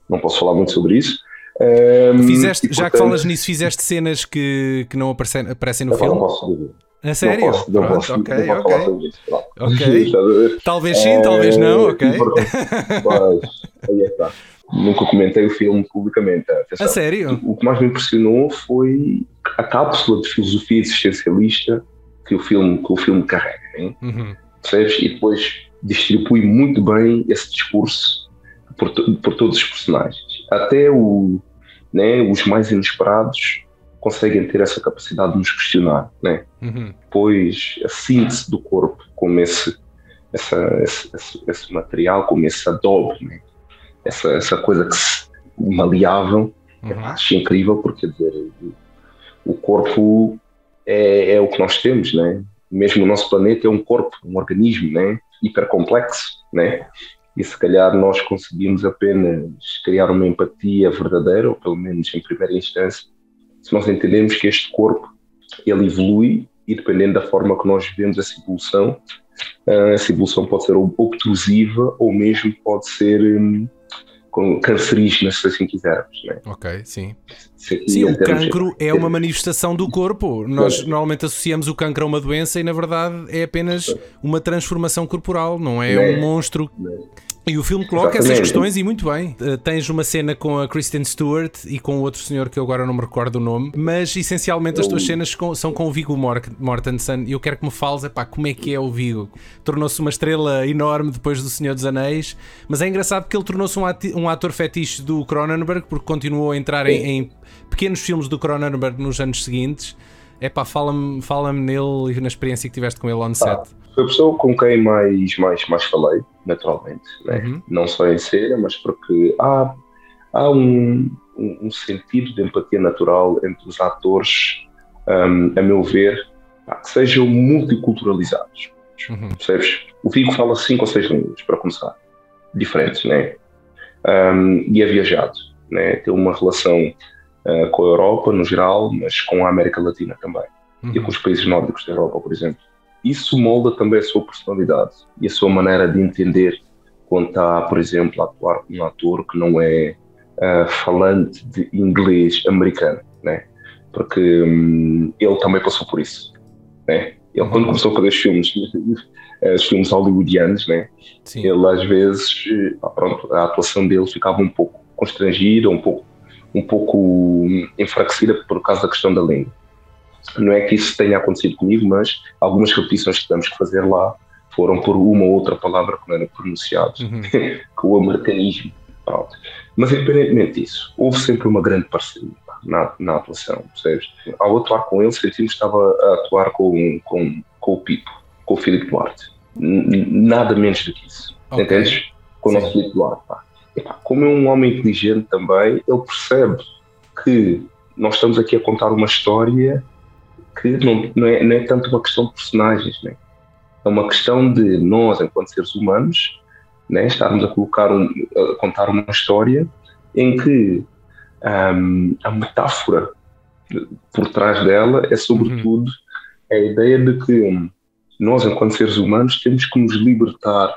Não 0.08 0.18
posso 0.18 0.38
falar 0.40 0.54
muito 0.54 0.72
sobre 0.72 0.96
isso. 0.98 1.18
Um, 1.60 2.22
fizeste, 2.22 2.66
e, 2.66 2.72
já 2.72 2.82
portanto, 2.84 2.92
que 2.92 2.98
falas 2.98 3.24
nisso, 3.24 3.46
fizeste 3.46 3.82
cenas 3.82 4.24
que, 4.24 4.86
que 4.88 4.96
não 4.96 5.10
aparecem, 5.10 5.50
aparecem 5.50 5.86
no 5.86 5.96
filme? 5.96 6.14
Não 6.14 6.18
posso 6.20 6.54
dizer. 6.54 6.70
A 7.02 7.14
sério? 7.14 7.44
Não 7.46 7.52
posso, 7.52 7.70
não 7.70 7.82
Pronto, 7.82 7.94
posso, 7.94 8.14
ok, 8.14 8.34
não 8.46 8.60
ok. 8.60 9.08
isso. 9.08 9.18
Pronto. 9.26 9.46
Ok. 9.60 10.58
Talvez 10.64 10.98
sim, 10.98 11.22
talvez 11.22 11.56
não, 11.56 11.88
ok. 11.90 12.08
Mas, 13.04 13.88
aí 13.88 14.02
é 14.02 14.10
tá. 14.10 14.32
Nunca 14.72 15.06
comentei 15.06 15.46
o 15.46 15.50
filme 15.50 15.86
publicamente. 15.90 16.50
Atenção. 16.50 16.86
A 16.86 16.88
sério? 16.88 17.40
O 17.42 17.56
que 17.56 17.64
mais 17.64 17.80
me 17.80 17.86
impressionou 17.86 18.50
foi 18.50 19.22
a 19.56 19.62
cápsula 19.62 20.20
de 20.22 20.28
filosofia 20.28 20.80
existencialista 20.80 21.82
que 22.26 22.34
o 22.34 22.38
filme, 22.38 22.78
que 22.78 22.92
o 22.92 22.96
filme 22.96 23.22
carrega. 23.22 23.58
Hein? 23.78 23.96
Uhum. 24.02 24.36
Percebes? 24.60 24.98
E 25.00 25.08
depois 25.14 25.54
distribui 25.82 26.42
muito 26.42 26.82
bem 26.82 27.24
esse 27.28 27.50
discurso 27.50 28.27
por, 28.78 28.92
por 29.16 29.34
todos 29.34 29.56
os 29.56 29.64
personagens. 29.64 30.46
Até 30.50 30.90
o, 30.90 31.40
né, 31.92 32.22
os 32.22 32.44
mais 32.46 32.70
inesperados 32.70 33.64
conseguem 34.00 34.46
ter 34.46 34.60
essa 34.60 34.80
capacidade 34.80 35.32
de 35.32 35.38
nos 35.38 35.50
questionar, 35.50 36.10
né? 36.22 36.44
Uhum. 36.62 36.94
Pois 37.10 37.78
a 37.84 37.88
síntese 37.88 38.50
do 38.50 38.60
corpo, 38.60 39.02
como 39.16 39.40
esse, 39.40 39.76
essa, 40.32 40.80
esse, 40.82 41.10
esse, 41.14 41.42
esse 41.48 41.72
material, 41.72 42.26
como 42.26 42.46
esse 42.46 42.68
adobe, 42.68 43.24
né? 43.24 43.40
essa, 44.04 44.32
essa 44.32 44.56
coisa 44.56 44.86
que 44.86 44.96
se 44.96 45.28
maleável, 45.58 46.54
Uhum. 46.82 46.90
eu 46.90 47.00
acho 47.00 47.34
incrível, 47.34 47.76
porque 47.78 48.06
dizer, 48.06 48.50
o 49.44 49.54
corpo 49.54 50.38
é, 50.86 51.32
é 51.32 51.40
o 51.40 51.48
que 51.48 51.58
nós 51.58 51.82
temos, 51.82 52.14
né? 52.14 52.42
Mesmo 52.70 53.04
o 53.04 53.06
nosso 53.06 53.28
planeta 53.28 53.66
é 53.66 53.70
um 53.70 53.82
corpo, 53.82 54.16
um 54.24 54.36
organismo, 54.36 54.92
né? 54.92 55.18
Hipercomplexo, 55.42 56.38
né? 56.52 56.86
E 57.38 57.44
se 57.44 57.56
calhar 57.56 57.96
nós 57.96 58.20
conseguimos 58.22 58.84
apenas 58.84 59.52
criar 59.84 60.10
uma 60.10 60.26
empatia 60.26 60.90
verdadeira, 60.90 61.48
ou 61.48 61.54
pelo 61.54 61.76
menos 61.76 62.12
em 62.12 62.20
primeira 62.20 62.52
instância, 62.52 63.06
se 63.62 63.72
nós 63.72 63.88
entendermos 63.88 64.34
que 64.34 64.48
este 64.48 64.72
corpo 64.72 65.08
ele 65.64 65.86
evolui 65.86 66.48
e 66.66 66.74
dependendo 66.74 67.14
da 67.14 67.22
forma 67.22 67.56
que 67.56 67.68
nós 67.68 67.86
vivemos 67.86 68.18
essa 68.18 68.34
evolução, 68.42 69.00
ah, 69.68 69.90
essa 69.90 70.10
evolução 70.10 70.46
pode 70.46 70.64
ser 70.64 70.74
obtrusiva 70.74 71.94
ou 72.00 72.12
mesmo 72.12 72.52
pode 72.64 72.88
ser 72.90 73.20
hum, 73.22 73.68
com- 74.38 74.60
cancerígena, 74.60 75.30
se 75.32 75.46
assim 75.48 75.66
quisermos. 75.66 76.22
Né? 76.24 76.38
Ok, 76.46 76.70
sim. 76.84 77.14
Sim, 77.56 78.04
o 78.04 78.16
cancro 78.18 78.74
é 78.78 78.94
uma 78.94 79.10
manifestação 79.10 79.74
do 79.74 79.88
corpo. 79.90 80.46
Nós 80.46 80.84
normalmente 80.86 81.24
associamos 81.26 81.66
o 81.66 81.74
cancro 81.74 82.04
a 82.04 82.06
uma 82.06 82.20
doença 82.20 82.60
e 82.60 82.62
na 82.62 82.72
verdade 82.72 83.24
é 83.30 83.42
apenas 83.42 83.92
uma 84.22 84.40
transformação 84.40 85.06
corporal, 85.06 85.58
não 85.58 85.82
é 85.82 85.94
Né. 85.96 86.16
um 86.16 86.20
monstro. 86.20 86.70
E 87.46 87.56
o 87.56 87.62
filme 87.64 87.86
coloca 87.86 88.08
essas 88.18 88.26
Exatamente. 88.26 88.42
questões 88.42 88.76
e 88.76 88.82
muito 88.82 89.10
bem. 89.10 89.34
Uh, 89.40 89.56
tens 89.56 89.88
uma 89.88 90.04
cena 90.04 90.34
com 90.34 90.58
a 90.58 90.68
Kristen 90.68 91.02
Stewart 91.02 91.64
e 91.64 91.78
com 91.78 91.98
outro 92.00 92.20
senhor 92.20 92.50
que 92.50 92.58
eu 92.58 92.62
agora 92.62 92.84
não 92.84 92.92
me 92.92 93.00
recordo 93.00 93.36
o 93.36 93.40
nome, 93.40 93.72
mas 93.74 94.14
essencialmente 94.14 94.80
as 94.82 94.86
tuas 94.86 95.06
cenas 95.06 95.34
com- 95.34 95.54
são 95.54 95.72
com 95.72 95.86
o 95.86 95.90
Viggo 95.92 96.14
Mor- 96.14 96.42
Mortensen 96.58 97.24
e 97.26 97.32
eu 97.32 97.40
quero 97.40 97.56
que 97.56 97.64
me 97.64 97.70
fales 97.70 98.04
epá, 98.04 98.26
como 98.26 98.46
é 98.46 98.52
que 98.52 98.74
é 98.74 98.78
o 98.78 98.90
Viggo. 98.90 99.30
Tornou-se 99.64 99.98
uma 99.98 100.10
estrela 100.10 100.66
enorme 100.66 101.10
depois 101.10 101.42
do 101.42 101.48
Senhor 101.48 101.74
dos 101.74 101.86
Anéis, 101.86 102.36
mas 102.68 102.82
é 102.82 102.88
engraçado 102.88 103.26
que 103.26 103.34
ele 103.34 103.44
tornou-se 103.44 103.78
um, 103.78 103.84
um 104.16 104.28
ator 104.28 104.52
fetiche 104.52 105.00
do 105.00 105.24
Cronenberg 105.24 105.86
porque 105.88 106.04
continuou 106.04 106.50
a 106.50 106.56
entrar 106.56 106.86
em, 106.86 107.02
em 107.06 107.30
pequenos 107.70 108.00
filmes 108.00 108.28
do 108.28 108.38
Cronenberg 108.38 109.00
nos 109.02 109.18
anos 109.20 109.42
seguintes. 109.42 109.96
Epá, 110.38 110.64
fala-me 110.66 111.22
fala 111.22 111.50
nele 111.52 112.12
e 112.14 112.20
na 112.20 112.28
experiência 112.28 112.68
que 112.68 112.74
tiveste 112.74 113.00
com 113.00 113.08
ele 113.08 113.18
on 113.18 113.34
set. 113.34 113.58
Foi 113.98 114.04
a 114.04 114.06
pessoa 114.06 114.38
com 114.38 114.56
quem 114.56 114.80
mais, 114.80 115.36
mais, 115.38 115.68
mais 115.68 115.82
falei, 115.86 116.20
naturalmente. 116.46 117.02
Né? 117.24 117.42
Uhum. 117.44 117.62
Não 117.66 117.88
só 117.88 118.06
em 118.06 118.16
cena, 118.16 118.56
mas 118.56 118.76
porque 118.76 119.34
há, 119.40 119.74
há 120.32 120.48
um, 120.48 121.10
um, 121.36 121.58
um 121.62 121.70
sentido 121.72 122.32
de 122.32 122.42
empatia 122.42 122.78
natural 122.78 123.40
entre 123.42 123.68
os 123.68 123.80
atores, 123.80 124.64
hum, 125.08 125.52
a 125.56 125.62
meu 125.62 125.82
ver, 125.82 126.16
que 126.80 126.90
sejam 126.90 127.26
multiculturalizados. 127.26 128.70
Uhum. 129.10 129.30
Percebes? 129.30 129.86
O 130.04 130.10
Vigo 130.10 130.30
fala 130.30 130.54
cinco 130.54 130.82
ou 130.82 130.86
seis 130.86 131.06
línguas, 131.06 131.42
para 131.42 131.56
começar. 131.56 131.96
Diferentes, 132.54 133.04
né? 133.04 133.34
Um, 134.06 134.64
e 134.72 134.80
é 134.80 134.86
viajado, 134.86 135.36
né? 135.68 135.96
Tem 135.96 136.14
uma 136.14 136.32
relação 136.32 136.94
uh, 137.44 137.68
com 137.72 137.82
a 137.82 137.88
Europa, 137.88 138.32
no 138.32 138.44
geral, 138.44 138.92
mas 138.92 139.20
com 139.22 139.44
a 139.44 139.48
América 139.48 139.80
Latina 139.80 140.16
também. 140.20 140.44
E 140.84 140.86
Uhum. 140.86 141.02
com 141.02 141.10
os 141.10 141.18
países 141.18 141.44
nórdicos 141.44 141.84
da 141.84 141.94
Europa, 141.94 142.20
por 142.20 142.30
exemplo. 142.30 142.67
Isso 143.04 143.38
molda 143.38 143.76
também 143.76 144.00
a 144.00 144.02
sua 144.02 144.22
personalidade 144.24 144.92
e 145.20 145.26
a 145.26 145.30
sua 145.30 145.48
maneira 145.48 145.86
de 145.86 146.00
entender 146.00 146.60
quando 147.06 147.28
está, 147.28 147.62
por 147.62 147.78
exemplo, 147.78 148.22
a 148.22 148.26
atuar 148.26 148.58
com 148.62 148.74
um 148.74 148.84
ator 148.84 149.24
que 149.26 149.38
não 149.38 149.60
é 149.60 149.96
uh, 150.38 150.68
falante 150.68 151.46
de 151.46 151.68
inglês 151.72 152.42
americano, 152.46 153.00
né? 153.22 153.44
Porque 153.92 154.42
hum, 154.42 155.12
ele 155.18 155.36
também 155.36 155.62
passou 155.62 155.86
por 155.86 156.00
isso, 156.00 156.32
né? 156.86 157.14
Ele, 157.34 157.48
quando 157.48 157.66
começou 157.66 157.92
a 157.92 157.94
fazer 157.94 158.08
os 158.08 158.16
filmes, 158.16 158.52
os 159.54 159.64
filmes 159.68 159.90
hollywoodianos, 159.90 160.66
né? 160.68 160.88
Sim. 161.24 161.46
ele 161.46 161.66
às 161.66 161.84
vezes, 161.84 162.44
eh, 162.50 162.88
pronto, 162.94 163.32
a 163.34 163.44
atuação 163.44 163.86
dele 163.86 164.06
ficava 164.06 164.40
um 164.40 164.48
pouco 164.48 164.80
constrangida, 164.96 165.68
um 165.68 165.78
pouco, 165.80 166.04
um 166.54 166.62
pouco 166.62 166.98
hum, 166.98 167.68
enfraquecida 167.78 168.34
por 168.48 168.60
causa 168.62 168.82
da 168.82 168.88
questão 168.88 169.14
da 169.14 169.22
língua. 169.22 169.52
Não 170.36 170.52
é 170.52 170.60
que 170.62 170.74
isso 170.74 170.96
tenha 170.96 171.18
acontecido 171.18 171.56
comigo, 171.56 171.86
mas 171.88 172.20
algumas 172.40 172.72
repetições 172.72 173.18
que 173.18 173.22
tivemos 173.24 173.48
que 173.48 173.56
fazer 173.56 173.84
lá 173.84 174.14
foram 174.54 174.80
por 174.80 174.96
uma 174.96 175.24
ou 175.24 175.32
outra 175.32 175.56
palavra 175.56 175.96
que 175.96 176.08
não 176.08 176.16
era 176.16 176.26
pronunciada, 176.26 176.94
Uhum. 177.00 177.22
com 177.76 177.88
o 177.88 178.02
americanismo. 178.02 178.72
Pronto. 179.04 179.36
Mas 179.76 179.92
independentemente 179.92 180.60
disso, 180.60 180.92
houve 180.98 181.18
sempre 181.18 181.46
uma 181.48 181.62
grande 181.62 181.86
parceria 181.88 182.28
na, 182.64 182.92
na 182.98 183.16
atuação, 183.16 183.62
percebes? 183.72 184.06
Ao 184.38 184.58
atuar 184.58 184.80
com 184.86 185.02
ele, 185.02 185.12
sentimos 185.12 185.52
que 185.52 185.56
estava 185.64 185.78
a 185.78 186.14
atuar 186.14 186.50
com, 186.50 187.00
com, 187.04 187.42
com 187.60 187.72
o 187.74 187.80
Pipo, 187.80 188.10
com 188.44 188.54
o 188.54 188.56
Filipe 188.56 188.90
Duarte. 188.90 189.30
Nada 189.56 190.54
menos 190.54 190.84
do 190.84 190.92
que 190.92 191.06
isso. 191.06 191.36
Ok. 191.50 191.64
Entendes? 191.64 192.04
Com 192.40 192.50
o 192.50 192.52
nosso 192.52 192.72
Filipe 192.72 192.94
Duarte. 192.94 193.22
Pá. 193.28 193.42
E, 193.76 193.80
pá, 193.80 193.94
como 194.02 194.24
é 194.24 194.28
um 194.28 194.48
homem 194.48 194.72
inteligente 194.76 195.26
também, 195.30 195.82
ele 195.86 196.02
percebe 196.06 196.56
que 197.24 197.62
nós 197.96 198.14
estamos 198.16 198.38
aqui 198.38 198.56
a 198.56 198.60
contar 198.60 198.88
uma 198.90 199.06
história 199.06 199.82
que 200.60 200.76
não, 200.84 201.10
não, 201.14 201.26
é, 201.26 201.42
não 201.42 201.56
é 201.56 201.60
tanto 201.64 201.88
uma 201.90 202.02
questão 202.02 202.26
de 202.26 202.34
personagens, 202.34 203.02
né? 203.02 203.16
é 203.84 203.88
uma 203.88 204.08
questão 204.08 204.52
de 204.52 204.78
nós, 204.78 205.20
enquanto 205.20 205.48
seres 205.48 205.74
humanos, 205.74 206.40
né, 206.88 207.06
estarmos 207.06 207.44
a 207.44 207.48
colocar 207.48 207.92
um, 207.92 208.08
a 208.36 208.54
contar 208.56 208.88
uma 208.88 209.04
história 209.08 209.68
em 210.14 210.36
que 210.36 210.84
hum, 211.74 212.16
a 212.24 212.30
metáfora 212.30 213.10
por 214.12 214.30
trás 214.30 214.64
dela 214.64 215.06
é 215.10 215.16
sobretudo 215.16 215.90
a 216.50 216.56
ideia 216.56 216.98
de 216.98 217.24
que 217.24 217.42
hum, 217.42 217.70
nós, 218.18 218.44
enquanto 218.44 218.74
seres 218.74 218.96
humanos, 218.96 219.40
temos 219.42 219.66
que 219.66 219.78
nos 219.78 219.94
libertar 219.94 220.76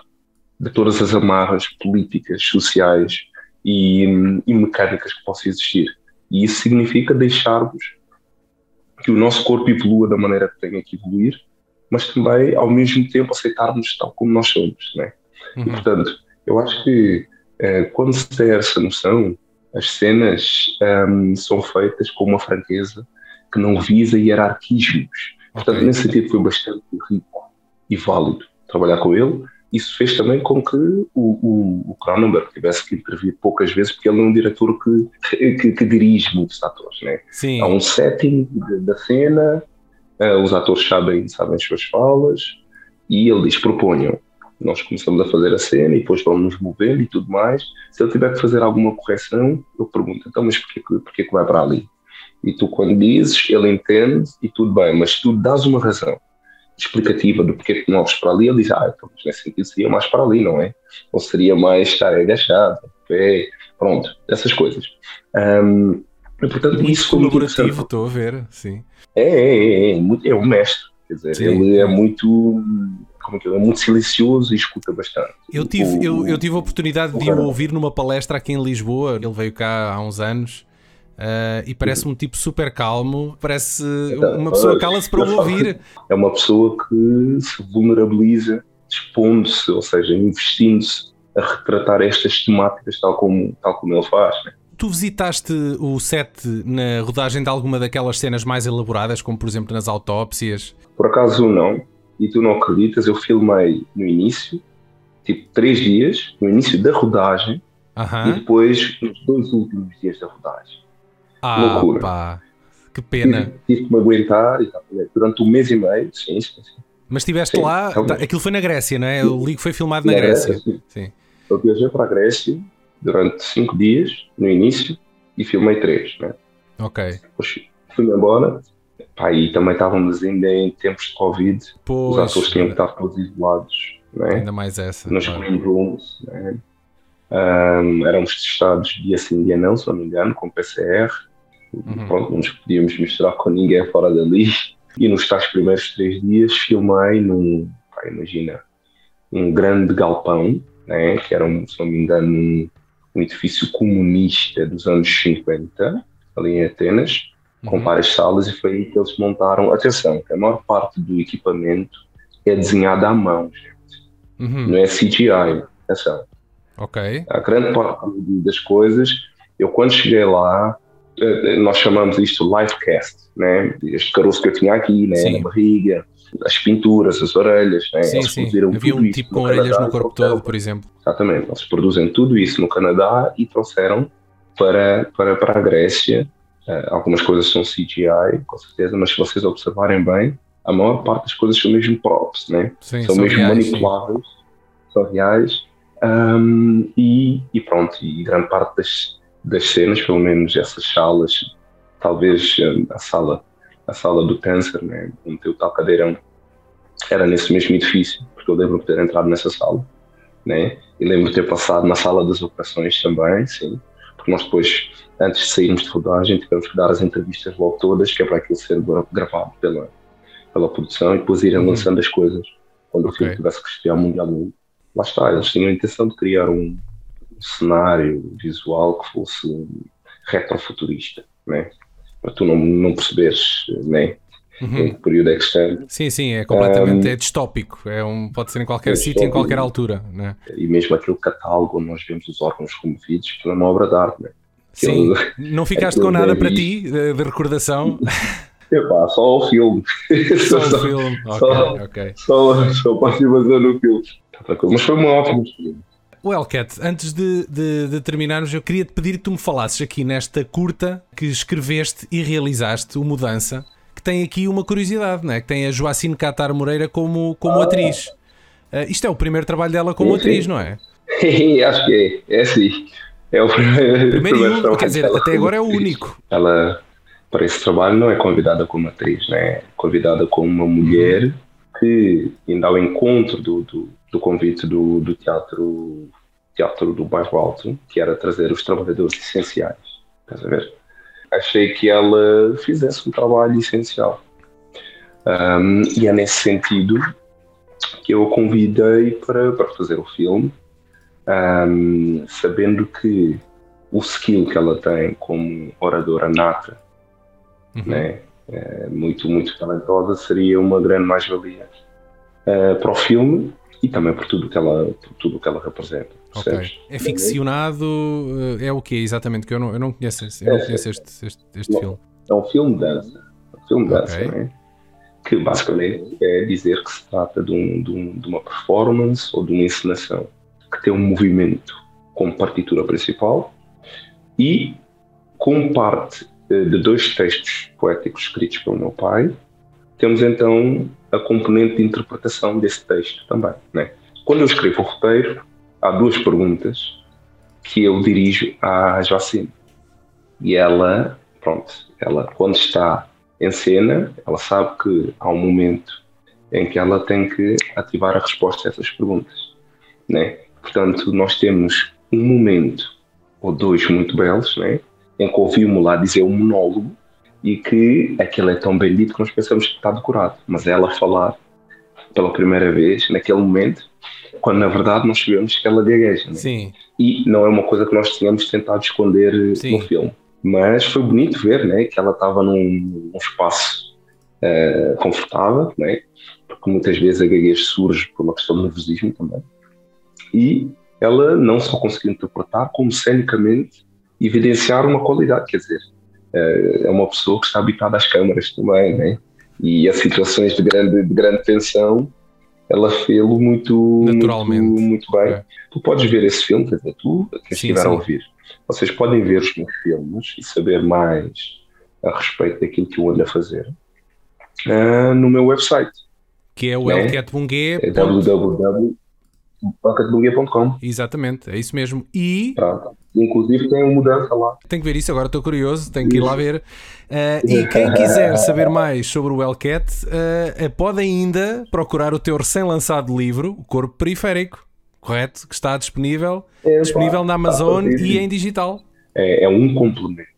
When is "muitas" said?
386.70-386.98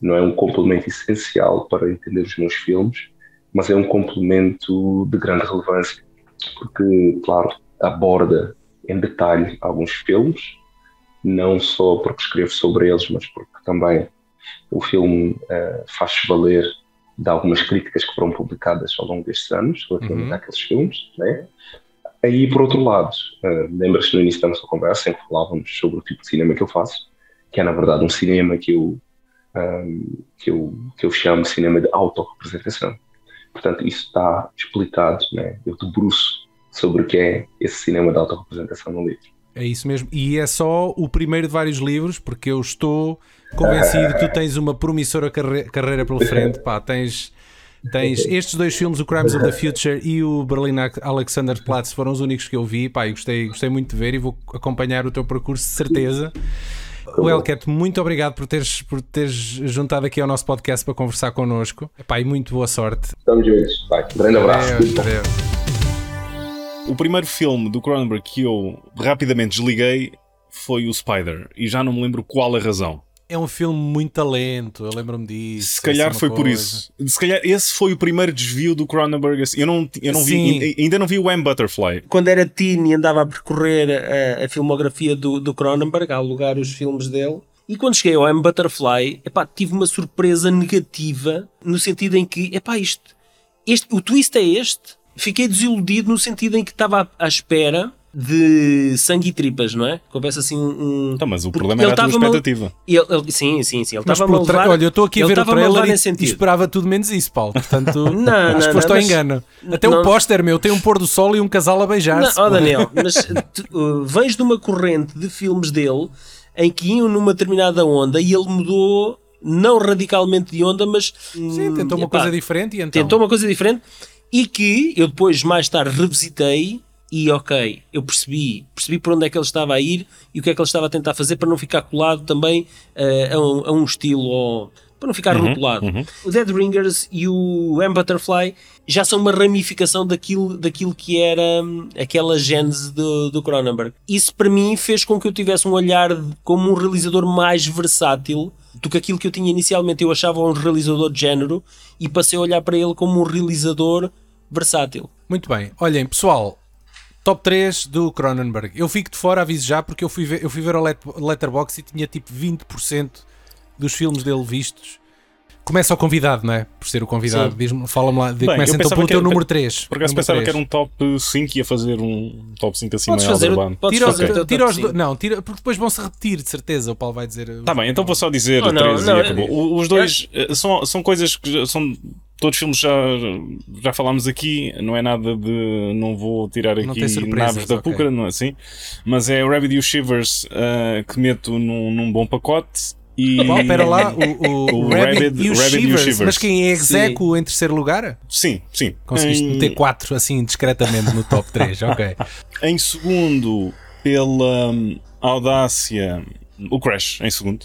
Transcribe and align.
não 0.00 0.14
é 0.14 0.22
um 0.22 0.32
complemento 0.32 0.88
essencial 0.88 1.68
para 1.68 1.90
entender 1.90 2.22
os 2.22 2.38
meus 2.38 2.54
filmes, 2.54 3.10
mas 3.52 3.68
é 3.68 3.76
um 3.76 3.84
complemento 3.84 5.06
de 5.10 5.18
grande 5.18 5.44
relevância, 5.44 6.02
porque, 6.58 7.20
claro, 7.24 7.50
aborda 7.80 8.56
em 8.88 8.98
detalhe 8.98 9.56
alguns 9.60 9.90
filmes, 9.90 10.40
não 11.24 11.58
só 11.58 11.96
porque 11.96 12.22
escrevo 12.22 12.50
sobre 12.50 12.90
eles, 12.90 13.08
mas 13.10 13.26
porque 13.26 13.50
também 13.64 14.06
o 14.70 14.80
filme 14.80 15.36
eh, 15.48 15.84
faz-se 15.88 16.26
valer 16.28 16.64
de 17.16 17.28
algumas 17.30 17.62
críticas 17.62 18.04
que 18.04 18.14
foram 18.14 18.30
publicadas 18.32 18.94
ao 18.98 19.06
longo 19.06 19.24
destes 19.24 19.50
anos 19.52 19.86
relativamente 19.88 20.28
Uhum. 20.28 20.34
àqueles 20.34 20.60
filmes, 20.60 20.98
né? 21.16 21.46
Aí, 22.22 22.48
por 22.50 22.62
outro 22.62 22.82
lado, 22.82 23.10
eh, 23.42 23.68
lembras-te 23.70 24.14
no 24.16 24.22
início 24.22 24.40
da 24.40 24.48
nossa 24.48 24.66
conversa 24.66 25.10
em 25.10 25.14
que 25.14 25.28
falávamos 25.28 25.78
sobre 25.78 25.98
o 25.98 26.02
tipo 26.02 26.20
de 26.22 26.28
cinema 26.28 26.54
que 26.54 26.62
eu 26.62 26.68
faço, 26.68 27.08
que 27.52 27.60
é 27.60 27.64
na 27.64 27.72
verdade 27.72 28.04
um 28.04 28.08
cinema 28.08 28.56
que 28.58 28.72
eu, 28.72 28.98
ahm, 29.54 30.02
que 30.38 30.50
eu, 30.50 30.74
que 30.98 31.06
eu 31.06 31.10
chamo 31.10 31.42
de 31.42 31.48
cinema 31.48 31.80
de 31.80 31.88
autorrepresentação. 31.92 32.96
Portanto, 33.52 33.86
isso 33.86 34.06
está 34.06 34.50
explicado, 34.56 35.24
né? 35.32 35.60
eu 35.64 35.76
debruço 35.76 36.48
sobre 36.72 37.02
o 37.02 37.06
que 37.06 37.16
é 37.16 37.46
esse 37.60 37.76
cinema 37.84 38.10
de 38.10 38.18
autorrepresentação 38.18 38.92
no 38.92 39.06
livro. 39.06 39.33
É 39.54 39.64
isso 39.64 39.86
mesmo. 39.86 40.08
E 40.10 40.38
é 40.38 40.46
só 40.46 40.92
o 40.96 41.08
primeiro 41.08 41.46
de 41.46 41.52
vários 41.52 41.78
livros, 41.78 42.18
porque 42.18 42.50
eu 42.50 42.60
estou 42.60 43.20
convencido 43.56 44.14
que 44.14 44.26
tu 44.26 44.32
tens 44.32 44.56
uma 44.56 44.74
promissora 44.74 45.30
carre- 45.30 45.64
carreira 45.64 46.04
pela 46.04 46.20
frente. 46.26 46.58
Pá, 46.58 46.80
tens, 46.80 47.32
tens 47.92 48.26
estes 48.26 48.54
dois 48.56 48.74
filmes, 48.74 48.98
o 48.98 49.04
Crimes 49.06 49.34
of 49.34 49.44
the 49.44 49.52
Future 49.52 50.00
e 50.02 50.24
o 50.24 50.44
Berlin 50.44 50.74
Alexanderplatz, 51.02 51.92
foram 51.92 52.10
os 52.10 52.20
únicos 52.20 52.48
que 52.48 52.56
eu 52.56 52.64
vi. 52.64 52.88
Pá, 52.88 53.06
e 53.06 53.10
gostei, 53.12 53.46
gostei 53.48 53.68
muito 53.68 53.90
de 53.90 53.96
ver 53.96 54.14
e 54.14 54.18
vou 54.18 54.36
acompanhar 54.52 55.06
o 55.06 55.10
teu 55.10 55.24
percurso 55.24 55.62
de 55.64 55.70
certeza. 55.70 56.32
O 57.16 57.30
Elcat, 57.30 57.68
muito 57.70 58.00
obrigado 58.00 58.34
por 58.34 58.46
teres, 58.46 58.82
por 58.82 59.00
teres 59.00 59.32
juntado 59.34 60.04
aqui 60.06 60.20
ao 60.20 60.26
nosso 60.26 60.44
podcast 60.44 60.84
para 60.84 60.94
conversar 60.94 61.30
connosco. 61.30 61.88
Epá, 61.96 62.18
e 62.18 62.24
muito 62.24 62.54
boa 62.54 62.66
sorte. 62.66 63.10
Estamos 63.16 63.46
juntos. 63.46 63.86
Vai, 63.88 64.04
grande 64.16 64.36
abraço. 64.38 64.72
Adeus, 64.72 64.98
adeus. 64.98 65.63
O 66.86 66.94
primeiro 66.94 67.26
filme 67.26 67.70
do 67.70 67.80
Cronenberg 67.80 68.22
que 68.22 68.42
eu 68.42 68.78
rapidamente 68.98 69.56
desliguei 69.56 70.12
foi 70.50 70.86
o 70.86 70.92
Spider. 70.92 71.48
E 71.56 71.66
já 71.66 71.82
não 71.82 71.92
me 71.92 72.02
lembro 72.02 72.22
qual 72.22 72.54
a 72.54 72.58
razão. 72.58 73.02
É 73.26 73.38
um 73.38 73.48
filme 73.48 73.78
muito 73.78 74.22
lento, 74.22 74.84
eu 74.84 74.90
lembro-me 74.94 75.26
disso. 75.26 75.76
Se 75.76 75.82
calhar 75.82 76.10
é 76.10 76.14
foi 76.14 76.28
uma 76.28 76.36
por 76.36 76.44
coisa. 76.44 76.60
isso. 76.60 76.92
Se 77.06 77.18
calhar 77.18 77.40
esse 77.42 77.72
foi 77.72 77.94
o 77.94 77.96
primeiro 77.96 78.32
desvio 78.32 78.74
do 78.74 78.86
Cronenberg. 78.86 79.42
assim. 79.42 79.60
Eu 79.60 79.66
não, 79.66 79.88
eu 80.02 80.12
não 80.12 80.20
Sim. 80.20 80.58
vi, 80.58 80.76
ainda 80.78 80.98
não 80.98 81.06
vi 81.06 81.18
o 81.18 81.30
M 81.30 81.42
Butterfly. 81.42 82.02
Quando 82.08 82.28
era 82.28 82.46
teen 82.46 82.90
e 82.90 82.94
andava 82.94 83.22
a 83.22 83.26
percorrer 83.26 83.88
a, 83.90 84.44
a 84.44 84.48
filmografia 84.48 85.16
do, 85.16 85.40
do 85.40 85.54
Cronenberg, 85.54 86.12
a 86.12 86.16
alugar 86.16 86.58
os 86.58 86.70
filmes 86.72 87.08
dele, 87.08 87.40
e 87.66 87.76
quando 87.76 87.94
cheguei 87.94 88.14
ao 88.14 88.28
M 88.28 88.42
Butterfly, 88.42 89.22
epá, 89.24 89.46
tive 89.46 89.72
uma 89.72 89.86
surpresa 89.86 90.50
negativa, 90.50 91.48
no 91.64 91.78
sentido 91.78 92.16
em 92.16 92.26
que, 92.26 92.54
epá, 92.54 92.78
isto, 92.78 93.16
este, 93.66 93.86
o 93.90 94.02
twist 94.02 94.36
é 94.36 94.42
este. 94.42 94.96
Fiquei 95.16 95.46
desiludido 95.48 96.10
no 96.10 96.18
sentido 96.18 96.56
em 96.56 96.64
que 96.64 96.70
estava 96.72 97.02
à, 97.18 97.24
à 97.24 97.28
espera 97.28 97.92
de 98.16 98.96
sangue 98.96 99.30
e 99.30 99.32
tripas, 99.32 99.74
não 99.74 99.84
é? 99.84 99.98
Que 99.98 100.16
houvesse 100.16 100.38
assim 100.38 100.56
um... 100.56 101.12
Então, 101.14 101.26
mas 101.26 101.44
o 101.44 101.48
Porque 101.50 101.58
problema 101.58 101.82
ele 101.82 101.90
era 101.90 102.00
a 102.00 102.08
tua 102.08 102.14
expectativa. 102.16 102.72
Ele, 102.86 103.04
ele- 103.10 103.32
sim, 103.32 103.60
sim, 103.64 103.82
sim. 103.82 103.96
Ele 103.96 104.04
estava 104.08 104.32
a 104.36 104.40
levar... 104.40 104.68
Olha, 104.68 104.84
eu 104.84 104.88
estou 104.88 105.04
aqui 105.04 105.20
a 105.20 105.26
ver 105.26 105.36
o 105.40 105.44
trailer 105.44 105.86
e, 105.86 105.92
e 105.92 105.98
sentido. 105.98 106.28
esperava 106.28 106.68
tudo 106.68 106.86
menos 106.86 107.10
isso, 107.10 107.32
Paulo. 107.32 107.52
Portanto, 107.52 108.04
Não, 108.14 108.22
não, 108.52 108.58
que 108.60 108.66
não, 108.66 108.72
foste 108.72 108.88
ao 108.88 108.96
mas- 108.96 109.04
engano. 109.04 109.42
Até 109.72 109.88
não- 109.88 110.00
o 110.00 110.04
póster, 110.04 110.44
meu, 110.44 110.60
tem 110.60 110.70
um 110.70 110.78
pôr 110.78 110.96
do 110.96 111.08
sol 111.08 111.34
e 111.34 111.40
um 111.40 111.48
casal 111.48 111.82
a 111.82 111.86
beijar-se. 111.88 112.38
Não, 112.38 112.46
oh 112.46 112.50
Daniel, 112.50 112.88
mas 112.94 113.14
tu, 113.52 113.64
uh, 113.76 114.04
vens 114.04 114.36
de 114.36 114.42
uma 114.42 114.60
corrente 114.60 115.18
de 115.18 115.28
filmes 115.28 115.72
dele 115.72 116.08
em 116.56 116.70
que 116.70 116.92
iam 116.92 117.08
numa 117.08 117.34
determinada 117.34 117.84
onda 117.84 118.20
e 118.20 118.32
ele 118.32 118.44
mudou, 118.46 119.18
não 119.42 119.76
radicalmente 119.78 120.52
de 120.52 120.62
onda, 120.62 120.86
mas 120.86 121.12
Sim, 121.32 121.70
hum, 121.70 121.74
tentou 121.74 121.98
uma 121.98 122.04
epá, 122.06 122.18
coisa 122.20 122.30
diferente 122.30 122.76
e 122.76 122.80
então. 122.80 122.90
Tentou 123.02 123.18
uma 123.18 123.28
coisa 123.28 123.44
diferente 123.48 123.82
e 124.34 124.46
que 124.46 124.92
eu 124.96 125.06
depois, 125.06 125.42
mais 125.44 125.68
tarde, 125.68 125.96
revisitei 125.96 126.80
e 127.12 127.30
ok, 127.30 127.80
eu 127.92 128.02
percebi, 128.02 128.66
percebi 128.74 128.98
por 128.98 129.12
onde 129.12 129.26
é 129.26 129.30
que 129.30 129.38
ele 129.38 129.44
estava 129.44 129.74
a 129.74 129.80
ir 129.80 130.04
e 130.34 130.40
o 130.40 130.42
que 130.42 130.50
é 130.50 130.54
que 130.54 130.60
ele 130.60 130.66
estava 130.66 130.86
a 130.86 130.90
tentar 130.90 131.14
fazer 131.14 131.36
para 131.36 131.48
não 131.48 131.56
ficar 131.56 131.82
colado 131.82 132.22
também 132.24 132.66
eh, 132.96 133.30
a, 133.32 133.38
um, 133.38 133.62
a 133.66 133.70
um 133.72 133.84
estilo 133.84 134.22
ou 134.22 134.72
para 134.98 135.06
não 135.08 135.14
ficar 135.14 135.36
rotulado. 135.50 135.86
O 136.24 136.30
Dead 136.32 136.48
Ringers 136.50 137.08
e 137.12 137.28
o 137.28 137.78
M 137.82 137.94
Butterfly 137.94 138.54
já 138.88 139.04
são 139.04 139.20
uma 139.20 139.30
ramificação 139.30 140.04
daquilo, 140.06 140.56
daquilo 140.56 140.94
que 140.94 141.20
era 141.20 141.62
hum, 141.62 141.88
aquela 141.96 142.36
gênese 142.38 142.90
do, 142.92 143.30
do 143.30 143.42
Cronenberg. 143.42 143.92
Isso 144.08 144.34
para 144.34 144.48
mim 144.50 144.76
fez 144.76 145.04
com 145.04 145.20
que 145.20 145.28
eu 145.28 145.32
tivesse 145.32 145.68
um 145.68 145.72
olhar 145.72 146.14
de- 146.14 146.34
como 146.42 146.70
um 146.70 146.74
realizador 146.74 147.24
mais 147.26 147.64
versátil 147.66 148.50
do 148.82 148.88
que 148.88 148.96
aquilo 148.98 149.18
que 149.18 149.26
eu 149.26 149.30
tinha 149.30 149.50
inicialmente. 149.50 150.02
Eu 150.02 150.10
achava 150.10 150.40
um 150.40 150.52
realizador 150.52 151.12
de 151.12 151.20
género 151.20 151.62
e 152.00 152.08
passei 152.08 152.36
a 152.38 152.42
olhar 152.42 152.62
para 152.62 152.76
ele 152.76 152.94
como 152.94 153.20
um 153.20 153.24
realizador 153.24 154.10
versátil. 154.54 155.10
Muito 155.28 155.48
bem. 155.48 155.70
Olhem, 155.80 156.06
pessoal, 156.06 156.58
top 157.22 157.42
3 157.42 157.86
do 157.86 158.12
Cronenberg. 158.12 158.72
Eu 158.78 158.88
fico 158.88 159.10
de 159.10 159.16
fora, 159.18 159.42
aviso 159.42 159.66
já, 159.66 159.82
porque 159.82 160.04
eu 160.04 160.08
fui 160.08 160.24
ver, 160.24 160.42
eu 160.42 160.50
fui 160.50 160.62
ver 160.62 160.76
o 160.76 160.82
Let- 160.82 160.98
Letterboxd 161.16 161.80
e 161.80 161.82
tinha 161.82 162.06
tipo 162.06 162.32
20% 162.32 163.10
dos 163.78 163.92
filmes 163.94 164.22
dele 164.22 164.44
vistos. 164.44 165.02
Começa 165.64 165.94
o 165.94 165.96
convidado, 165.96 166.46
não 166.46 166.52
é? 166.52 166.66
Por 166.78 166.86
ser 166.86 167.02
o 167.02 167.06
convidado. 167.06 167.56
Fala-me 167.88 168.18
lá. 168.18 168.30
Bem, 168.34 168.46
começa 168.50 168.72
eu 168.72 168.76
então 168.76 168.90
pelo 168.90 169.06
teu 169.06 169.16
era- 169.16 169.24
número 169.24 169.46
3. 169.46 169.86
Por 169.86 169.96
acaso 169.96 170.14
pensava 170.14 170.42
que 170.42 170.48
era 170.50 170.58
um 170.58 170.64
top 170.66 170.92
5 171.18 171.52
e 171.54 171.58
ia 171.60 171.64
fazer 171.64 171.98
um 171.98 172.52
top 172.60 172.78
5 172.78 172.94
assim 172.96 173.10
Podes 173.10 173.24
fazer, 173.24 173.48
aldrabado. 173.48 173.76
podes 173.78 173.98
Tira, 173.98 174.10
fazer 174.12 174.30
o 174.30 174.34
teu 174.34 174.44
tira 174.44 174.68
os. 174.68 174.76
Não, 174.92 175.16
tira, 175.16 175.40
porque 175.40 175.56
depois 175.60 175.78
vão-se 175.78 176.02
repetir, 176.02 176.42
de 176.42 176.50
certeza. 176.50 176.92
O 176.92 176.94
Paulo 176.94 177.14
vai 177.14 177.26
dizer. 177.26 177.62
Tá 177.62 177.74
bem, 177.74 177.88
então 177.88 178.04
vou 178.04 178.14
só 178.14 178.28
dizer 178.28 178.62
Oh, 178.62 178.70
não, 178.70 178.82
três 178.82 179.06
não, 179.06 179.16
e 179.16 179.20
acabou. 179.22 179.78
Os 179.78 179.88
dois 179.88 180.28
eh, 180.34 180.54
são, 180.54 180.84
são 180.84 181.02
coisas 181.02 181.34
que 181.34 181.66
são. 181.66 181.96
Todos 182.44 182.56
os 182.56 182.58
filmes 182.58 182.78
já, 182.78 182.90
já 183.80 183.92
falámos 183.94 184.28
aqui, 184.28 184.70
não 184.82 184.94
é 184.94 185.00
nada 185.00 185.34
de. 185.34 185.94
Não 185.94 186.14
vou 186.14 186.46
tirar 186.46 186.78
aqui 186.78 186.86
naves 187.34 187.64
da 187.64 187.76
ok. 187.76 187.90
Púcara, 187.90 188.10
não 188.10 188.26
é 188.26 188.28
assim? 188.28 188.54
Mas 189.02 189.30
é 189.30 189.42
o 189.42 189.48
Rabbit 189.48 189.74
e 189.74 189.78
o 189.78 189.82
Shivers 189.82 190.46
eh, 190.50 191.02
que 191.08 191.18
meto 191.18 191.58
num, 191.58 191.90
num 191.90 192.12
bom 192.12 192.26
pacote. 192.26 192.96
E, 193.16 193.46
Qual? 193.46 193.60
Espera 193.62 193.86
lá, 193.86 194.12
o, 194.12 194.20
o, 194.46 194.84
O 194.84 194.88
Rabbit, 194.90 195.42
e 195.42 195.48
o 195.48 195.52
e 195.54 195.56
Shivers. 195.56 196.00
Shivers. 196.02 196.20
Mas 196.20 196.36
quem 196.36 196.66
é 196.66 196.70
execo 196.72 197.34
em 197.34 197.42
terceiro 197.42 197.74
lugar? 197.74 198.18
Sim, 198.28 198.60
sim. 198.70 198.94
Conseguiste 199.06 199.42
Em- 199.42 199.52
meter 199.52 199.70
4 199.70 200.14
assim 200.14 200.44
discretamente 200.44 201.14
no 201.14 201.24
top 201.24 201.50
3, 201.50 201.80
ok. 201.80 202.14
Em 202.62 202.76
segundo, 202.76 203.72
pela 204.02 204.68
hum, 204.70 204.98
audácia, 205.18 206.22
o 206.70 206.78
Crash, 206.78 207.22
em 207.22 207.30
segundo. 207.30 207.64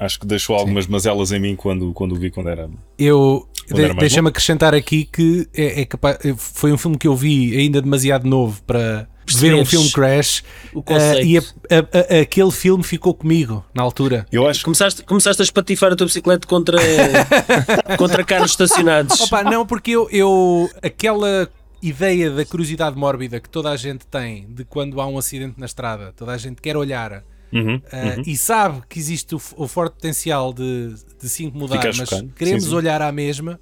Acho 0.00 0.18
que 0.18 0.26
deixou 0.26 0.56
algumas 0.56 0.86
mazelas 0.86 1.30
em 1.30 1.38
mim 1.38 1.54
quando, 1.54 1.92
quando 1.92 2.12
o 2.12 2.18
vi 2.18 2.30
quando 2.30 2.48
era. 2.48 2.70
Eu 2.98 3.46
Quando 3.46 3.49
era 3.49 3.49
de, 3.74 3.94
deixa-me 3.94 4.28
acrescentar 4.28 4.74
aqui 4.74 5.04
que 5.04 5.46
é, 5.54 5.82
é 5.82 5.84
capaz, 5.84 6.18
foi 6.36 6.72
um 6.72 6.78
filme 6.78 6.96
que 6.98 7.06
eu 7.08 7.14
vi 7.16 7.56
ainda 7.56 7.80
demasiado 7.80 8.26
novo 8.28 8.62
para, 8.64 9.08
ver 9.36 9.54
um 9.54 9.64
filme 9.64 9.90
Crash 9.92 10.42
o 10.74 10.82
conceito. 10.82 11.24
e 11.26 11.38
a- 11.38 11.42
a- 11.42 12.16
a- 12.18 12.20
aquele 12.22 12.50
filme 12.50 12.82
ficou 12.82 13.14
comigo 13.14 13.64
na 13.72 13.82
altura. 13.82 14.26
Eu 14.32 14.46
acho 14.48 14.60
que 14.60 14.64
Começaste, 14.64 15.02
começaste 15.04 15.40
a 15.40 15.44
espatifar 15.44 15.92
a 15.92 15.96
tua 15.96 16.06
bicicleta 16.06 16.46
contra, 16.48 16.78
contra 17.96 18.24
carros 18.24 18.50
estacionados. 18.50 19.20
Opa, 19.20 19.42
não, 19.44 19.66
porque 19.66 19.92
eu, 19.92 20.08
eu 20.10 20.68
aquela 20.82 21.48
ideia 21.82 22.30
da 22.30 22.44
curiosidade 22.44 22.96
mórbida 22.96 23.40
que 23.40 23.48
toda 23.48 23.70
a 23.70 23.76
gente 23.76 24.06
tem 24.06 24.46
de 24.50 24.64
quando 24.64 25.00
há 25.00 25.06
um 25.06 25.16
acidente 25.16 25.54
na 25.58 25.66
estrada, 25.66 26.12
toda 26.16 26.32
a 26.32 26.36
gente 26.36 26.60
quer 26.60 26.76
olhar 26.76 27.22
Uhum, 27.52 27.80
ah, 27.92 28.22
e 28.26 28.36
sabe 28.36 28.80
que 28.88 28.98
existe 28.98 29.34
o, 29.34 29.40
o 29.56 29.66
forte 29.66 29.94
potencial 29.94 30.52
de, 30.52 30.94
de 31.20 31.28
se 31.28 31.44
incomodar, 31.44 31.78
Ficar 31.78 31.96
mas 31.96 32.08
chocado. 32.08 32.32
queremos 32.36 32.64
Sim, 32.64 32.70
sim. 32.70 32.76
olhar 32.76 33.02
à 33.02 33.10
mesma. 33.10 33.58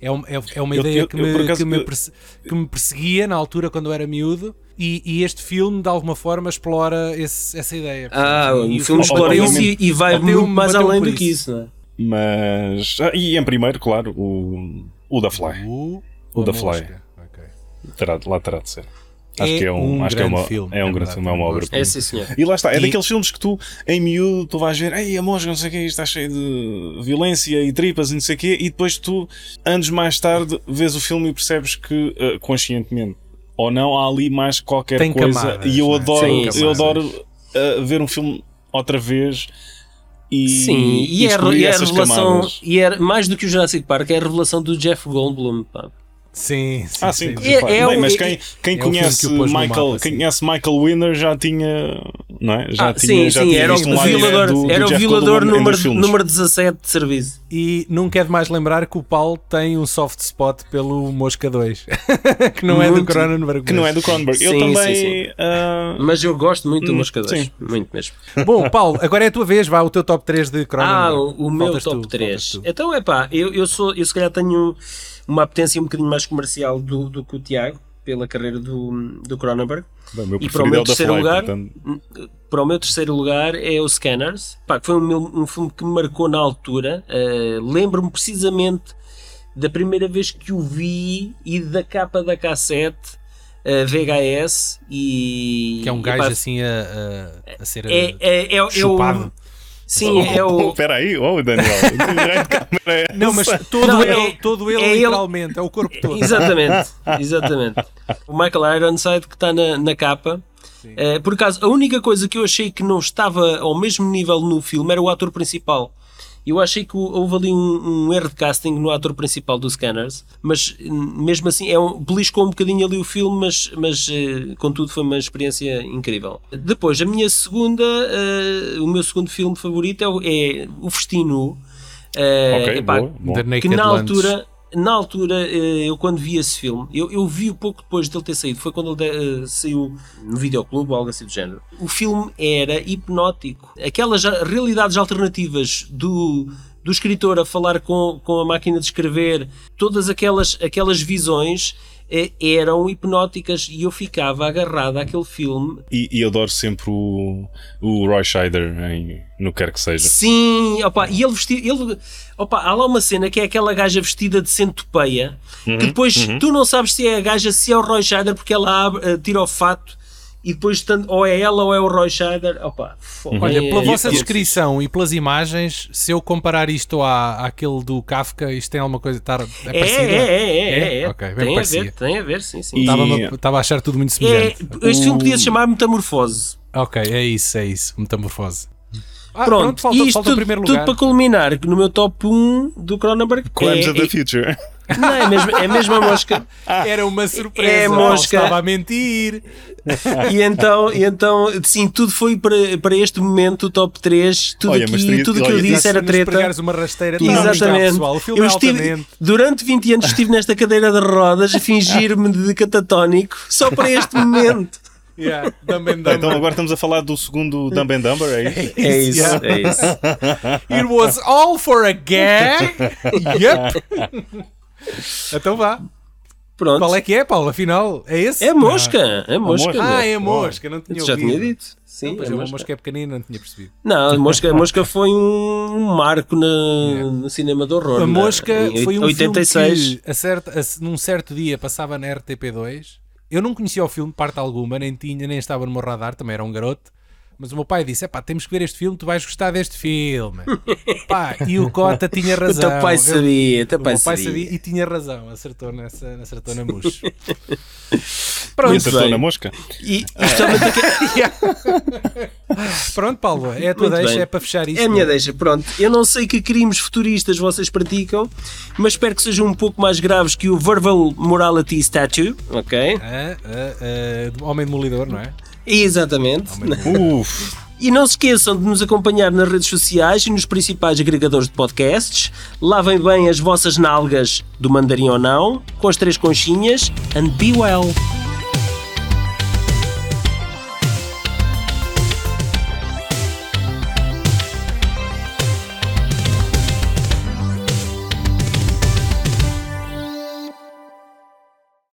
É, 0.00 0.10
um- 0.10 0.22
é, 0.26 0.38
é 0.54 0.62
uma 0.62 0.74
Eu- 0.76 0.80
ideia 0.80 1.00
eu- 1.00 1.08
que, 1.08 1.16
me, 1.16 1.56
que, 1.56 1.64
me 1.64 1.84
que 1.84 2.54
me 2.54 2.66
perseguia 2.68 3.26
na 3.26 3.34
altura 3.36 3.70
quando 3.70 3.86
eu 3.86 3.92
era 3.92 4.06
miúdo 4.06 4.54
e, 4.78 5.02
e 5.04 5.22
este 5.24 5.42
filme 5.42 5.80
de 5.82 5.88
alguma 5.88 6.14
forma 6.14 6.48
explora 6.50 7.16
esse- 7.16 7.58
essa 7.58 7.74
ideia. 7.76 8.08
Ah, 8.12 8.52
E 8.68 8.80
o 8.80 8.84
filme 8.84 9.02
explora 9.02 9.34
isso 9.34 9.60
e, 9.60 9.76
e 9.80 9.92
vai 9.92 10.18
muito 10.18 10.46
mais 10.46 10.74
além 10.74 11.00
do 11.00 11.12
que 11.12 11.30
isso, 11.30 11.50
não 11.52 11.62
é? 11.62 11.66
Mas. 11.96 12.98
ah, 13.00 13.10
e 13.14 13.36
em 13.38 13.42
primeiro, 13.44 13.78
claro, 13.80 14.10
o, 14.16 14.84
o 15.08 15.20
da 15.20 15.30
Fly. 15.30 15.64
O, 15.66 16.02
O 16.34 16.42
da 16.44 16.52
Fly. 16.52 16.64
mosca. 16.64 17.02
Ok. 17.16 17.44
Terá, 17.96 18.18
lá 18.26 18.40
terá 18.40 18.58
de 18.58 18.68
ser. 18.70 18.84
Acho 19.38 19.52
É 19.52 19.58
que 19.58 19.64
é 19.64 19.72
um, 19.72 19.96
um 19.98 20.04
acho 20.04 20.14
que 20.16 20.22
é 20.22 20.26
grande 20.26 20.38
uma, 20.40 20.46
filme, 20.46 20.76
é 20.78 20.84
um 20.84 20.88
é 20.88 20.92
grande 20.92 21.12
filme, 21.12 21.28
é 21.28 21.32
uma 21.32 21.44
obra. 21.44 21.66
É 21.72 21.84
sim, 21.84 22.00
senhor. 22.00 22.26
E 22.38 22.44
lá 22.44 22.54
está, 22.54 22.72
é 22.72 22.76
E- 22.78 22.80
daqueles 22.80 23.06
filmes 23.06 23.30
que 23.32 23.38
tu, 23.40 23.58
em 23.86 24.00
miúdo, 24.00 24.46
tu 24.46 24.58
vais 24.58 24.78
ver, 24.78 24.92
ei, 24.92 25.16
a 25.18 25.22
mosca, 25.22 25.48
não 25.48 25.56
sei 25.56 25.68
o 25.68 25.72
quê, 25.72 25.78
isto 25.78 25.88
está 25.88 26.06
cheio 26.06 26.28
de 26.28 27.00
violência 27.02 27.60
e 27.62 27.72
tripas 27.72 28.10
e 28.10 28.14
não 28.14 28.20
sei 28.20 28.36
o 28.36 28.38
quê, 28.38 28.56
e 28.60 28.64
depois 28.70 28.96
tu, 28.96 29.28
anos 29.64 29.90
mais 29.90 30.20
tarde, 30.20 30.60
vês 30.68 30.94
o 30.94 31.00
filme 31.00 31.30
e 31.30 31.32
percebes 31.32 31.74
que, 31.74 32.14
eh, 32.16 32.38
conscientemente 32.38 33.16
ou 33.56 33.70
não, 33.70 33.96
há 33.98 34.08
ali 34.08 34.28
mais 34.30 34.60
qualquer 34.60 34.98
Tem 34.98 35.12
coisa. 35.12 35.40
camadas, 35.40 35.74
e 35.74 35.78
eu 35.78 35.92
é? 35.92 35.96
adoro, 35.96 36.52
Sim, 36.52 36.60
eu 36.62 36.70
adoro 36.70 37.24
eh, 37.54 37.80
ver 37.82 38.00
um 38.02 38.06
filme 38.08 38.44
outra 38.72 38.98
vez 38.98 39.46
e, 40.30 40.48
Sim, 40.48 41.06
e, 41.08 41.24
é, 41.24 41.28
descobrir 41.28 41.58
e 41.60 41.64
é 41.64 41.74
a 41.74 41.78
revelação, 41.78 42.24
camadas. 42.26 42.60
e 42.62 42.78
é 42.80 42.98
mais 42.98 43.28
do 43.28 43.36
que 43.36 43.46
o 43.46 43.48
Jurassic 43.48 43.84
Park, 43.86 44.10
é 44.10 44.16
a 44.16 44.20
revelação 44.20 44.62
do 44.62 44.76
Jeff 44.76 45.08
Goldblum. 45.08 45.64
Pá. 45.64 45.90
Sim, 46.34 46.84
sim, 46.88 46.98
Ah, 47.00 47.12
sim, 47.12 47.36
sim. 47.36 47.48
É- 47.48 47.76
é 47.78 47.86
Bem, 47.86 47.96
mas 47.96 48.16
quem, 48.16 48.40
quem 48.60 48.74
é 48.74 48.78
conhece 48.78 49.28
que 49.28 49.32
Michael, 49.32 49.68
mapa, 49.68 49.98
quem 50.02 50.16
conhece 50.16 50.44
Michael 50.44 50.82
Winner 50.82 51.14
já 51.14 51.36
tinha, 51.36 52.02
não 52.40 52.54
é? 52.54 52.66
Já 52.72 52.88
Ah, 52.88 52.92
tinha, 52.92 53.24
sim, 53.24 53.30
já 53.30 53.40
sim, 53.42 53.50
tinha 53.50 53.60
era 53.62 53.72
o 53.72 53.78
um 53.78 53.94
lado 53.94 54.08
violador, 54.08 54.46
do- 54.48 54.62
do 54.64 54.70
era 54.72 54.84
o 54.84 54.98
violador 54.98 55.44
número, 55.44 55.94
número 55.94 56.24
17 56.24 56.78
de 56.82 56.88
serviço. 56.90 57.40
E 57.48 57.86
nunca 57.88 58.18
é 58.18 58.24
demais 58.24 58.48
lembrar 58.48 58.84
que 58.86 58.98
o 58.98 59.02
Paulo 59.02 59.38
tem 59.48 59.78
um 59.78 59.86
soft 59.86 60.18
spot 60.18 60.62
pelo 60.72 61.12
Mosca 61.12 61.48
2, 61.48 61.86
que 62.58 62.66
não 62.66 62.82
é 62.82 62.86
do 62.88 62.94
Muito. 62.94 63.12
Cronenberg. 63.12 63.62
que 63.62 63.72
não 63.72 63.86
é 63.86 63.92
do 63.92 64.02
Cronenberg. 64.02 64.42
Eu 64.44 64.50
Sim, 64.50 64.58
também. 64.58 64.94
sim, 64.96 65.00
sim. 65.26 65.32
ah, 65.38 65.96
Mas 66.00 66.24
eu 66.24 66.36
gosto 66.36 66.68
muito 66.68 66.86
do 66.86 66.92
Hum, 66.94 66.96
Mosca 66.96 67.22
2. 67.22 67.30
sim. 67.44 67.50
Muito 67.60 67.90
mesmo. 67.94 68.12
Bom, 68.44 68.68
Paulo, 68.68 68.98
agora 69.00 69.22
é 69.22 69.28
a 69.28 69.30
tua 69.30 69.44
vez, 69.44 69.68
vá, 69.68 69.80
o 69.82 69.88
teu 69.88 70.02
top 70.02 70.24
3 70.26 70.50
de 70.50 70.66
Cronenberg. 70.66 71.00
Ah, 71.00 71.14
o, 71.14 71.46
o 71.46 71.50
meu 71.50 71.66
Faltas 71.66 71.84
top 71.84 72.02
tu, 72.02 72.08
3. 72.08 72.28
faltas 72.28 72.50
tu. 72.50 72.62
Então 72.68 72.92
é 72.92 73.00
pá, 73.00 73.28
eu, 73.30 73.54
eu, 73.54 73.68
sou, 73.68 73.94
eu 73.94 74.04
se 74.04 74.12
calhar 74.12 74.30
tenho 74.32 74.74
uma 75.26 75.42
apetência 75.42 75.80
um 75.80 75.84
bocadinho 75.84 76.08
mais 76.08 76.26
comercial 76.26 76.78
do, 76.80 77.08
do 77.08 77.24
que 77.24 77.36
o 77.36 77.40
Tiago, 77.40 77.78
pela 78.04 78.28
carreira 78.28 78.58
do, 78.58 79.20
do 79.26 79.38
Cronenberg. 79.38 79.84
bem, 80.12 80.26
meu 80.26 80.38
E 80.40 80.48
para 80.50 80.62
o 80.62 80.66
meu 80.68 80.80
é 80.80 80.84
da 80.84 80.86
terceiro 80.86 81.12
Fly, 81.12 81.22
lugar, 81.22 81.42
portanto, 81.44 82.00
para 82.50 82.62
o 82.62 82.66
meu 82.66 82.78
terceiro 82.78 83.14
lugar 83.14 83.54
é 83.54 83.80
o 83.80 83.88
Scanners, 83.88 84.58
pá, 84.66 84.78
que 84.78 84.86
foi 84.86 84.96
um, 84.96 85.00
meu- 85.00 85.32
um 85.34 85.46
filme 85.46 85.70
que 85.74 85.84
me 85.84 85.90
marcou 85.94 86.28
na 86.28 86.38
altura. 86.38 87.02
Eh, 87.08 87.58
Lembro-me 87.62 88.10
precisamente 88.10 88.94
da 89.56 89.70
primeira 89.70 90.06
vez 90.06 90.30
que 90.30 90.52
o 90.52 90.60
vi 90.60 91.34
e 91.44 91.60
da 91.60 91.82
capa 91.82 92.22
da 92.22 92.36
cassete 92.36 93.18
eh, 93.64 93.84
VHS 93.86 94.80
e 94.90 95.80
Que 95.82 95.88
é 95.88 95.92
um 95.92 96.02
gajo 96.02 96.24
assim 96.24 96.60
a, 96.60 96.66
a, 97.58 97.62
a 97.62 97.64
ser 97.64 97.86
é, 97.86 98.10
é, 98.10 98.16
é, 98.20 98.56
é 98.56 98.62
o 98.62 98.70
chupado. 98.70 99.32
Sim 99.98 100.20
é 100.36 100.44
Oh, 100.44 100.66
o 100.66 100.68
espera 100.70 100.94
aí, 100.96 101.16
oh 101.16 101.42
Daniel, 101.42 101.66
é 102.86 103.06
Não, 103.14 103.32
mas 103.32 103.46
todo 103.70 103.86
Não, 103.86 104.02
ele, 104.02 104.12
é- 104.12 104.30
todo 104.42 104.70
ele 104.70 104.80
é 104.82 104.86
ele- 104.90 104.94
literalmente, 104.96 105.58
é 105.58 105.62
o 105.62 105.70
corpo 105.70 105.94
todo. 106.00 106.22
Exatamente, 106.22 106.90
exatamente. 107.20 107.76
O 108.26 108.32
Michael 108.36 108.76
Ironside 108.76 109.26
que 109.28 109.34
está 109.34 109.52
na, 109.52 109.78
na 109.78 109.94
capa. 109.96 110.40
Eh, 110.96 111.18
por 111.20 111.32
acaso, 111.32 111.64
a 111.64 111.68
única 111.68 112.00
coisa 112.02 112.28
que 112.28 112.36
eu 112.36 112.44
achei 112.44 112.70
que 112.70 112.82
não 112.82 112.98
estava 112.98 113.58
ao 113.58 113.78
mesmo 113.78 114.10
nível 114.10 114.38
no 114.40 114.60
filme 114.60 114.92
era 114.92 115.00
o 115.00 115.08
ator 115.08 115.30
principal. 115.32 115.92
Eu 116.46 116.60
achei 116.60 116.84
que 116.84 116.94
houve 116.96 117.36
ali 117.36 117.52
um, 117.52 118.06
um 118.08 118.12
erro 118.12 118.28
de 118.28 118.34
casting 118.34 118.72
no 118.74 118.90
ator 118.90 119.14
principal 119.14 119.58
do 119.58 119.68
Scanners, 119.70 120.24
mas 120.42 120.76
hum, 120.80 121.24
mesmo 121.24 121.48
assim 121.48 121.70
é 121.70 121.78
um, 121.78 121.98
beliscou 121.98 122.44
um 122.44 122.50
bocadinho 122.50 122.86
ali 122.86 122.98
o 122.98 123.04
filme, 123.04 123.34
mas, 123.40 123.70
mas 123.76 124.08
eh, 124.10 124.54
contudo 124.58 124.88
foi 124.90 125.02
uma 125.02 125.16
experiência 125.16 125.82
incrível. 125.82 126.40
Depois, 126.52 127.00
a 127.00 127.06
minha 127.06 127.28
segunda, 127.30 127.82
eh, 127.82 128.78
o 128.78 128.86
meu 128.86 129.02
segundo 129.02 129.30
filme 129.30 129.56
favorito 129.56 130.02
é 130.04 130.08
o, 130.08 130.20
é 130.22 130.68
o 130.82 130.90
Festino. 130.90 131.56
Eh, 132.14 132.58
Ok, 132.62 132.76
epá, 132.78 133.00
boa. 133.00 133.42
The 133.42 133.60
que 133.60 133.68
na 133.68 133.90
Lunch. 133.90 134.00
altura, 134.00 134.46
na 134.74 134.92
altura 134.92 135.46
eh, 135.46 135.88
eu 135.88 135.96
quando 135.96 136.18
vi 136.18 136.36
esse 136.36 136.58
filme, 136.58 136.88
eu, 136.92 137.10
eu 137.10 137.26
vi 137.26 137.52
pouco 137.52 137.82
depois 137.82 138.08
dele 138.08 138.24
ter 138.24 138.34
saído, 138.34 138.58
foi 138.58 138.72
quando 138.72 138.96
ele 139.02 139.42
eh, 139.42 139.46
saiu 139.46 139.96
no 140.22 140.36
videoclube 140.36 140.90
ou 140.90 140.96
algo 140.96 141.10
assim 141.10 141.24
do 141.24 141.30
género. 141.30 141.60
O 141.80 141.88
filme 141.88 142.32
era 142.38 142.80
hipnótico. 142.80 143.72
Aquelas 143.84 144.24
realidades 144.24 144.96
alternativas 144.96 145.86
do, 145.90 146.48
do 146.82 146.92
escritor 146.92 147.38
a 147.38 147.44
falar 147.44 147.80
com, 147.80 148.20
com 148.22 148.40
a 148.40 148.44
máquina 148.44 148.78
de 148.78 148.84
escrever, 148.84 149.48
todas 149.76 150.08
aquelas, 150.08 150.58
aquelas 150.62 151.00
visões 151.00 151.76
eram 152.40 152.88
hipnóticas 152.88 153.68
e 153.70 153.82
eu 153.82 153.90
ficava 153.90 154.46
agarrado 154.46 154.98
àquele 154.98 155.24
filme 155.24 155.80
E, 155.90 156.08
e 156.12 156.20
eu 156.20 156.28
adoro 156.28 156.50
sempre 156.50 156.84
o, 156.88 157.46
o 157.80 158.06
Roy 158.06 158.24
Scheider 158.24 158.78
em, 158.90 159.22
no 159.38 159.52
que 159.52 159.64
quer 159.64 159.72
que 159.72 159.80
seja. 159.80 160.08
Sim, 160.08 160.82
opa, 160.82 161.08
e 161.08 161.22
ele 161.22 161.32
vestido. 161.32 161.66
Ele, 161.66 161.98
opa, 162.36 162.58
há 162.60 162.74
lá 162.74 162.86
uma 162.86 163.00
cena 163.00 163.30
que 163.30 163.40
é 163.40 163.44
aquela 163.44 163.72
gaja 163.74 164.00
vestida 164.00 164.40
de 164.40 164.50
centopeia 164.50 165.38
Uhum, 165.66 165.78
que 165.78 165.86
depois 165.86 166.14
tu 166.38 166.52
não 166.52 166.64
sabes 166.64 166.92
se 166.92 167.06
é 167.06 167.16
a 167.16 167.20
gaja, 167.20 167.50
se 167.50 167.72
é 167.72 167.76
o 167.76 167.80
Roy 167.80 168.02
Scheider, 168.02 168.34
porque 168.34 168.52
ela 168.52 168.86
abre, 168.86 169.08
eh, 169.08 169.16
tira 169.16 169.40
o 169.40 169.46
fato 169.46 169.96
e 170.44 170.52
depois 170.52 170.82
tanto, 170.82 171.10
ou 171.10 171.24
é 171.24 171.40
ela 171.40 171.64
ou 171.64 171.74
é 171.74 171.80
o 171.80 171.88
Roy 171.88 172.10
Scheider. 172.10 172.58
Opa, 172.62 172.96
fo- 173.00 173.30
Olha, 173.40 173.58
é- 173.58 173.68
pela 173.70 173.82
vossa 173.82 174.08
é- 174.08 174.10
descrição 174.10 174.82
e 174.82 174.88
pelas 174.88 175.12
imagens, 175.12 175.88
se 175.92 176.12
eu 176.12 176.20
comparar 176.20 176.68
isto 176.68 177.00
à, 177.02 177.46
àquele 177.46 177.82
do 177.82 178.02
Kafka, 178.02 178.52
isto 178.52 178.70
tem 178.70 178.80
alguma 178.80 179.00
coisa. 179.00 179.18
Tá, 179.20 179.38
é 179.66 179.78
É, 179.78 179.80
é, 179.80 180.04
é, 180.04 180.68
é, 180.68 181.00
é. 181.02 181.08
Ok, 181.08 181.28
bem 181.34 181.46
tem 181.46 181.58
a 181.58 181.62
ver, 181.62 181.92
tem 181.92 182.18
a 182.18 182.22
ver, 182.22 182.42
sim, 182.42 182.62
sim. 182.62 182.76
E- 182.78 183.34
Estava 183.34 183.56
a 183.56 183.60
achar 183.60 183.80
tudo 183.80 183.96
muito 183.96 184.10
É, 184.10 184.14
semelhante. 184.14 184.68
este 184.82 185.04
filme 185.04 185.18
podia 185.18 185.38
se 185.38 185.44
chamar 185.44 185.66
Metamorfose. 185.66 186.56
Ok, 186.74 187.00
é 187.02 187.22
isso, 187.24 187.56
é 187.56 187.64
isso. 187.64 187.94
Metamorfose. 187.96 188.68
Ah, 189.36 189.46
Pronto, 189.46 189.80
falta, 189.80 189.96
e 189.96 190.00
isto 190.02 190.12
falta 190.12 190.30
o 190.30 190.36
tudo, 190.36 190.60
lugar. 190.60 190.84
para 190.84 190.94
culminar 190.94 191.58
que 191.58 191.66
no 191.66 191.76
meu 191.76 191.88
top 191.88 192.24
1 192.24 192.72
do 192.76 192.96
Cronenberg 192.96 193.50
Crimes 193.50 193.84
é, 193.86 193.90
of 193.90 194.00
the 194.00 194.06
Future. 194.08 194.56
É, 194.88 194.96
não, 194.98 195.08
é, 195.14 195.28
mesmo, 195.28 195.56
é 195.56 195.68
mesmo 195.68 195.94
a 195.94 196.00
mosca. 196.00 196.46
Era 196.66 197.06
uma 197.06 197.26
surpresa. 197.28 197.72
É 197.72 197.88
Não, 197.88 197.96
mosca. 197.96 198.36
Estava 198.36 198.58
a 198.58 198.62
mentir. 198.62 199.42
e 200.30 200.40
então, 200.42 200.92
e 200.92 201.04
então, 201.04 201.48
sim, 201.62 201.88
tudo 201.88 202.10
foi 202.10 202.36
para, 202.38 202.54
para 202.80 202.96
este 202.96 203.20
momento, 203.20 203.66
o 203.66 203.70
top 203.70 204.00
3. 204.00 204.56
Tudo 204.58 204.72
Olha, 204.72 204.86
teria- 204.86 205.24
tudo 205.24 205.42
que 205.42 205.50
eu 205.52 205.60
disse 205.60 205.86
era 205.88 206.02
treta. 206.02 206.38
uma 206.60 206.72
rasteira, 206.72 207.18
não, 207.20 207.26
não 207.32 207.50
Exatamente. 207.50 207.92
pessoal. 207.92 208.16
O 208.16 208.20
filme 208.20 208.40
eu 208.40 208.44
é 208.44 208.48
estive, 208.48 208.78
altamente. 208.82 209.06
durante 209.20 209.64
20 209.64 209.92
anos 209.94 210.06
estive 210.06 210.30
nesta 210.30 210.54
cadeira 210.56 210.90
de 210.92 211.00
rodas 211.06 211.54
a 211.54 211.58
fingir-me 211.60 212.30
de 212.30 212.54
catatónico 212.54 213.36
só 213.48 213.70
para 213.70 213.90
este 213.90 214.16
momento. 214.16 214.78
Yeah, 215.16 215.52
Dumb 215.62 215.88
and 215.90 215.96
Dumber. 215.98 216.14
Então 216.16 216.30
agora 216.30 216.50
estamos 216.50 216.72
a 216.72 216.76
falar 216.76 217.00
do 217.00 217.16
segundo 217.16 217.70
Dumb 217.70 217.94
and 217.94 218.00
Dumber, 218.00 218.28
é 218.30 218.42
isso? 218.50 218.72
É 218.76 218.98
isso, 218.98 219.18
Yeah. 219.20 219.48
é 219.48 219.60
isso. 219.60 219.80
It 220.70 220.84
was 220.88 221.18
all 221.24 221.56
for 221.56 221.84
a 221.84 221.92
gag. 221.92 222.74
yep. 223.40 223.80
Então 225.32 225.56
vá. 225.56 225.80
Pronto. 226.56 226.78
Qual 226.78 226.94
é 226.94 227.00
que 227.00 227.12
é, 227.12 227.24
Paulo? 227.24 227.48
Afinal, 227.48 228.04
é 228.06 228.16
esse? 228.16 228.44
É 228.44 228.54
mosca, 228.54 228.96
é 229.26 229.36
mosca. 229.38 229.72
mosca. 229.72 229.82
Ah, 229.82 230.06
é 230.06 230.16
mosca, 230.18 230.70
não 230.70 230.80
tinha 230.80 231.04
Já 231.04 231.14
ouvido. 231.14 231.28
tinha 231.28 231.40
dito. 231.40 231.64
Sim, 231.84 232.10
Não, 232.10 232.16
pois 232.16 232.28
é 232.28 232.32
é, 232.32 232.34
uma 232.34 232.40
mosca. 232.42 232.52
mosca 232.54 232.72
é 232.72 232.76
pequenina, 232.76 233.14
não 233.14 233.22
tinha 233.22 233.38
percebido. 233.40 233.72
Não, 233.82 234.10
a 234.10 234.18
mosca, 234.18 234.50
a 234.50 234.54
mosca 234.54 234.84
foi 234.84 235.08
um 235.10 235.80
marco 235.96 236.36
na, 236.36 236.46
no 237.10 237.28
cinema 237.28 237.66
de 237.66 237.74
horror. 237.74 238.02
A 238.02 238.06
Mosca 238.06 238.54
foi 238.84 238.98
um 239.00 239.02
86. 239.02 239.78
filme 239.80 239.96
que, 240.00 240.10
a 240.10 240.14
certa, 240.14 240.52
a- 240.60 240.62
num 240.80 240.96
certo 240.96 241.34
dia, 241.34 241.58
passava 241.58 241.98
na 241.98 242.06
RTP2. 242.06 242.98
Eu 243.28 243.42
não 243.42 243.52
conhecia 243.52 243.84
o 243.84 243.88
filme, 243.88 244.12
parte 244.12 244.38
alguma, 244.38 244.78
nem 244.78 244.94
tinha, 244.94 245.26
nem 245.26 245.38
estava 245.38 245.66
no 245.66 245.72
meu 245.72 245.80
radar, 245.82 246.14
também 246.14 246.34
era 246.34 246.44
um 246.44 246.52
garoto. 246.52 246.92
Mas 247.38 247.52
o 247.52 247.56
meu 247.56 247.64
pai 247.64 247.84
disse: 247.84 248.06
pá, 248.08 248.22
temos 248.22 248.46
que 248.46 248.50
ver 248.52 248.62
este 248.62 248.78
filme, 248.78 248.96
tu 248.96 249.04
vais 249.06 249.24
gostar 249.24 249.50
deste 249.50 249.76
filme. 249.76 250.42
Pá, 251.08 251.36
e 251.46 251.58
o 251.58 251.68
Cota 251.70 252.08
tinha 252.08 252.34
O 252.36 252.40
razão. 252.40 252.70
teu 252.70 252.80
pai 252.80 252.96
sabia, 252.98 253.64
o 253.64 253.66
teu 253.66 253.78
o 253.78 253.82
pai 253.82 253.92
meu 253.94 254.02
pai 254.02 254.16
sabia. 254.16 254.24
sabia 254.44 254.54
e 254.54 254.58
tinha 254.58 254.86
razão, 254.86 255.28
acertou, 255.28 255.72
nessa, 255.72 256.06
acertou 256.22 256.54
na. 256.54 256.62
E 257.92 258.56
Pronto, 258.56 258.76
acertou 258.76 259.00
bem. 259.02 259.10
na 259.10 259.18
mosca. 259.18 259.50
E, 259.80 260.04
e 261.16 261.22
aqui- 261.22 262.30
Pronto, 262.94 263.18
Paulo, 263.18 263.52
é 263.52 263.68
a 263.68 263.74
tua 263.74 263.88
Muito 263.88 263.98
deixa, 264.00 264.14
bem. 264.14 264.22
é 264.22 264.26
para 264.26 264.40
fechar 264.40 264.68
isso. 264.68 264.80
É 264.80 264.84
a 264.84 264.88
minha 264.88 265.04
deixa, 265.04 265.32
pronto. 265.32 265.64
Eu 265.78 265.90
não 265.90 266.04
sei 266.04 266.26
que 266.26 266.40
crimes 266.40 266.78
futuristas 266.78 267.36
vocês 267.38 267.68
praticam, 267.68 268.28
mas 268.78 268.92
espero 268.94 269.14
que 269.14 269.22
sejam 269.22 269.46
um 269.46 269.54
pouco 269.54 269.80
mais 269.80 269.98
graves 270.00 270.34
que 270.36 270.48
o 270.48 270.56
Verbal 270.58 271.12
Morality 271.16 271.78
Statue, 271.82 272.34
ok? 272.50 272.96
Ah, 273.02 273.36
ah, 273.44 273.76
ah, 273.80 274.44
homem 274.44 274.64
demolidor, 274.66 275.06
não 275.06 275.18
é? 275.18 275.32
Exatamente. 275.66 276.50
Uf, 277.20 277.56
E 277.80 277.90
não 277.90 278.06
se 278.06 278.12
esqueçam 278.12 278.56
de 278.56 278.64
nos 278.64 278.80
acompanhar 278.80 279.30
nas 279.32 279.48
redes 279.50 279.66
sociais 279.68 280.26
e 280.26 280.30
nos 280.30 280.46
principais 280.46 281.00
agregadores 281.00 281.48
de 281.48 281.54
podcasts. 281.54 282.32
Lavem 282.60 282.98
bem 282.98 283.28
as 283.28 283.38
vossas 283.38 283.76
nalgas 283.76 284.44
do 284.58 284.70
mandarim 284.70 285.08
ou 285.08 285.18
não, 285.18 285.62
com 285.78 285.88
as 285.88 285.96
três 285.96 286.16
conchinhas, 286.16 286.92
and 287.16 287.28
be 287.36 287.52
well. 287.52 287.84